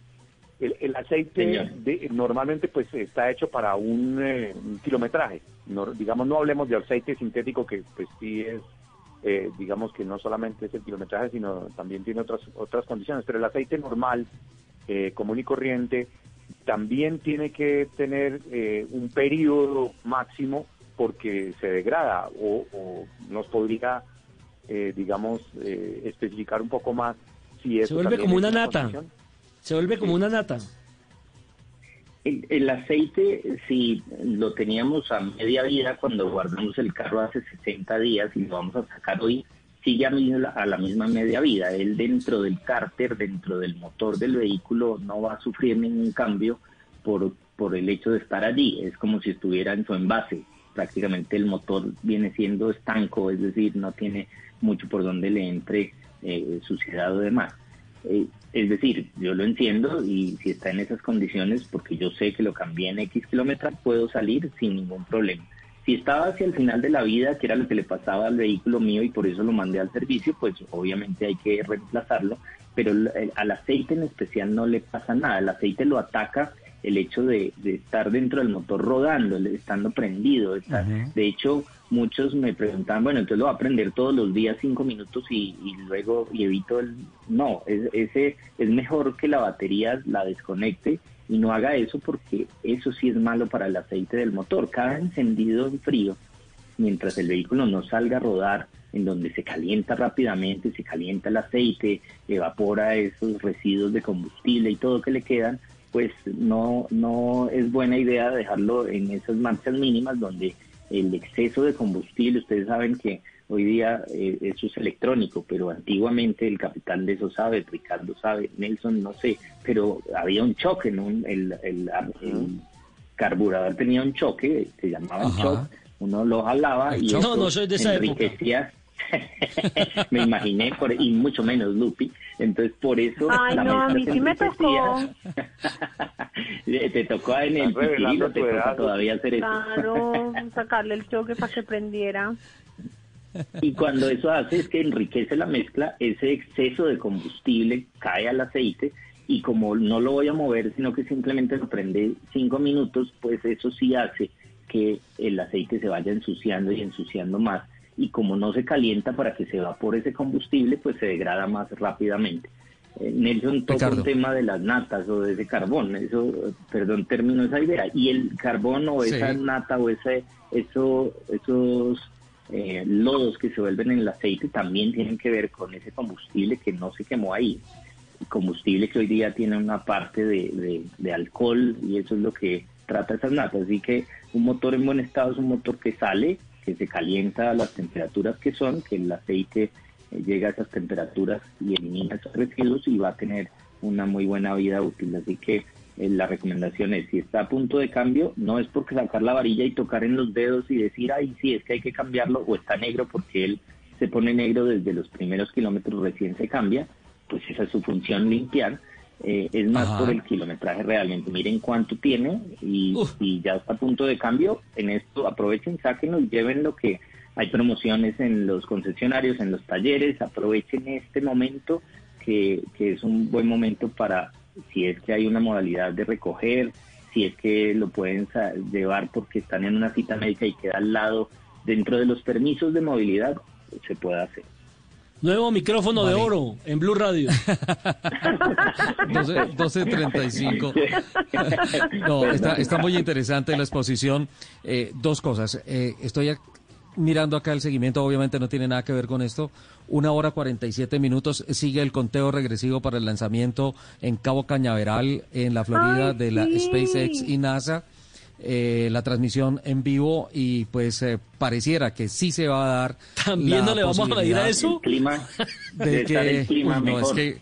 [0.59, 1.71] El, aceite
[2.11, 4.53] normalmente pues está hecho para un, eh,
[4.83, 5.41] kilometraje.
[5.95, 8.61] digamos, no hablemos de aceite sintético que pues sí es,
[9.23, 13.23] eh, digamos que no solamente es el kilometraje, sino también tiene otras, otras condiciones.
[13.25, 14.27] Pero el aceite normal,
[14.89, 16.09] eh, común y corriente,
[16.65, 18.41] también tiene que tener
[18.91, 20.65] un periodo máximo
[20.97, 24.03] porque se degrada o, o nos podría,
[24.67, 27.15] digamos, especificar un poco más
[27.63, 28.89] se vuelve como una nata.
[29.61, 30.57] Se vuelve como una nata.
[32.25, 38.31] El, aceite, si lo teníamos a media vida cuando guardamos el carro hace 60 días
[38.35, 39.45] y lo vamos a sacar hoy,
[39.83, 41.71] sigue a, a la misma media vida.
[41.73, 46.59] Él dentro del cárter, dentro del motor del vehículo, no va a sufrir ningún cambio
[47.03, 48.79] por, por el hecho de estar allí.
[48.83, 50.43] Es como si estuviera en su envase.
[50.73, 54.29] Prácticamente el motor viene siendo estanco, es decir, no tiene
[54.61, 55.93] mucho por donde le entre
[56.23, 57.53] eh, suciedad o demás.
[58.05, 62.33] Eh, es decir, yo lo entiendo y si está en esas condiciones, porque yo sé
[62.33, 65.43] que lo cambié en X kilómetros, puedo salir sin ningún problema.
[65.85, 68.37] Si estaba hacia el final de la vida, que era lo que le pasaba al
[68.37, 72.37] vehículo mío y por eso lo mandé al servicio, pues obviamente hay que reemplazarlo,
[72.73, 72.93] pero
[73.35, 75.39] al aceite en especial no le pasa nada.
[75.39, 76.53] El aceite lo ataca
[76.83, 80.55] el hecho de, estar dentro del motor rodando, estando prendido.
[81.15, 84.83] De hecho, muchos me preguntaban, bueno, entonces lo va a prender todos los días cinco
[84.83, 85.55] minutos y,
[85.87, 86.95] luego y evito el...
[87.29, 90.99] No, es, ese, es mejor que la batería la desconecte
[91.29, 94.69] y no haga eso porque eso sí es malo para el aceite del motor.
[94.69, 96.17] Cada encendido en frío,
[96.77, 101.37] mientras el vehículo no salga a rodar, en donde se calienta rápidamente, se calienta el
[101.37, 105.59] aceite, evapora esos residuos de combustible y todo que le quedan,
[105.93, 110.55] pues no, no es buena idea dejarlo en esas marchas mínimas donde
[110.89, 116.47] el exceso de combustible, ustedes saben que hoy día eh, eso es electrónico, pero antiguamente
[116.47, 121.09] el capitán de eso sabe, Ricardo sabe, Nelson no sé, pero había un choque, ¿no?
[121.09, 121.91] el, el,
[123.15, 127.75] carburador tenía un choque, se llamaba choque, uno lo jalaba y no, no soy de
[127.75, 128.73] esa enriquecía.
[130.11, 132.11] me imaginé, por, y mucho menos Lupi.
[132.39, 133.27] Entonces, por eso.
[133.29, 134.99] Ay, no, a mí sí me tocó.
[136.65, 137.77] te tocó en el
[138.21, 139.45] o te toca todavía hacer eso.
[139.45, 142.33] Claro, sacarle el choque para que prendiera.
[143.61, 148.41] Y cuando eso hace es que enriquece la mezcla, ese exceso de combustible cae al
[148.41, 148.91] aceite
[149.27, 153.43] y como no lo voy a mover, sino que simplemente lo prende cinco minutos, pues
[153.45, 154.29] eso sí hace
[154.67, 157.63] que el aceite se vaya ensuciando y ensuciando más
[157.97, 161.69] y como no se calienta para que se evapore ese combustible, pues se degrada más
[161.71, 162.49] rápidamente.
[162.99, 166.31] Eh, Nelson toca el tema de las natas o de ese carbón, eso,
[166.71, 167.85] perdón, termino esa idea.
[167.93, 171.99] Y el carbón o esa nata o ese, eso, esos
[172.51, 176.57] eh, lodos que se vuelven en el aceite también tienen que ver con ese combustible
[176.57, 177.59] que no se quemó ahí.
[178.29, 182.65] combustible que hoy día tiene una parte de, de alcohol y eso es lo que
[182.85, 183.63] trata esas natas.
[183.63, 187.51] Así que un motor en buen estado es un motor que sale que se calienta
[187.51, 189.69] a las temperaturas que son, que el aceite
[190.11, 193.49] eh, llega a esas temperaturas y elimina esos residuos y va a tener
[193.81, 195.15] una muy buena vida útil.
[195.15, 195.65] Así que
[195.97, 199.33] eh, la recomendación es, si está a punto de cambio, no es porque sacar la
[199.33, 202.43] varilla y tocar en los dedos y decir, ay, sí, es que hay que cambiarlo,
[202.47, 203.59] o está negro porque él
[203.99, 206.87] se pone negro desde los primeros kilómetros recién se cambia,
[207.29, 208.79] pues esa es su función limpiar
[209.21, 211.31] eh, es más por el kilometraje realmente.
[211.31, 212.95] Miren cuánto tiene y,
[213.43, 214.61] ya está a punto de cambio.
[214.75, 216.99] En esto aprovechen, sáquenlo y lleven lo que
[217.35, 220.21] hay promociones en los concesionarios, en los talleres.
[220.21, 221.81] Aprovechen este momento
[222.19, 224.31] que, que es un buen momento para,
[224.73, 226.71] si es que hay una modalidad de recoger,
[227.13, 228.27] si es que lo pueden
[228.71, 231.29] llevar porque están en una cita médica y queda al lado
[231.65, 233.37] dentro de los permisos de movilidad,
[233.87, 234.43] se puede hacer.
[235.23, 237.29] Nuevo micrófono de oro en Blue Radio.
[239.07, 240.73] 12.35.
[242.05, 244.27] no, está, está, muy interesante la exposición.
[244.65, 245.61] Eh, dos cosas.
[245.65, 246.35] Eh, estoy
[246.97, 249.49] mirando acá el seguimiento, obviamente no tiene nada que ver con esto.
[249.87, 255.53] Una hora 47 minutos sigue el conteo regresivo para el lanzamiento en Cabo Cañaveral, en
[255.53, 257.85] la Florida, de la SpaceX y NASA.
[258.45, 262.97] Eh, la transmisión en vivo y pues eh, pareciera que sí se va a dar.
[263.23, 264.81] ¿También no le vamos a medir a eso?
[264.81, 265.25] clima,
[265.73, 267.41] de que, no, es que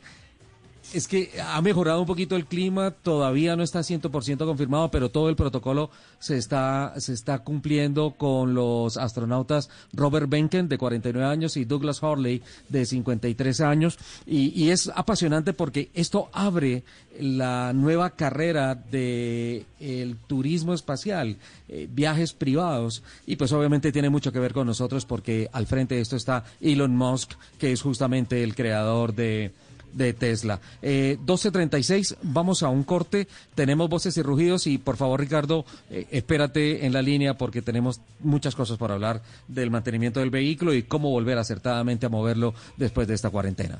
[0.93, 5.29] es que ha mejorado un poquito el clima, todavía no está 100% confirmado, pero todo
[5.29, 5.89] el protocolo
[6.19, 12.01] se está, se está cumpliendo con los astronautas Robert Benken, de 49 años, y Douglas
[12.03, 13.97] Hurley, de 53 años.
[14.25, 16.83] Y, es apasionante porque esto abre
[17.19, 21.37] la nueva carrera de el turismo espacial,
[21.67, 25.95] eh, viajes privados, y pues obviamente tiene mucho que ver con nosotros porque al frente
[25.95, 29.51] de esto está Elon Musk, que es justamente el creador de
[29.93, 30.59] de Tesla.
[30.81, 36.07] Eh, 12.36, vamos a un corte, tenemos voces y rugidos y por favor Ricardo, eh,
[36.11, 40.83] espérate en la línea porque tenemos muchas cosas por hablar del mantenimiento del vehículo y
[40.83, 43.79] cómo volver acertadamente a moverlo después de esta cuarentena.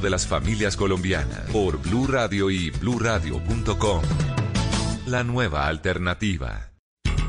[0.00, 4.02] de las familias colombianas por Blue Radio y bluradio.com.
[5.06, 6.71] La nueva alternativa.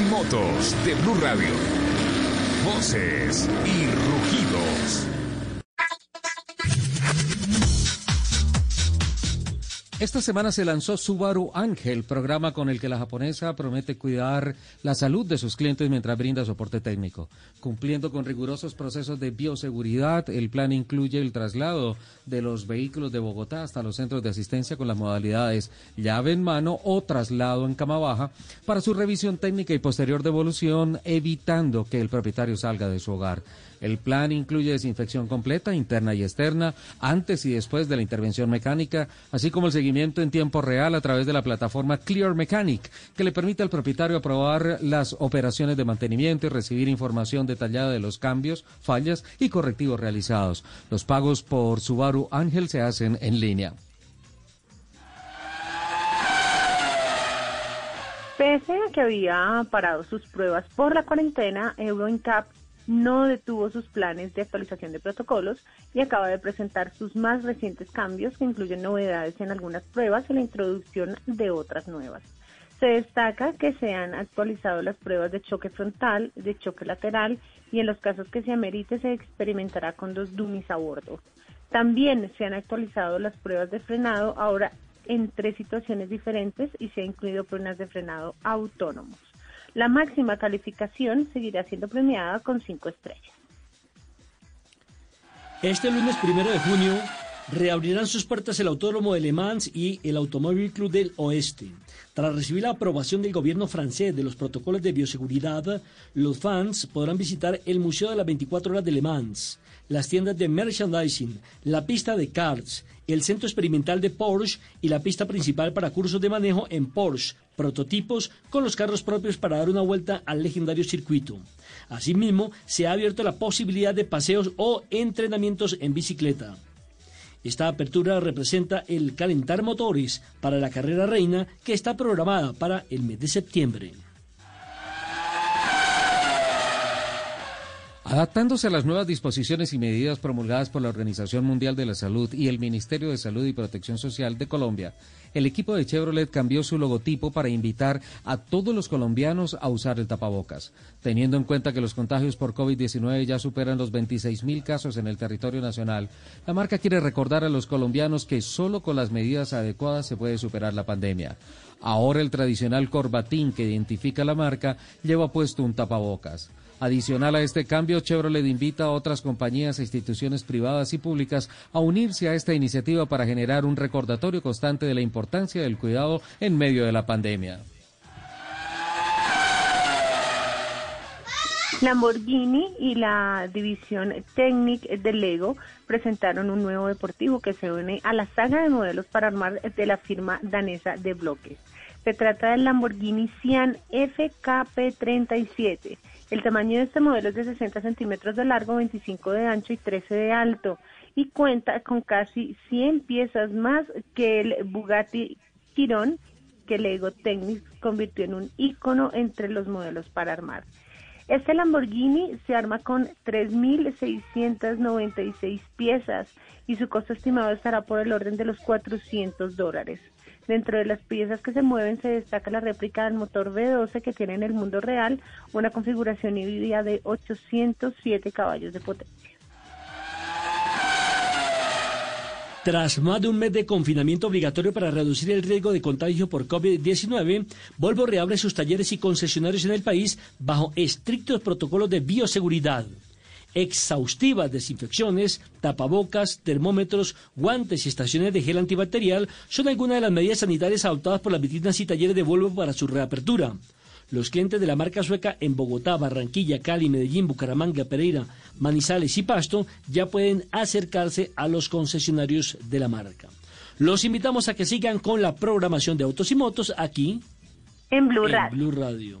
[0.00, 1.50] Y motos de Blue Radio.
[2.64, 5.19] Voces y rugidos.
[10.00, 14.94] Esta semana se lanzó Subaru Ángel, programa con el que la japonesa promete cuidar la
[14.94, 17.28] salud de sus clientes mientras brinda soporte técnico.
[17.60, 23.18] Cumpliendo con rigurosos procesos de bioseguridad, el plan incluye el traslado de los vehículos de
[23.18, 27.74] Bogotá hasta los centros de asistencia con las modalidades llave en mano o traslado en
[27.74, 28.30] cama baja
[28.64, 33.42] para su revisión técnica y posterior devolución, evitando que el propietario salga de su hogar.
[33.80, 39.08] El plan incluye desinfección completa, interna y externa, antes y después de la intervención mecánica,
[39.32, 43.24] así como el seguimiento en tiempo real a través de la plataforma Clear Mechanic, que
[43.24, 48.18] le permite al propietario aprobar las operaciones de mantenimiento y recibir información detallada de los
[48.18, 50.64] cambios, fallas y correctivos realizados.
[50.90, 53.72] Los pagos por Subaru Ángel se hacen en línea.
[58.36, 62.46] Pese a que había parado sus pruebas por la cuarentena, NCAP
[62.86, 67.90] no detuvo sus planes de actualización de protocolos y acaba de presentar sus más recientes
[67.90, 72.22] cambios que incluyen novedades en algunas pruebas y la introducción de otras nuevas.
[72.80, 77.38] Se destaca que se han actualizado las pruebas de choque frontal, de choque lateral
[77.70, 81.20] y en los casos que se amerite se experimentará con dos dummies a bordo.
[81.70, 84.72] También se han actualizado las pruebas de frenado ahora
[85.04, 89.29] en tres situaciones diferentes y se ha incluido pruebas de frenado autónomos.
[89.74, 93.32] La máxima calificación seguirá siendo premiada con cinco estrellas.
[95.62, 96.94] Este lunes primero de junio
[97.52, 101.70] reabrirán sus puertas el Autódromo de Le Mans y el Automóvil Club del Oeste.
[102.14, 105.82] Tras recibir la aprobación del gobierno francés de los protocolos de bioseguridad,
[106.14, 109.58] los fans podrán visitar el Museo de las 24 Horas de Le Mans,
[109.90, 115.00] las tiendas de merchandising, la pista de karts, el centro experimental de Porsche y la
[115.00, 119.68] pista principal para cursos de manejo en Porsche, prototipos con los carros propios para dar
[119.68, 121.38] una vuelta al legendario circuito.
[121.88, 126.56] Asimismo, se ha abierto la posibilidad de paseos o entrenamientos en bicicleta.
[127.42, 133.02] Esta apertura representa el calentar motores para la carrera reina que está programada para el
[133.02, 133.92] mes de septiembre.
[138.10, 142.34] Adaptándose a las nuevas disposiciones y medidas promulgadas por la Organización Mundial de la Salud
[142.34, 144.94] y el Ministerio de Salud y Protección Social de Colombia,
[145.32, 150.00] el equipo de Chevrolet cambió su logotipo para invitar a todos los colombianos a usar
[150.00, 150.72] el tapabocas.
[151.04, 155.06] Teniendo en cuenta que los contagios por COVID-19 ya superan los 26 mil casos en
[155.06, 156.08] el territorio nacional,
[156.48, 160.36] la marca quiere recordar a los colombianos que solo con las medidas adecuadas se puede
[160.36, 161.36] superar la pandemia.
[161.80, 166.50] Ahora el tradicional corbatín que identifica la marca lleva puesto un tapabocas.
[166.80, 171.78] Adicional a este cambio, Chevrolet invita a otras compañías e instituciones privadas y públicas a
[171.78, 176.56] unirse a esta iniciativa para generar un recordatorio constante de la importancia del cuidado en
[176.56, 177.60] medio de la pandemia.
[181.82, 188.14] Lamborghini y la división Technic de Lego presentaron un nuevo deportivo que se une a
[188.14, 191.58] la saga de modelos para armar de la firma danesa de bloques.
[192.04, 195.98] Se trata del Lamborghini Sian FKP37
[196.30, 199.76] el tamaño de este modelo es de 60 centímetros de largo, 25 de ancho y
[199.76, 200.78] 13 de alto
[201.14, 205.38] y cuenta con casi 100 piezas más que el Bugatti
[205.74, 206.18] Chiron
[206.66, 210.62] que Lego Technics convirtió en un icono entre los modelos para armar.
[211.26, 216.32] Este Lamborghini se arma con 3.696 piezas
[216.66, 220.00] y su costo estimado estará por el orden de los 400 dólares.
[220.46, 224.12] Dentro de las piezas que se mueven se destaca la réplica del motor V12 que
[224.12, 225.20] tiene en el mundo real
[225.52, 229.30] una configuración híbrida de 807 caballos de potencia.
[232.62, 236.46] Tras más de un mes de confinamiento obligatorio para reducir el riesgo de contagio por
[236.46, 237.46] COVID-19,
[237.78, 242.84] Volvo reabre sus talleres y concesionarios en el país bajo estrictos protocolos de bioseguridad
[243.54, 250.38] exhaustivas desinfecciones, tapabocas, termómetros, guantes y estaciones de gel antibacterial son algunas de las medidas
[250.38, 253.54] sanitarias adoptadas por las vitrinas y talleres de Volvo para su reapertura.
[254.10, 258.26] Los clientes de la marca sueca en Bogotá, Barranquilla, Cali, Medellín, Bucaramanga, Pereira,
[258.58, 263.28] Manizales y Pasto ya pueden acercarse a los concesionarios de la marca.
[263.78, 267.20] Los invitamos a que sigan con la programación de autos y motos aquí
[267.90, 269.20] en Blue Radio.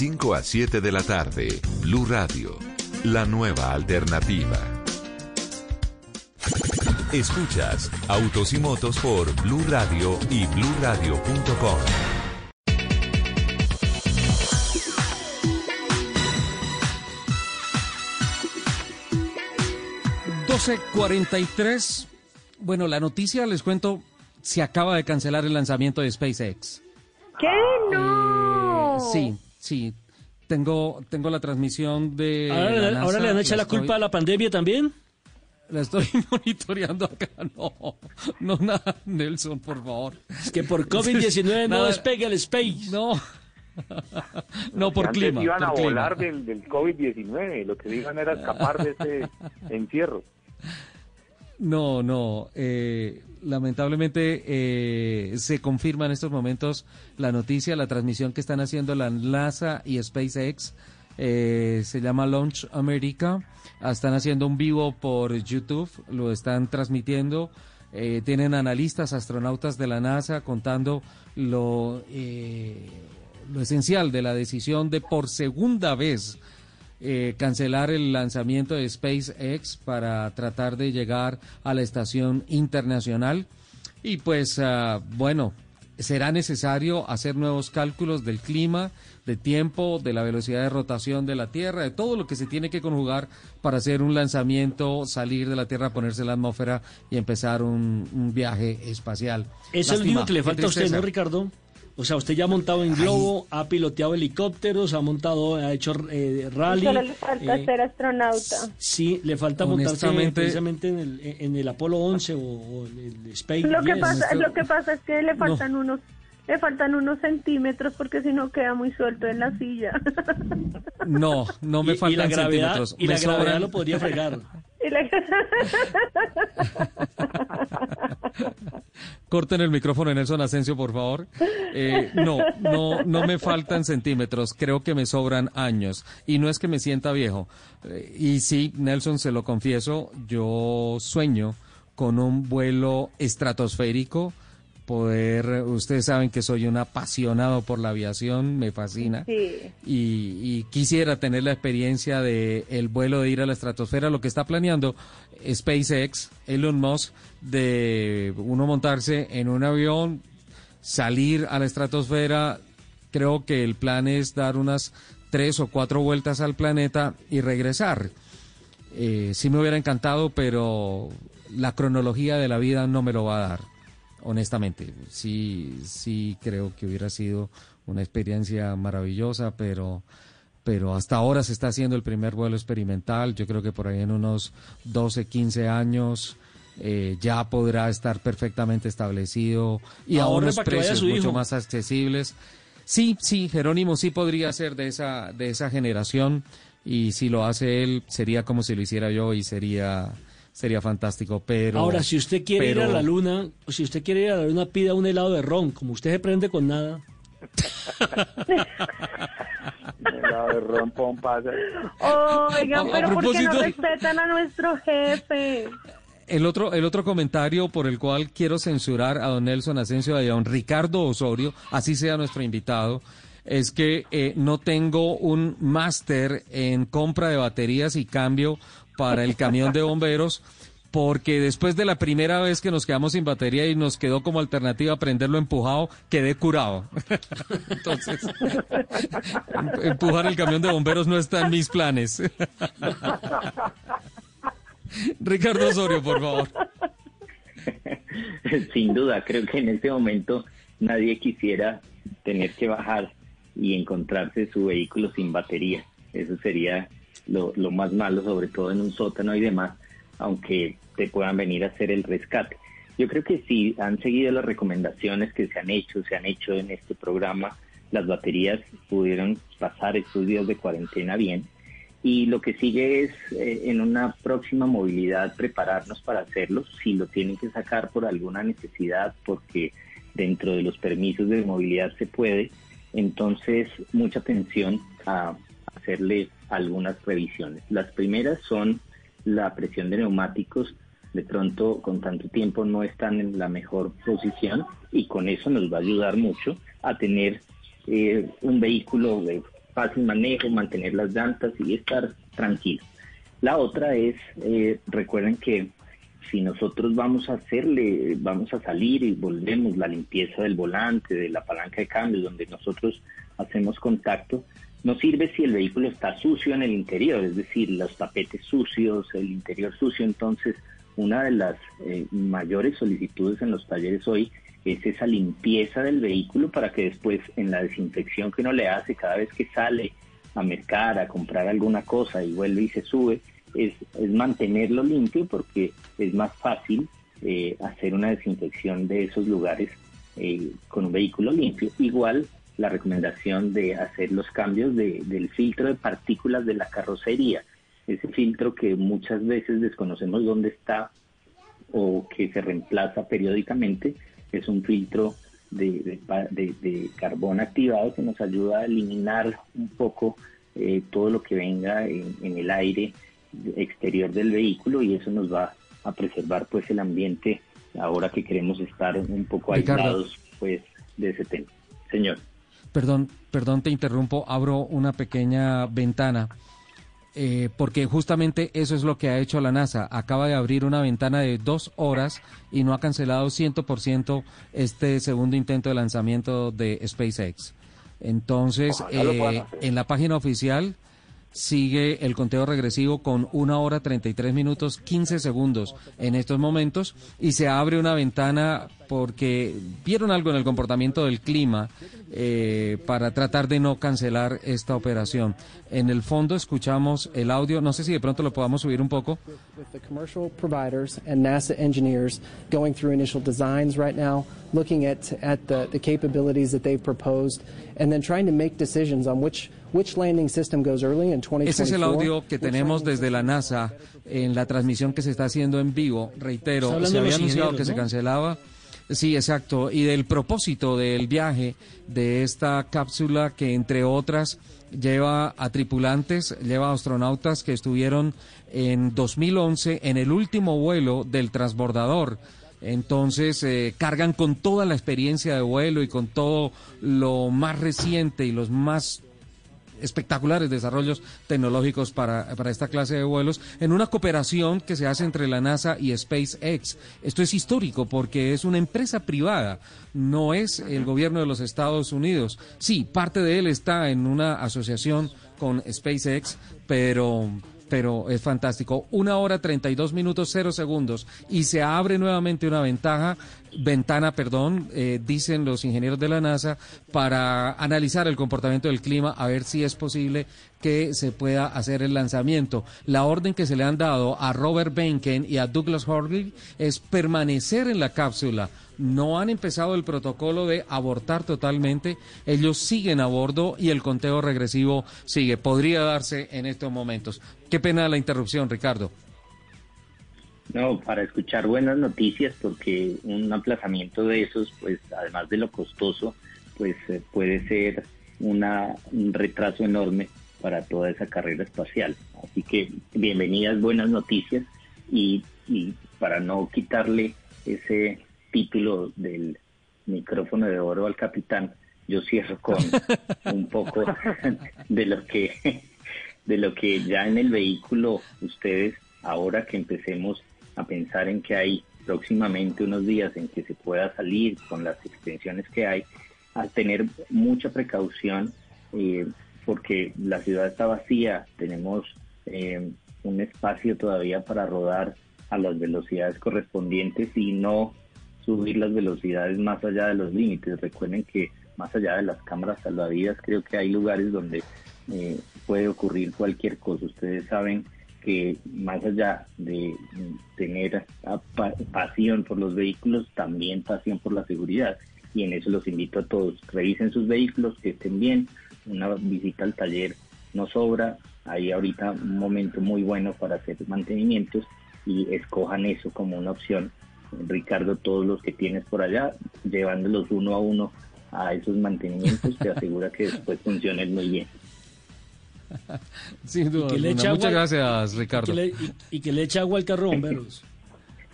[0.01, 2.57] 5 a 7 de la tarde, Blue Radio,
[3.03, 4.57] la nueva alternativa.
[7.13, 11.77] Escuchas Autos y Motos por Blue Radio y bluradio.com.
[20.47, 22.07] 12.43.
[22.57, 24.01] Bueno, la noticia, les cuento,
[24.41, 26.81] se acaba de cancelar el lanzamiento de SpaceX.
[27.37, 27.51] ¿Qué?
[27.91, 28.97] No.
[28.97, 29.93] Eh, sí, Sí,
[30.47, 32.49] tengo, tengo la transmisión de.
[32.99, 34.91] ¿Ahora, le han echado la culpa a la pandemia también?
[35.69, 37.29] La estoy monitoreando acá.
[37.55, 37.95] No,
[38.39, 40.15] no nada, Nelson, por favor.
[40.29, 42.89] Es que por COVID-19 no despegue el space.
[42.91, 43.13] No.
[44.73, 45.41] No, por clima.
[45.41, 47.65] iban a volar del, del COVID-19.
[47.65, 49.29] Lo que iban era escapar de ese
[49.69, 50.23] encierro.
[51.61, 52.49] No, no.
[52.55, 56.85] Eh, lamentablemente eh, se confirma en estos momentos
[57.17, 60.73] la noticia, la transmisión que están haciendo la NASA y SpaceX.
[61.19, 63.47] Eh, se llama Launch America.
[63.79, 67.51] Están haciendo un vivo por YouTube, lo están transmitiendo.
[68.23, 71.03] tienen analistas, astronautas de la NASA contando
[71.35, 72.03] lo,
[73.53, 76.39] lo esencial de la decisión de por segunda vez
[77.01, 83.47] eh, cancelar el lanzamiento de SpaceX para tratar de llegar a la estación internacional.
[84.03, 85.53] Y pues, ah, bueno,
[85.97, 88.91] será necesario hacer nuevos cálculos del clima,
[89.25, 92.47] de tiempo, de la velocidad de rotación de la Tierra, de todo lo que se
[92.47, 93.29] tiene que conjugar
[93.61, 98.31] para hacer un lanzamiento, salir de la Tierra, ponerse en la atmósfera y empezar un,
[98.33, 99.45] viaje espacial.
[99.73, 101.51] Eso es lo que le falta a usted, ¿no, Ricardo?
[102.01, 105.93] O sea, usted ya ha montado en globo, ha piloteado helicópteros, ha montado, ha hecho
[106.09, 106.87] eh, rally.
[106.87, 108.55] Solo le falta eh, ser astronauta.
[108.79, 113.67] Sí, le falta montarse precisamente en el, en el Apolo 11 o, en el Space
[113.67, 115.99] lo Que pasa, Lo que pasa es que le faltan unos
[116.47, 119.91] le faltan unos centímetros porque si no queda muy suelto en la silla.
[121.05, 122.95] No, no me faltan y la gravedad, centímetros.
[122.97, 124.39] Y la gravedad lo podría fregar.
[129.29, 131.27] Corten el micrófono, Nelson Asensio, por favor.
[131.73, 134.53] Eh, no, no, no me faltan centímetros.
[134.53, 136.05] Creo que me sobran años.
[136.25, 137.47] Y no es que me sienta viejo.
[137.85, 141.55] Eh, y sí, Nelson, se lo confieso, yo sueño
[141.95, 144.33] con un vuelo estratosférico
[144.85, 149.25] poder, ustedes saben que soy un apasionado por la aviación, me fascina.
[149.85, 154.27] Y, quisiera tener la experiencia de el vuelo de ir a la estratosfera, lo que
[154.27, 154.95] está planeando
[155.49, 160.21] SpaceX, Elon Musk, de uno montarse en un avión,
[160.81, 162.59] salir a la estratosfera.
[163.11, 164.93] Creo que el plan es dar unas
[165.29, 168.09] tres o cuatro vueltas al planeta y regresar.
[168.95, 171.09] Eh, sí me hubiera encantado, pero
[171.49, 173.70] la cronología de la vida no me lo va a dar
[174.23, 174.93] honestamente.
[175.09, 177.49] Sí, sí creo que hubiera sido
[177.85, 180.03] una experiencia maravillosa, pero,
[180.63, 183.35] pero hasta ahora se está haciendo el primer vuelo experimental.
[183.35, 184.53] Yo creo que por ahí en unos
[184.85, 186.37] 12, 15 años
[186.79, 192.33] eh, ya podrá estar perfectamente establecido y a unos precios mucho más accesibles.
[192.85, 196.43] Sí, sí, Jerónimo sí podría ser de esa, de esa generación
[196.83, 200.11] y si lo hace él sería como si lo hiciera yo y sería
[200.51, 201.79] sería fantástico, pero...
[201.79, 204.45] Ahora, si usted quiere ir a la luna, o si usted quiere ir a la
[204.45, 207.01] luna, pida un helado de ron, como usted se prende con nada.
[210.05, 211.43] helado de ron, pompas.
[211.99, 215.69] Oigan, pero ¿por qué no respetan a nuestro jefe?
[216.27, 220.27] El otro, el otro comentario por el cual quiero censurar a don Nelson Asensio y
[220.27, 223.01] a don Ricardo Osorio, así sea nuestro invitado,
[223.43, 228.59] es que eh, no tengo un máster en compra de baterías y cambio
[229.01, 230.43] para el camión de bomberos
[230.91, 234.39] porque después de la primera vez que nos quedamos sin batería y nos quedó como
[234.39, 236.85] alternativa prenderlo empujado, quedé curado.
[237.69, 238.19] Entonces,
[239.81, 242.21] empujar el camión de bomberos no está en mis planes.
[245.19, 246.47] Ricardo Osorio, por favor.
[248.71, 250.45] Sin duda, creo que en este momento
[250.79, 251.81] nadie quisiera
[252.23, 253.11] tener que bajar
[253.55, 255.85] y encontrarse su vehículo sin batería.
[256.13, 256.87] Eso sería
[257.31, 259.71] lo, lo más malo, sobre todo en un sótano y demás,
[260.19, 262.57] aunque te puedan venir a hacer el rescate.
[262.97, 266.53] Yo creo que si han seguido las recomendaciones que se han hecho, se han hecho
[266.53, 267.57] en este programa,
[267.91, 268.59] las baterías
[268.89, 271.45] pudieron pasar estos días de cuarentena bien.
[272.03, 276.63] Y lo que sigue es eh, en una próxima movilidad prepararnos para hacerlo.
[276.83, 279.73] Si lo tienen que sacar por alguna necesidad, porque
[280.13, 282.51] dentro de los permisos de movilidad se puede,
[282.93, 285.35] entonces mucha atención a
[285.75, 287.63] hacerle algunas revisiones.
[287.69, 288.79] Las primeras son
[289.25, 290.75] la presión de neumáticos,
[291.13, 295.71] de pronto con tanto tiempo no están en la mejor posición y con eso nos
[295.71, 297.41] va a ayudar mucho a tener
[297.87, 299.41] eh, un vehículo de
[299.73, 302.83] fácil manejo, mantener las llantas y estar tranquilo.
[303.41, 305.69] La otra es, eh, recuerden que
[306.29, 311.29] si nosotros vamos a hacerle, vamos a salir y volvemos la limpieza del volante, de
[311.29, 313.01] la palanca de cambio, donde nosotros
[313.37, 314.43] hacemos contacto,
[314.83, 319.07] no sirve si el vehículo está sucio en el interior, es decir, los tapetes sucios,
[319.13, 320.05] el interior sucio.
[320.05, 320.55] Entonces,
[320.95, 321.55] una de las
[321.85, 324.31] eh, mayores solicitudes en los talleres hoy
[324.65, 328.95] es esa limpieza del vehículo para que después en la desinfección que uno le hace
[328.95, 329.93] cada vez que sale
[330.35, 333.21] a mercar, a comprar alguna cosa y vuelve y se sube,
[333.53, 333.73] es,
[334.09, 336.87] mantenerlo limpio porque es más fácil
[337.21, 339.69] eh, hacer una desinfección de esos lugares
[340.17, 341.69] eh, con un vehículo limpio.
[341.79, 342.27] Igual
[342.57, 347.43] la recomendación de hacer los cambios del filtro de partículas de la carrocería.
[347.87, 350.91] Ese filtro que muchas veces desconocemos dónde está
[351.71, 353.95] o que se reemplaza periódicamente
[354.31, 355.15] es un filtro
[355.49, 360.15] de, carbón activado que nos ayuda a eliminar un poco
[360.55, 362.93] eh, todo lo que venga en, el aire
[363.55, 365.53] exterior del vehículo y eso nos va
[365.83, 367.41] a preservar pues el ambiente
[367.79, 370.61] ahora que queremos estar un poco aislados pues
[370.97, 371.47] de ese tema.
[371.89, 372.17] Señor.
[372.71, 376.29] Perdón, perdón, te interrumpo, abro una pequeña ventana.
[377.13, 379.87] Eh, porque justamente eso es lo que ha hecho la NASA.
[379.91, 382.21] Acaba de abrir una ventana de dos horas
[382.51, 384.23] y no ha cancelado 100%
[384.53, 387.53] este segundo intento de lanzamiento de SpaceX.
[387.99, 390.75] Entonces, eh, en la página oficial
[391.31, 397.31] sigue el conteo regresivo con una hora 33 minutos 15 segundos en estos momentos y
[397.33, 399.55] se abre una ventana porque
[399.85, 401.69] vieron algo en el comportamiento del clima
[402.11, 405.33] eh, para tratar de no cancelar esta operación.
[405.71, 408.89] En el fondo escuchamos el audio, no sé si de pronto lo podamos subir un
[408.89, 409.17] poco.
[409.57, 412.19] With the commercial providers and NASA engineers
[412.51, 417.43] going through initial designs right now, looking at, at the, the capabilities that they've proposed,
[417.77, 421.49] and then trying to make decisions on which which landing system goes early in 2024.
[421.49, 423.71] Ese es el audio que tenemos desde la NASA
[424.03, 426.11] en la transmisión que se está haciendo en vivo.
[426.17, 428.37] Reitero, se había anunciado que se cancelaba.
[428.91, 429.71] Sí, exacto.
[429.71, 431.55] Y del propósito del viaje
[431.87, 434.37] de esta cápsula que, entre otras,
[434.71, 438.13] lleva a tripulantes, lleva a astronautas que estuvieron
[438.51, 442.19] en 2011 en el último vuelo del transbordador.
[442.61, 446.51] Entonces eh, cargan con toda la experiencia de vuelo y con todo
[446.81, 449.01] lo más reciente y los más
[449.81, 455.03] espectaculares desarrollos tecnológicos para, para, esta clase de vuelos en una cooperación que se hace
[455.03, 456.77] entre la NASA y SpaceX.
[457.01, 459.59] Esto es histórico porque es una empresa privada,
[459.93, 462.39] no es el gobierno de los Estados Unidos.
[462.59, 466.37] Sí, parte de él está en una asociación con SpaceX,
[466.67, 467.29] pero
[467.71, 468.85] pero es fantástico.
[468.91, 473.15] Una hora 32 minutos 0 segundos y se abre nuevamente una ventaja,
[473.57, 476.57] ventana, perdón, eh, dicen los ingenieros de la NASA,
[476.91, 480.25] para analizar el comportamiento del clima, a ver si es posible
[480.61, 482.63] que se pueda hacer el lanzamiento.
[482.85, 486.79] La orden que se le han dado a Robert Benken y a Douglas Hurley es
[486.79, 488.49] permanecer en la cápsula
[488.81, 494.21] no han empezado el protocolo de abortar totalmente, ellos siguen a bordo y el conteo
[494.21, 495.37] regresivo sigue.
[495.37, 497.21] Podría darse en estos momentos.
[497.49, 498.91] Qué pena la interrupción, Ricardo.
[500.53, 506.15] No, para escuchar buenas noticias, porque un aplazamiento de esos, pues además de lo costoso,
[506.57, 507.83] pues eh, puede ser
[508.19, 510.09] una, un retraso enorme
[510.41, 511.95] para toda esa carrera espacial.
[512.23, 514.43] Así que bienvenidas, buenas noticias
[514.91, 517.13] y, y para no quitarle
[517.45, 517.99] ese
[518.31, 519.37] título del
[519.85, 521.53] micrófono de oro al capitán,
[521.87, 522.57] yo cierro con
[523.25, 523.85] un poco
[524.69, 525.63] de lo que
[526.25, 530.23] de lo que ya en el vehículo ustedes ahora que empecemos
[530.55, 534.77] a pensar en que hay próximamente unos días en que se pueda salir con las
[534.85, 535.83] extensiones que hay,
[536.33, 538.31] a tener mucha precaución
[538.73, 539.07] eh,
[539.45, 541.85] porque la ciudad está vacía, tenemos
[542.25, 542.71] eh,
[543.03, 544.95] un espacio todavía para rodar
[545.29, 547.73] a las velocidades correspondientes y no
[548.23, 550.59] subir las velocidades más allá de los límites.
[550.61, 554.43] Recuerden que más allá de las cámaras salvavidas, creo que hay lugares donde
[554.91, 556.85] eh, puede ocurrir cualquier cosa.
[556.85, 557.65] Ustedes saben
[558.01, 559.75] que más allá de
[560.35, 560.85] tener
[561.71, 564.77] pasión por los vehículos, también pasión por la seguridad.
[565.13, 566.39] Y en eso los invito a todos.
[566.51, 568.27] Revisen sus vehículos, que estén bien.
[568.65, 569.95] Una visita al taller
[570.33, 570.97] no sobra.
[571.25, 574.45] Hay ahorita un momento muy bueno para hacer mantenimientos
[574.85, 576.71] y escojan eso como una opción
[577.27, 580.71] Ricardo, todos los que tienes por allá, llevándolos uno a uno
[581.11, 584.27] a esos mantenimientos, te asegura que después funcionen muy bien.
[586.25, 586.75] Sin duda.
[586.77, 588.33] Muchas gracias, Ricardo.
[588.91, 590.43] Y que, le, eche agua al carro bomberos.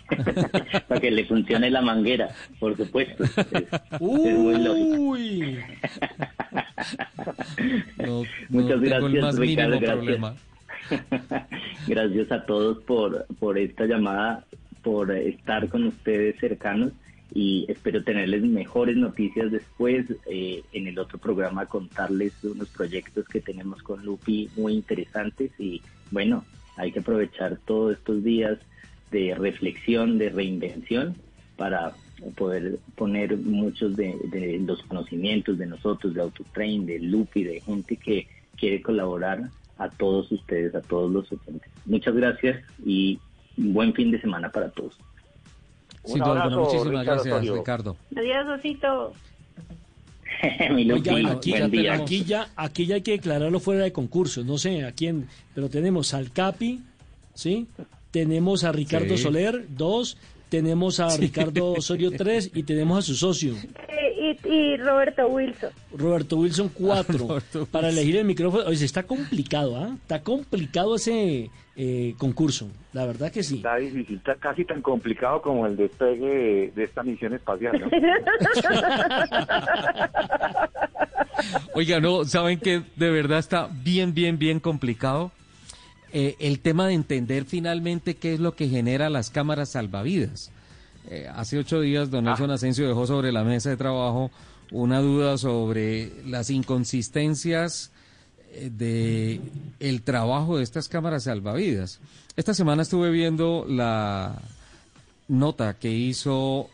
[0.88, 3.26] Para que le funcione la manguera, por supuesto.
[4.00, 5.60] Uy.
[8.50, 9.80] Muchas gracias, Ricardo.
[9.80, 10.22] Gracias.
[11.88, 14.46] gracias a todos por, por esta llamada
[14.82, 16.94] por estar con ustedes cercanos
[17.38, 23.42] y espero tenerles mejores noticias después eh, en el otro programa contarles unos proyectos que
[23.42, 26.44] tenemos con Lupi muy interesantes y bueno
[26.78, 28.58] hay que aprovechar todos estos días
[29.12, 31.14] de reflexión de reinvención
[31.58, 31.94] para
[32.36, 37.98] poder poner muchos de, de los conocimientos de nosotros de Autotrain de Lupi de gente
[37.98, 38.28] que
[38.58, 39.44] quiere colaborar
[39.78, 43.20] a todos ustedes a todos los oyentes muchas gracias y
[43.58, 44.98] buen fin de semana para todos.
[46.08, 47.98] Un abrazo, muchísimas gracias, Ricardo.
[48.16, 49.14] Adiós, Osito.
[51.32, 54.44] aquí, aquí, ya, aquí ya hay que declararlo fuera de concurso.
[54.44, 56.82] No sé a quién, pero tenemos al Capi,
[57.34, 57.68] ¿sí?
[58.12, 60.18] Tenemos a Ricardo Soler, dos.
[60.50, 62.52] Tenemos a Ricardo Osorio, tres.
[62.54, 63.56] Y tenemos a su socio.
[64.46, 65.70] Y, Roberto Wilson.
[65.94, 67.40] Roberto Wilson, cuatro.
[67.72, 68.64] para elegir el micrófono.
[68.66, 69.96] Oye, está complicado, ¿ah?
[70.02, 72.72] Está complicado ese eh, concurso.
[72.92, 73.58] La verdad que sí.
[73.58, 77.88] Está difícil, está casi tan complicado como el despegue de, esta misión espacial, ¿no?
[81.76, 85.32] Oiga, no, ¿saben que de verdad está bien, bien, bien complicado?
[86.12, 90.52] Eh, el tema de entender finalmente qué es lo que genera las cámaras salvavidas.
[91.12, 92.56] Eh, hace ocho días, don Nelson ah.
[92.56, 94.32] Asensio dejó sobre la mesa de trabajo
[94.72, 97.92] una duda sobre las inconsistencias
[98.72, 99.42] de
[99.80, 102.00] el trabajo de estas cámaras salvavidas.
[102.36, 104.42] Esta semana estuve viendo la
[105.28, 106.70] nota que hizo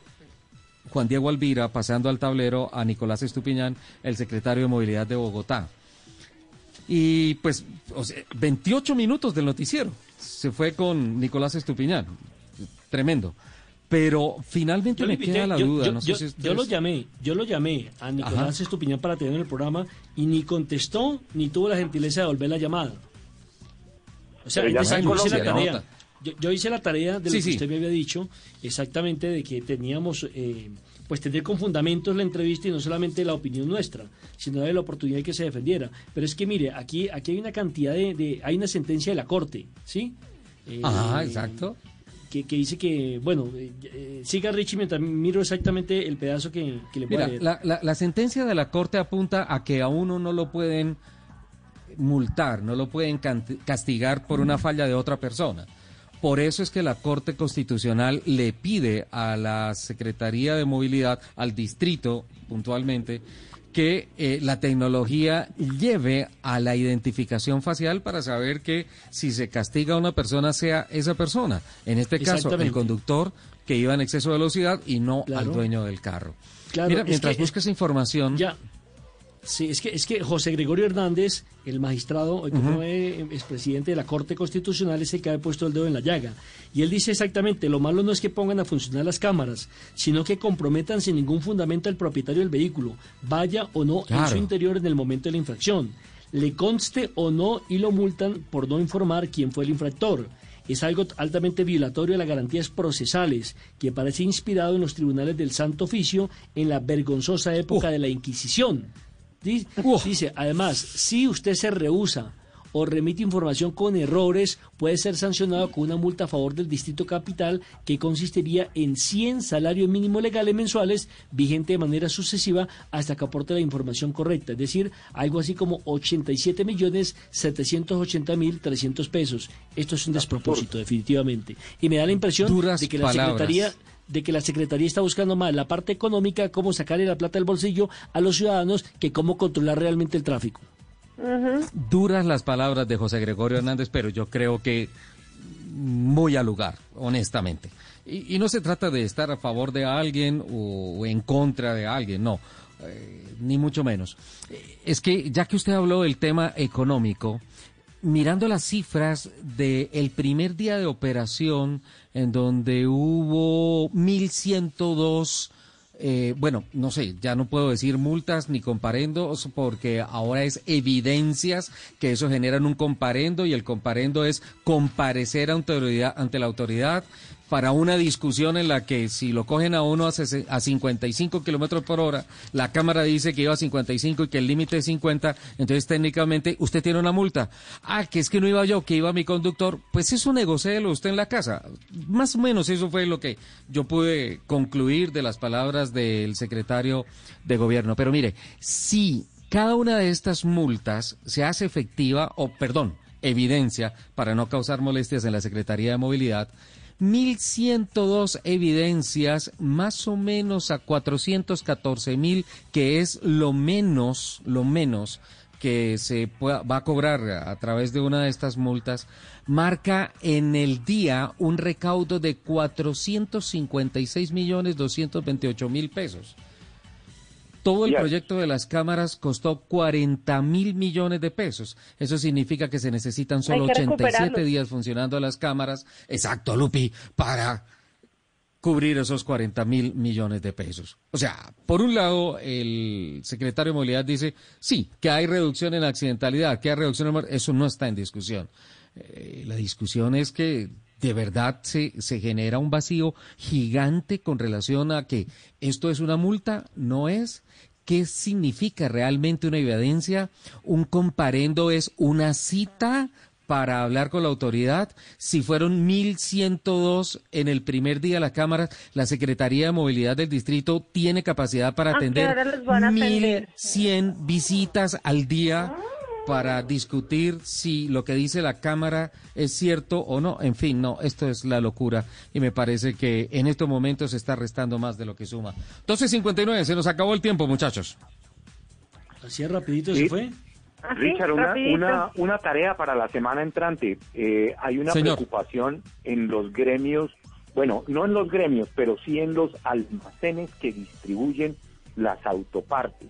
[0.90, 5.68] Juan Diego Alvira pasando al tablero a Nicolás Estupiñán, el secretario de Movilidad de Bogotá.
[6.88, 7.64] Y pues,
[8.36, 9.92] 28 minutos del noticiero.
[10.18, 12.06] Se fue con Nicolás Estupiñán.
[12.90, 13.34] Tremendo.
[13.94, 16.00] Pero finalmente me queda la duda.
[16.00, 20.42] Yo, lo llamé, yo lo llamé a Nicolás Estupiñán para tener el programa y ni
[20.42, 22.96] contestó ni tuvo la gentileza de devolver la llamada.
[24.44, 25.84] O sea, yo hice la tarea.
[26.40, 28.30] Yo, hice la tarea de lo que usted me había dicho,
[28.64, 30.72] exactamente de que teníamos, eh,
[31.08, 34.06] pues tener con fundamentos la entrevista y no solamente la opinión nuestra,
[34.38, 35.92] sino de la oportunidad de que se defendiera.
[36.16, 39.26] Pero es que mire, aquí, aquí hay una cantidad de, hay una sentencia de la
[39.26, 40.14] corte, ¿sí?
[40.82, 41.76] Ajá, exacto
[42.42, 47.08] que, dice que, bueno, eh, eh, siga Richie mientras miro exactamente el pedazo que, le
[47.08, 50.98] Mira, la, la, sentencia de la Corte apunta a que a uno no lo pueden
[51.98, 53.20] multar, no lo pueden
[53.66, 55.68] castigar por una falla de otra persona.
[56.22, 61.54] Por eso es que la Corte Constitucional le pide a la Secretaría de Movilidad, al
[61.54, 63.22] distrito puntualmente,
[63.74, 69.96] que eh, la tecnología lleve a la identificación facial para saber que si se castiga
[69.96, 71.62] a una persona sea esa persona.
[71.86, 73.34] En este caso, el conductor
[73.66, 76.36] que iba en exceso de velocidad y no al dueño del carro.
[76.88, 78.38] Mira, mientras busques información.
[78.38, 78.58] Ya,
[79.46, 84.06] Sí, es que, es que José Gregorio Hernández, el magistrado, el que expresidente de la
[84.06, 86.34] Corte Constitucional, es el que ha puesto el dedo en la llaga.
[86.74, 90.24] Y él dice exactamente, lo malo no es que pongan a funcionar las cámaras, sino
[90.24, 94.78] que comprometan sin ningún fundamento al propietario del vehículo, vaya o no en su interior
[94.78, 95.92] en el momento de la infracción.
[96.32, 100.28] Le conste o no y lo multan por no informar quién fue el infractor
[100.68, 105.52] es algo altamente violatorio de las garantías procesales, que parece inspirado en los tribunales del
[105.52, 108.88] Santo Oficio en la vergonzosa época de la Inquisición.
[109.44, 112.34] Dice, además, si usted se rehúsa
[112.74, 117.06] o remite información con errores, puede ser sancionado con una multa a favor del Distrito
[117.06, 123.26] Capital que consistiría en 100 salarios mínimos legales mensuales vigente de manera sucesiva hasta que
[123.26, 129.50] aporte la información correcta, es decir, algo así como 87 millones 780 mil 300 pesos.
[129.76, 131.56] Esto es un despropósito, definitivamente.
[131.80, 133.74] Y me da la impresión de que la Secretaría
[134.08, 137.46] de que la Secretaría está buscando más la parte económica, cómo sacarle la plata del
[137.46, 140.62] bolsillo a los ciudadanos, que cómo controlar realmente el tráfico.
[141.90, 144.90] Duras las palabras de José Gregorio Hernández, pero yo creo que
[145.74, 147.70] muy al lugar, honestamente.
[148.06, 152.24] Y, no se trata de estar a favor de alguien o, en contra de alguien,
[152.24, 152.40] no,
[152.82, 154.18] eh, ni mucho menos.
[154.86, 157.40] Es que ya que usted habló del tema económico,
[158.02, 161.82] mirando las cifras del primer día de operación,
[162.14, 165.50] en donde hubo 1.102,
[166.00, 171.72] eh, bueno, no sé, ya no puedo decir multas ni comparendos, porque ahora es evidencias
[172.00, 177.04] que eso generan un comparendo y el comparendo es comparecer ante la autoridad
[177.54, 181.84] para una discusión en la que si lo cogen a uno a, a 55 kilómetros
[181.84, 185.36] por hora, la Cámara dice que iba a 55 y que el límite es 50,
[185.60, 187.52] entonces técnicamente usted tiene una multa.
[187.84, 189.80] Ah, que es que no iba yo, que iba mi conductor.
[189.92, 191.62] Pues eso negociélo usted en la casa.
[192.08, 193.38] Más o menos eso fue lo que
[193.70, 197.06] yo pude concluir de las palabras del secretario
[197.44, 197.96] de gobierno.
[197.96, 204.34] Pero mire, si cada una de estas multas se hace efectiva, o perdón, evidencia, para
[204.34, 206.50] no causar molestias en la Secretaría de Movilidad,
[207.00, 215.20] 1.102 evidencias, más o menos a 414.000, que es lo menos, lo menos
[215.60, 219.08] que se va a cobrar a través de una de estas multas,
[219.48, 226.36] marca en el día un recaudo de 456 millones 228 mil pesos.
[227.64, 231.78] Todo el proyecto de las cámaras costó 40 mil millones de pesos.
[231.98, 235.86] Eso significa que se necesitan solo 87 días funcionando las cámaras.
[236.08, 237.66] Exacto, Lupi, para
[238.64, 240.98] cubrir esos 40 mil millones de pesos.
[241.12, 245.84] O sea, por un lado, el secretario de Movilidad dice, sí, que hay reducción en
[245.84, 247.26] accidentalidad, que hay reducción en...
[247.30, 248.50] Eso no está en discusión.
[248.96, 250.70] Eh, la discusión es que
[251.04, 255.28] de verdad se, se genera un vacío gigante con relación a que
[255.60, 257.44] esto es una multa, no es.
[257.84, 260.30] ¿Qué significa realmente una evidencia?
[260.64, 263.10] Un comparendo es una cita
[263.48, 264.96] para hablar con la autoridad.
[265.18, 270.30] Si fueron 1.102 en el primer día de la Cámara, la Secretaría de Movilidad del
[270.30, 272.30] Distrito tiene capacidad para atender
[272.64, 275.76] 1.100 visitas al día
[276.26, 280.38] para discutir si lo que dice la Cámara es cierto o no.
[280.42, 284.18] En fin, no, esto es la locura y me parece que en estos momentos se
[284.18, 285.54] está restando más de lo que suma.
[285.88, 287.98] 12.59, se nos acabó el tiempo, muchachos.
[289.26, 290.30] Así es rapidito se fue.
[290.96, 293.98] Richard, una, una, tarea para la semana entrante.
[294.14, 297.12] Eh, hay una preocupación en los gremios
[297.56, 301.56] bueno, no en los gremios, pero sí en los almacenes que distribuyen
[301.96, 303.10] las autopartes.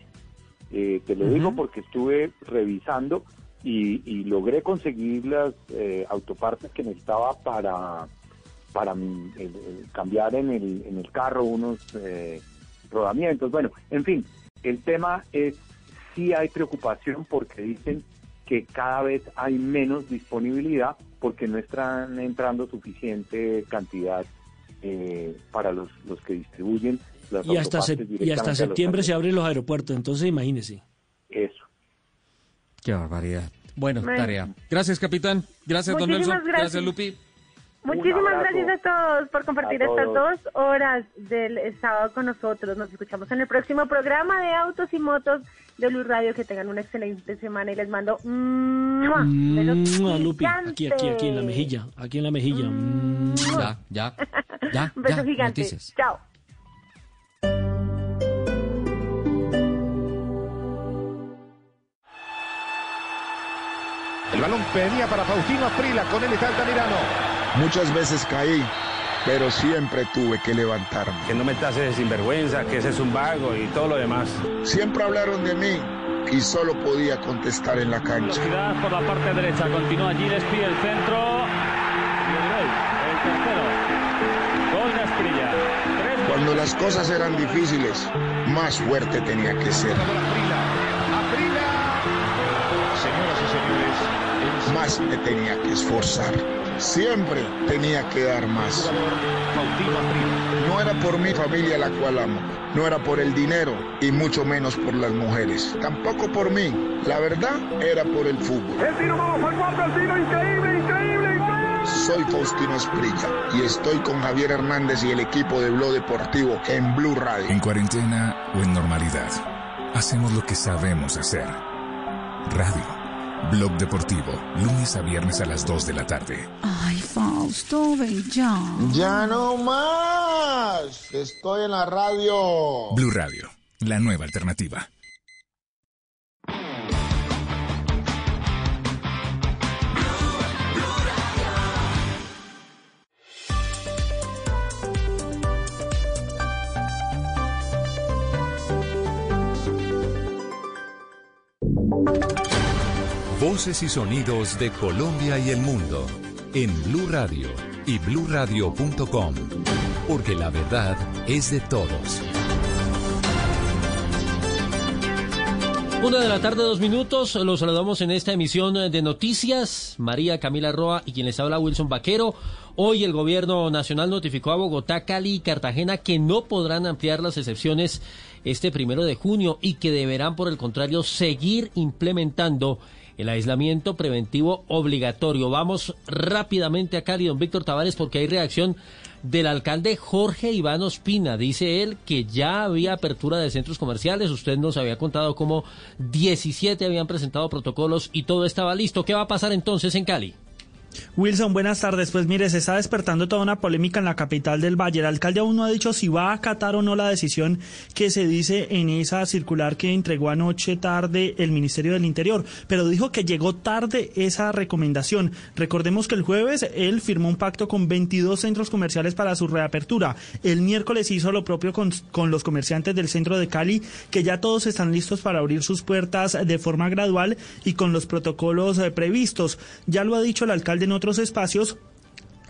[0.75, 3.23] Eh, te lo digo porque estuve revisando
[3.63, 8.07] y, logré conseguir las eh, autopartes que necesitaba para,
[8.73, 8.95] para
[9.91, 12.41] cambiar en el, en el carro unos eh,
[12.89, 13.51] rodamientos.
[13.51, 14.25] Bueno, en fin,
[14.63, 15.55] el tema es,
[16.15, 18.03] sí hay preocupación porque dicen
[18.45, 24.25] que cada vez hay menos disponibilidad porque no están entrando suficiente cantidad
[24.81, 26.99] eh, para los, los que distribuyen
[27.33, 30.83] las y hasta, y hasta septiembre se abren los aeropuertos, entonces imagínese.
[31.29, 31.65] Eso.
[32.83, 33.49] Qué barbaridad.
[33.75, 34.47] Bueno, tarea.
[34.69, 35.43] Gracias, capitán.
[35.65, 36.41] Gracias, don Nelson.
[36.45, 37.17] Gracias, Lupi.
[37.83, 42.77] Muchísimas gracias a todos por compartir estas dos horas del sábado con nosotros.
[42.77, 45.41] Nos escuchamos en el próximo programa de Autos y Motos
[45.77, 46.33] de Luz Radio.
[46.33, 48.17] Que tengan una excelente semana y les mando
[50.19, 52.71] Lupi, aquí, aquí, aquí en la mejilla, aquí en la mejilla.
[53.57, 54.15] Ya, ya,
[54.71, 54.93] ya.
[54.95, 55.65] Un beso gigante.
[55.97, 56.19] Chao.
[64.33, 66.95] El balón venía para Faustino Aprila, con él está Altamirano.
[67.55, 68.65] Muchas veces caí,
[69.25, 71.13] pero siempre tuve que levantarme.
[71.27, 74.29] Que no me tases de sinvergüenza, que ese es un vago y todo lo demás.
[74.63, 75.79] Siempre hablaron de mí
[76.31, 78.41] y solo podía contestar en la cancha.
[78.41, 81.43] Velocidad por la parte derecha, continúa allí, despide el centro.
[86.43, 88.05] Cuando las cosas eran difíciles,
[88.47, 89.95] más fuerte tenía que ser.
[93.01, 96.33] Señoras y señores, más me tenía que esforzar.
[96.79, 98.91] Siempre tenía que dar más.
[100.67, 102.41] No era por mi familia la cual amo,
[102.75, 105.73] no era por el dinero y mucho menos por las mujeres.
[105.81, 108.85] Tampoco por mí, la verdad era por el fútbol.
[108.85, 111.02] El tiro vamos al el tiro increíble, increíble, increíble.
[111.85, 116.95] Soy Faustino Esprilla y estoy con Javier Hernández y el equipo de Blog Deportivo en
[116.95, 117.49] Blue Radio.
[117.49, 119.29] En cuarentena o en normalidad,
[119.93, 121.45] hacemos lo que sabemos hacer.
[122.51, 123.03] Radio.
[123.51, 126.49] Blog Deportivo, lunes a viernes a las 2 de la tarde.
[126.61, 128.57] Ay, Fausto, ven ya.
[128.93, 131.13] Ya no más.
[131.13, 132.93] Estoy en la radio.
[132.95, 133.49] Blue Radio,
[133.79, 134.89] la nueva alternativa.
[153.43, 156.07] Voces y sonidos de Colombia y el mundo
[156.53, 157.49] en Blue Radio
[157.85, 159.35] y bluradio.com,
[160.07, 160.97] porque la verdad
[161.27, 162.21] es de todos.
[166.01, 167.35] Una de la tarde, dos minutos.
[167.35, 169.95] Los saludamos en esta emisión de noticias.
[169.97, 172.35] María Camila Roa y quien les habla Wilson Vaquero.
[172.77, 177.35] Hoy el gobierno nacional notificó a Bogotá, Cali y Cartagena que no podrán ampliar las
[177.35, 178.01] excepciones
[178.45, 182.79] este primero de junio y que deberán, por el contrario, seguir implementando
[183.17, 185.49] el aislamiento preventivo obligatorio.
[185.49, 188.75] Vamos rápidamente a Cali, don Víctor Tavares, porque hay reacción
[189.23, 191.37] del alcalde Jorge Iván Ospina.
[191.37, 194.29] Dice él que ya había apertura de centros comerciales.
[194.29, 195.63] Usted nos había contado cómo
[195.97, 199.05] 17 habían presentado protocolos y todo estaba listo.
[199.05, 200.35] ¿Qué va a pasar entonces en Cali?
[201.15, 202.11] Wilson, buenas tardes.
[202.11, 204.99] Pues mire, se está despertando toda una polémica en la capital del Valle.
[204.99, 207.59] El alcalde aún no ha dicho si va a acatar o no la decisión
[207.93, 212.87] que se dice en esa circular que entregó anoche tarde el Ministerio del Interior, pero
[212.87, 215.31] dijo que llegó tarde esa recomendación.
[215.55, 220.15] Recordemos que el jueves él firmó un pacto con 22 centros comerciales para su reapertura.
[220.43, 224.41] El miércoles hizo lo propio con, con los comerciantes del centro de Cali, que ya
[224.41, 228.91] todos están listos para abrir sus puertas de forma gradual y con los protocolos eh,
[228.91, 229.59] previstos.
[229.85, 231.77] Ya lo ha dicho el alcalde en otros espacios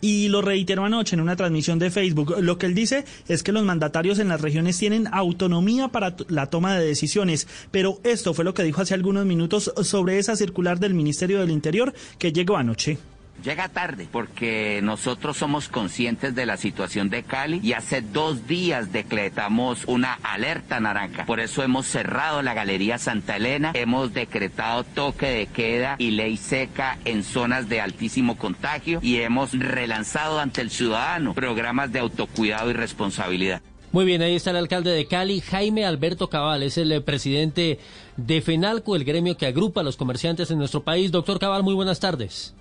[0.03, 2.35] y lo reiteró anoche en una transmisión de Facebook.
[2.41, 6.47] Lo que él dice es que los mandatarios en las regiones tienen autonomía para la
[6.47, 10.77] toma de decisiones, pero esto fue lo que dijo hace algunos minutos sobre esa circular
[10.77, 12.97] del Ministerio del Interior que llegó anoche.
[13.43, 18.93] Llega tarde porque nosotros somos conscientes de la situación de Cali y hace dos días
[18.93, 21.25] decretamos una alerta naranja.
[21.25, 26.37] Por eso hemos cerrado la Galería Santa Elena, hemos decretado toque de queda y ley
[26.37, 32.69] seca en zonas de altísimo contagio y hemos relanzado ante el ciudadano programas de autocuidado
[32.69, 33.61] y responsabilidad.
[33.91, 37.77] Muy bien, ahí está el alcalde de Cali, Jaime Alberto Cabal, es el eh, presidente
[38.15, 41.11] de FENALCO, el gremio que agrupa a los comerciantes en nuestro país.
[41.11, 42.55] Doctor Cabal, muy buenas tardes.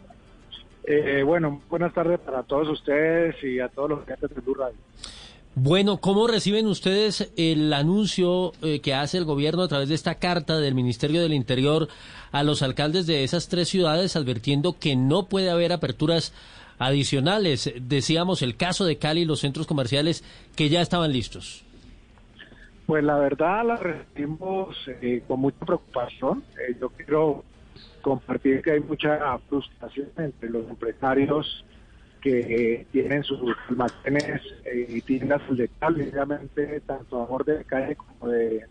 [0.84, 4.76] Eh, bueno, buenas tardes para todos ustedes y a todos los clientes de Blue Radio.
[5.54, 10.14] Bueno, ¿cómo reciben ustedes el anuncio eh, que hace el gobierno a través de esta
[10.14, 11.88] carta del Ministerio del Interior
[12.32, 16.32] a los alcaldes de esas tres ciudades advirtiendo que no puede haber aperturas
[16.78, 17.70] adicionales.
[17.82, 20.24] Decíamos el caso de Cali y los centros comerciales
[20.56, 21.64] que ya estaban listos.
[22.86, 26.44] Pues la verdad la recibimos eh, con mucha preocupación.
[26.66, 27.44] Eh, yo quiero
[28.02, 31.64] compartir que hay mucha frustración entre los empresarios
[32.20, 34.40] que tienen sus almacenes
[34.72, 38.64] y tiendas obviamente tanto a borde de calle como de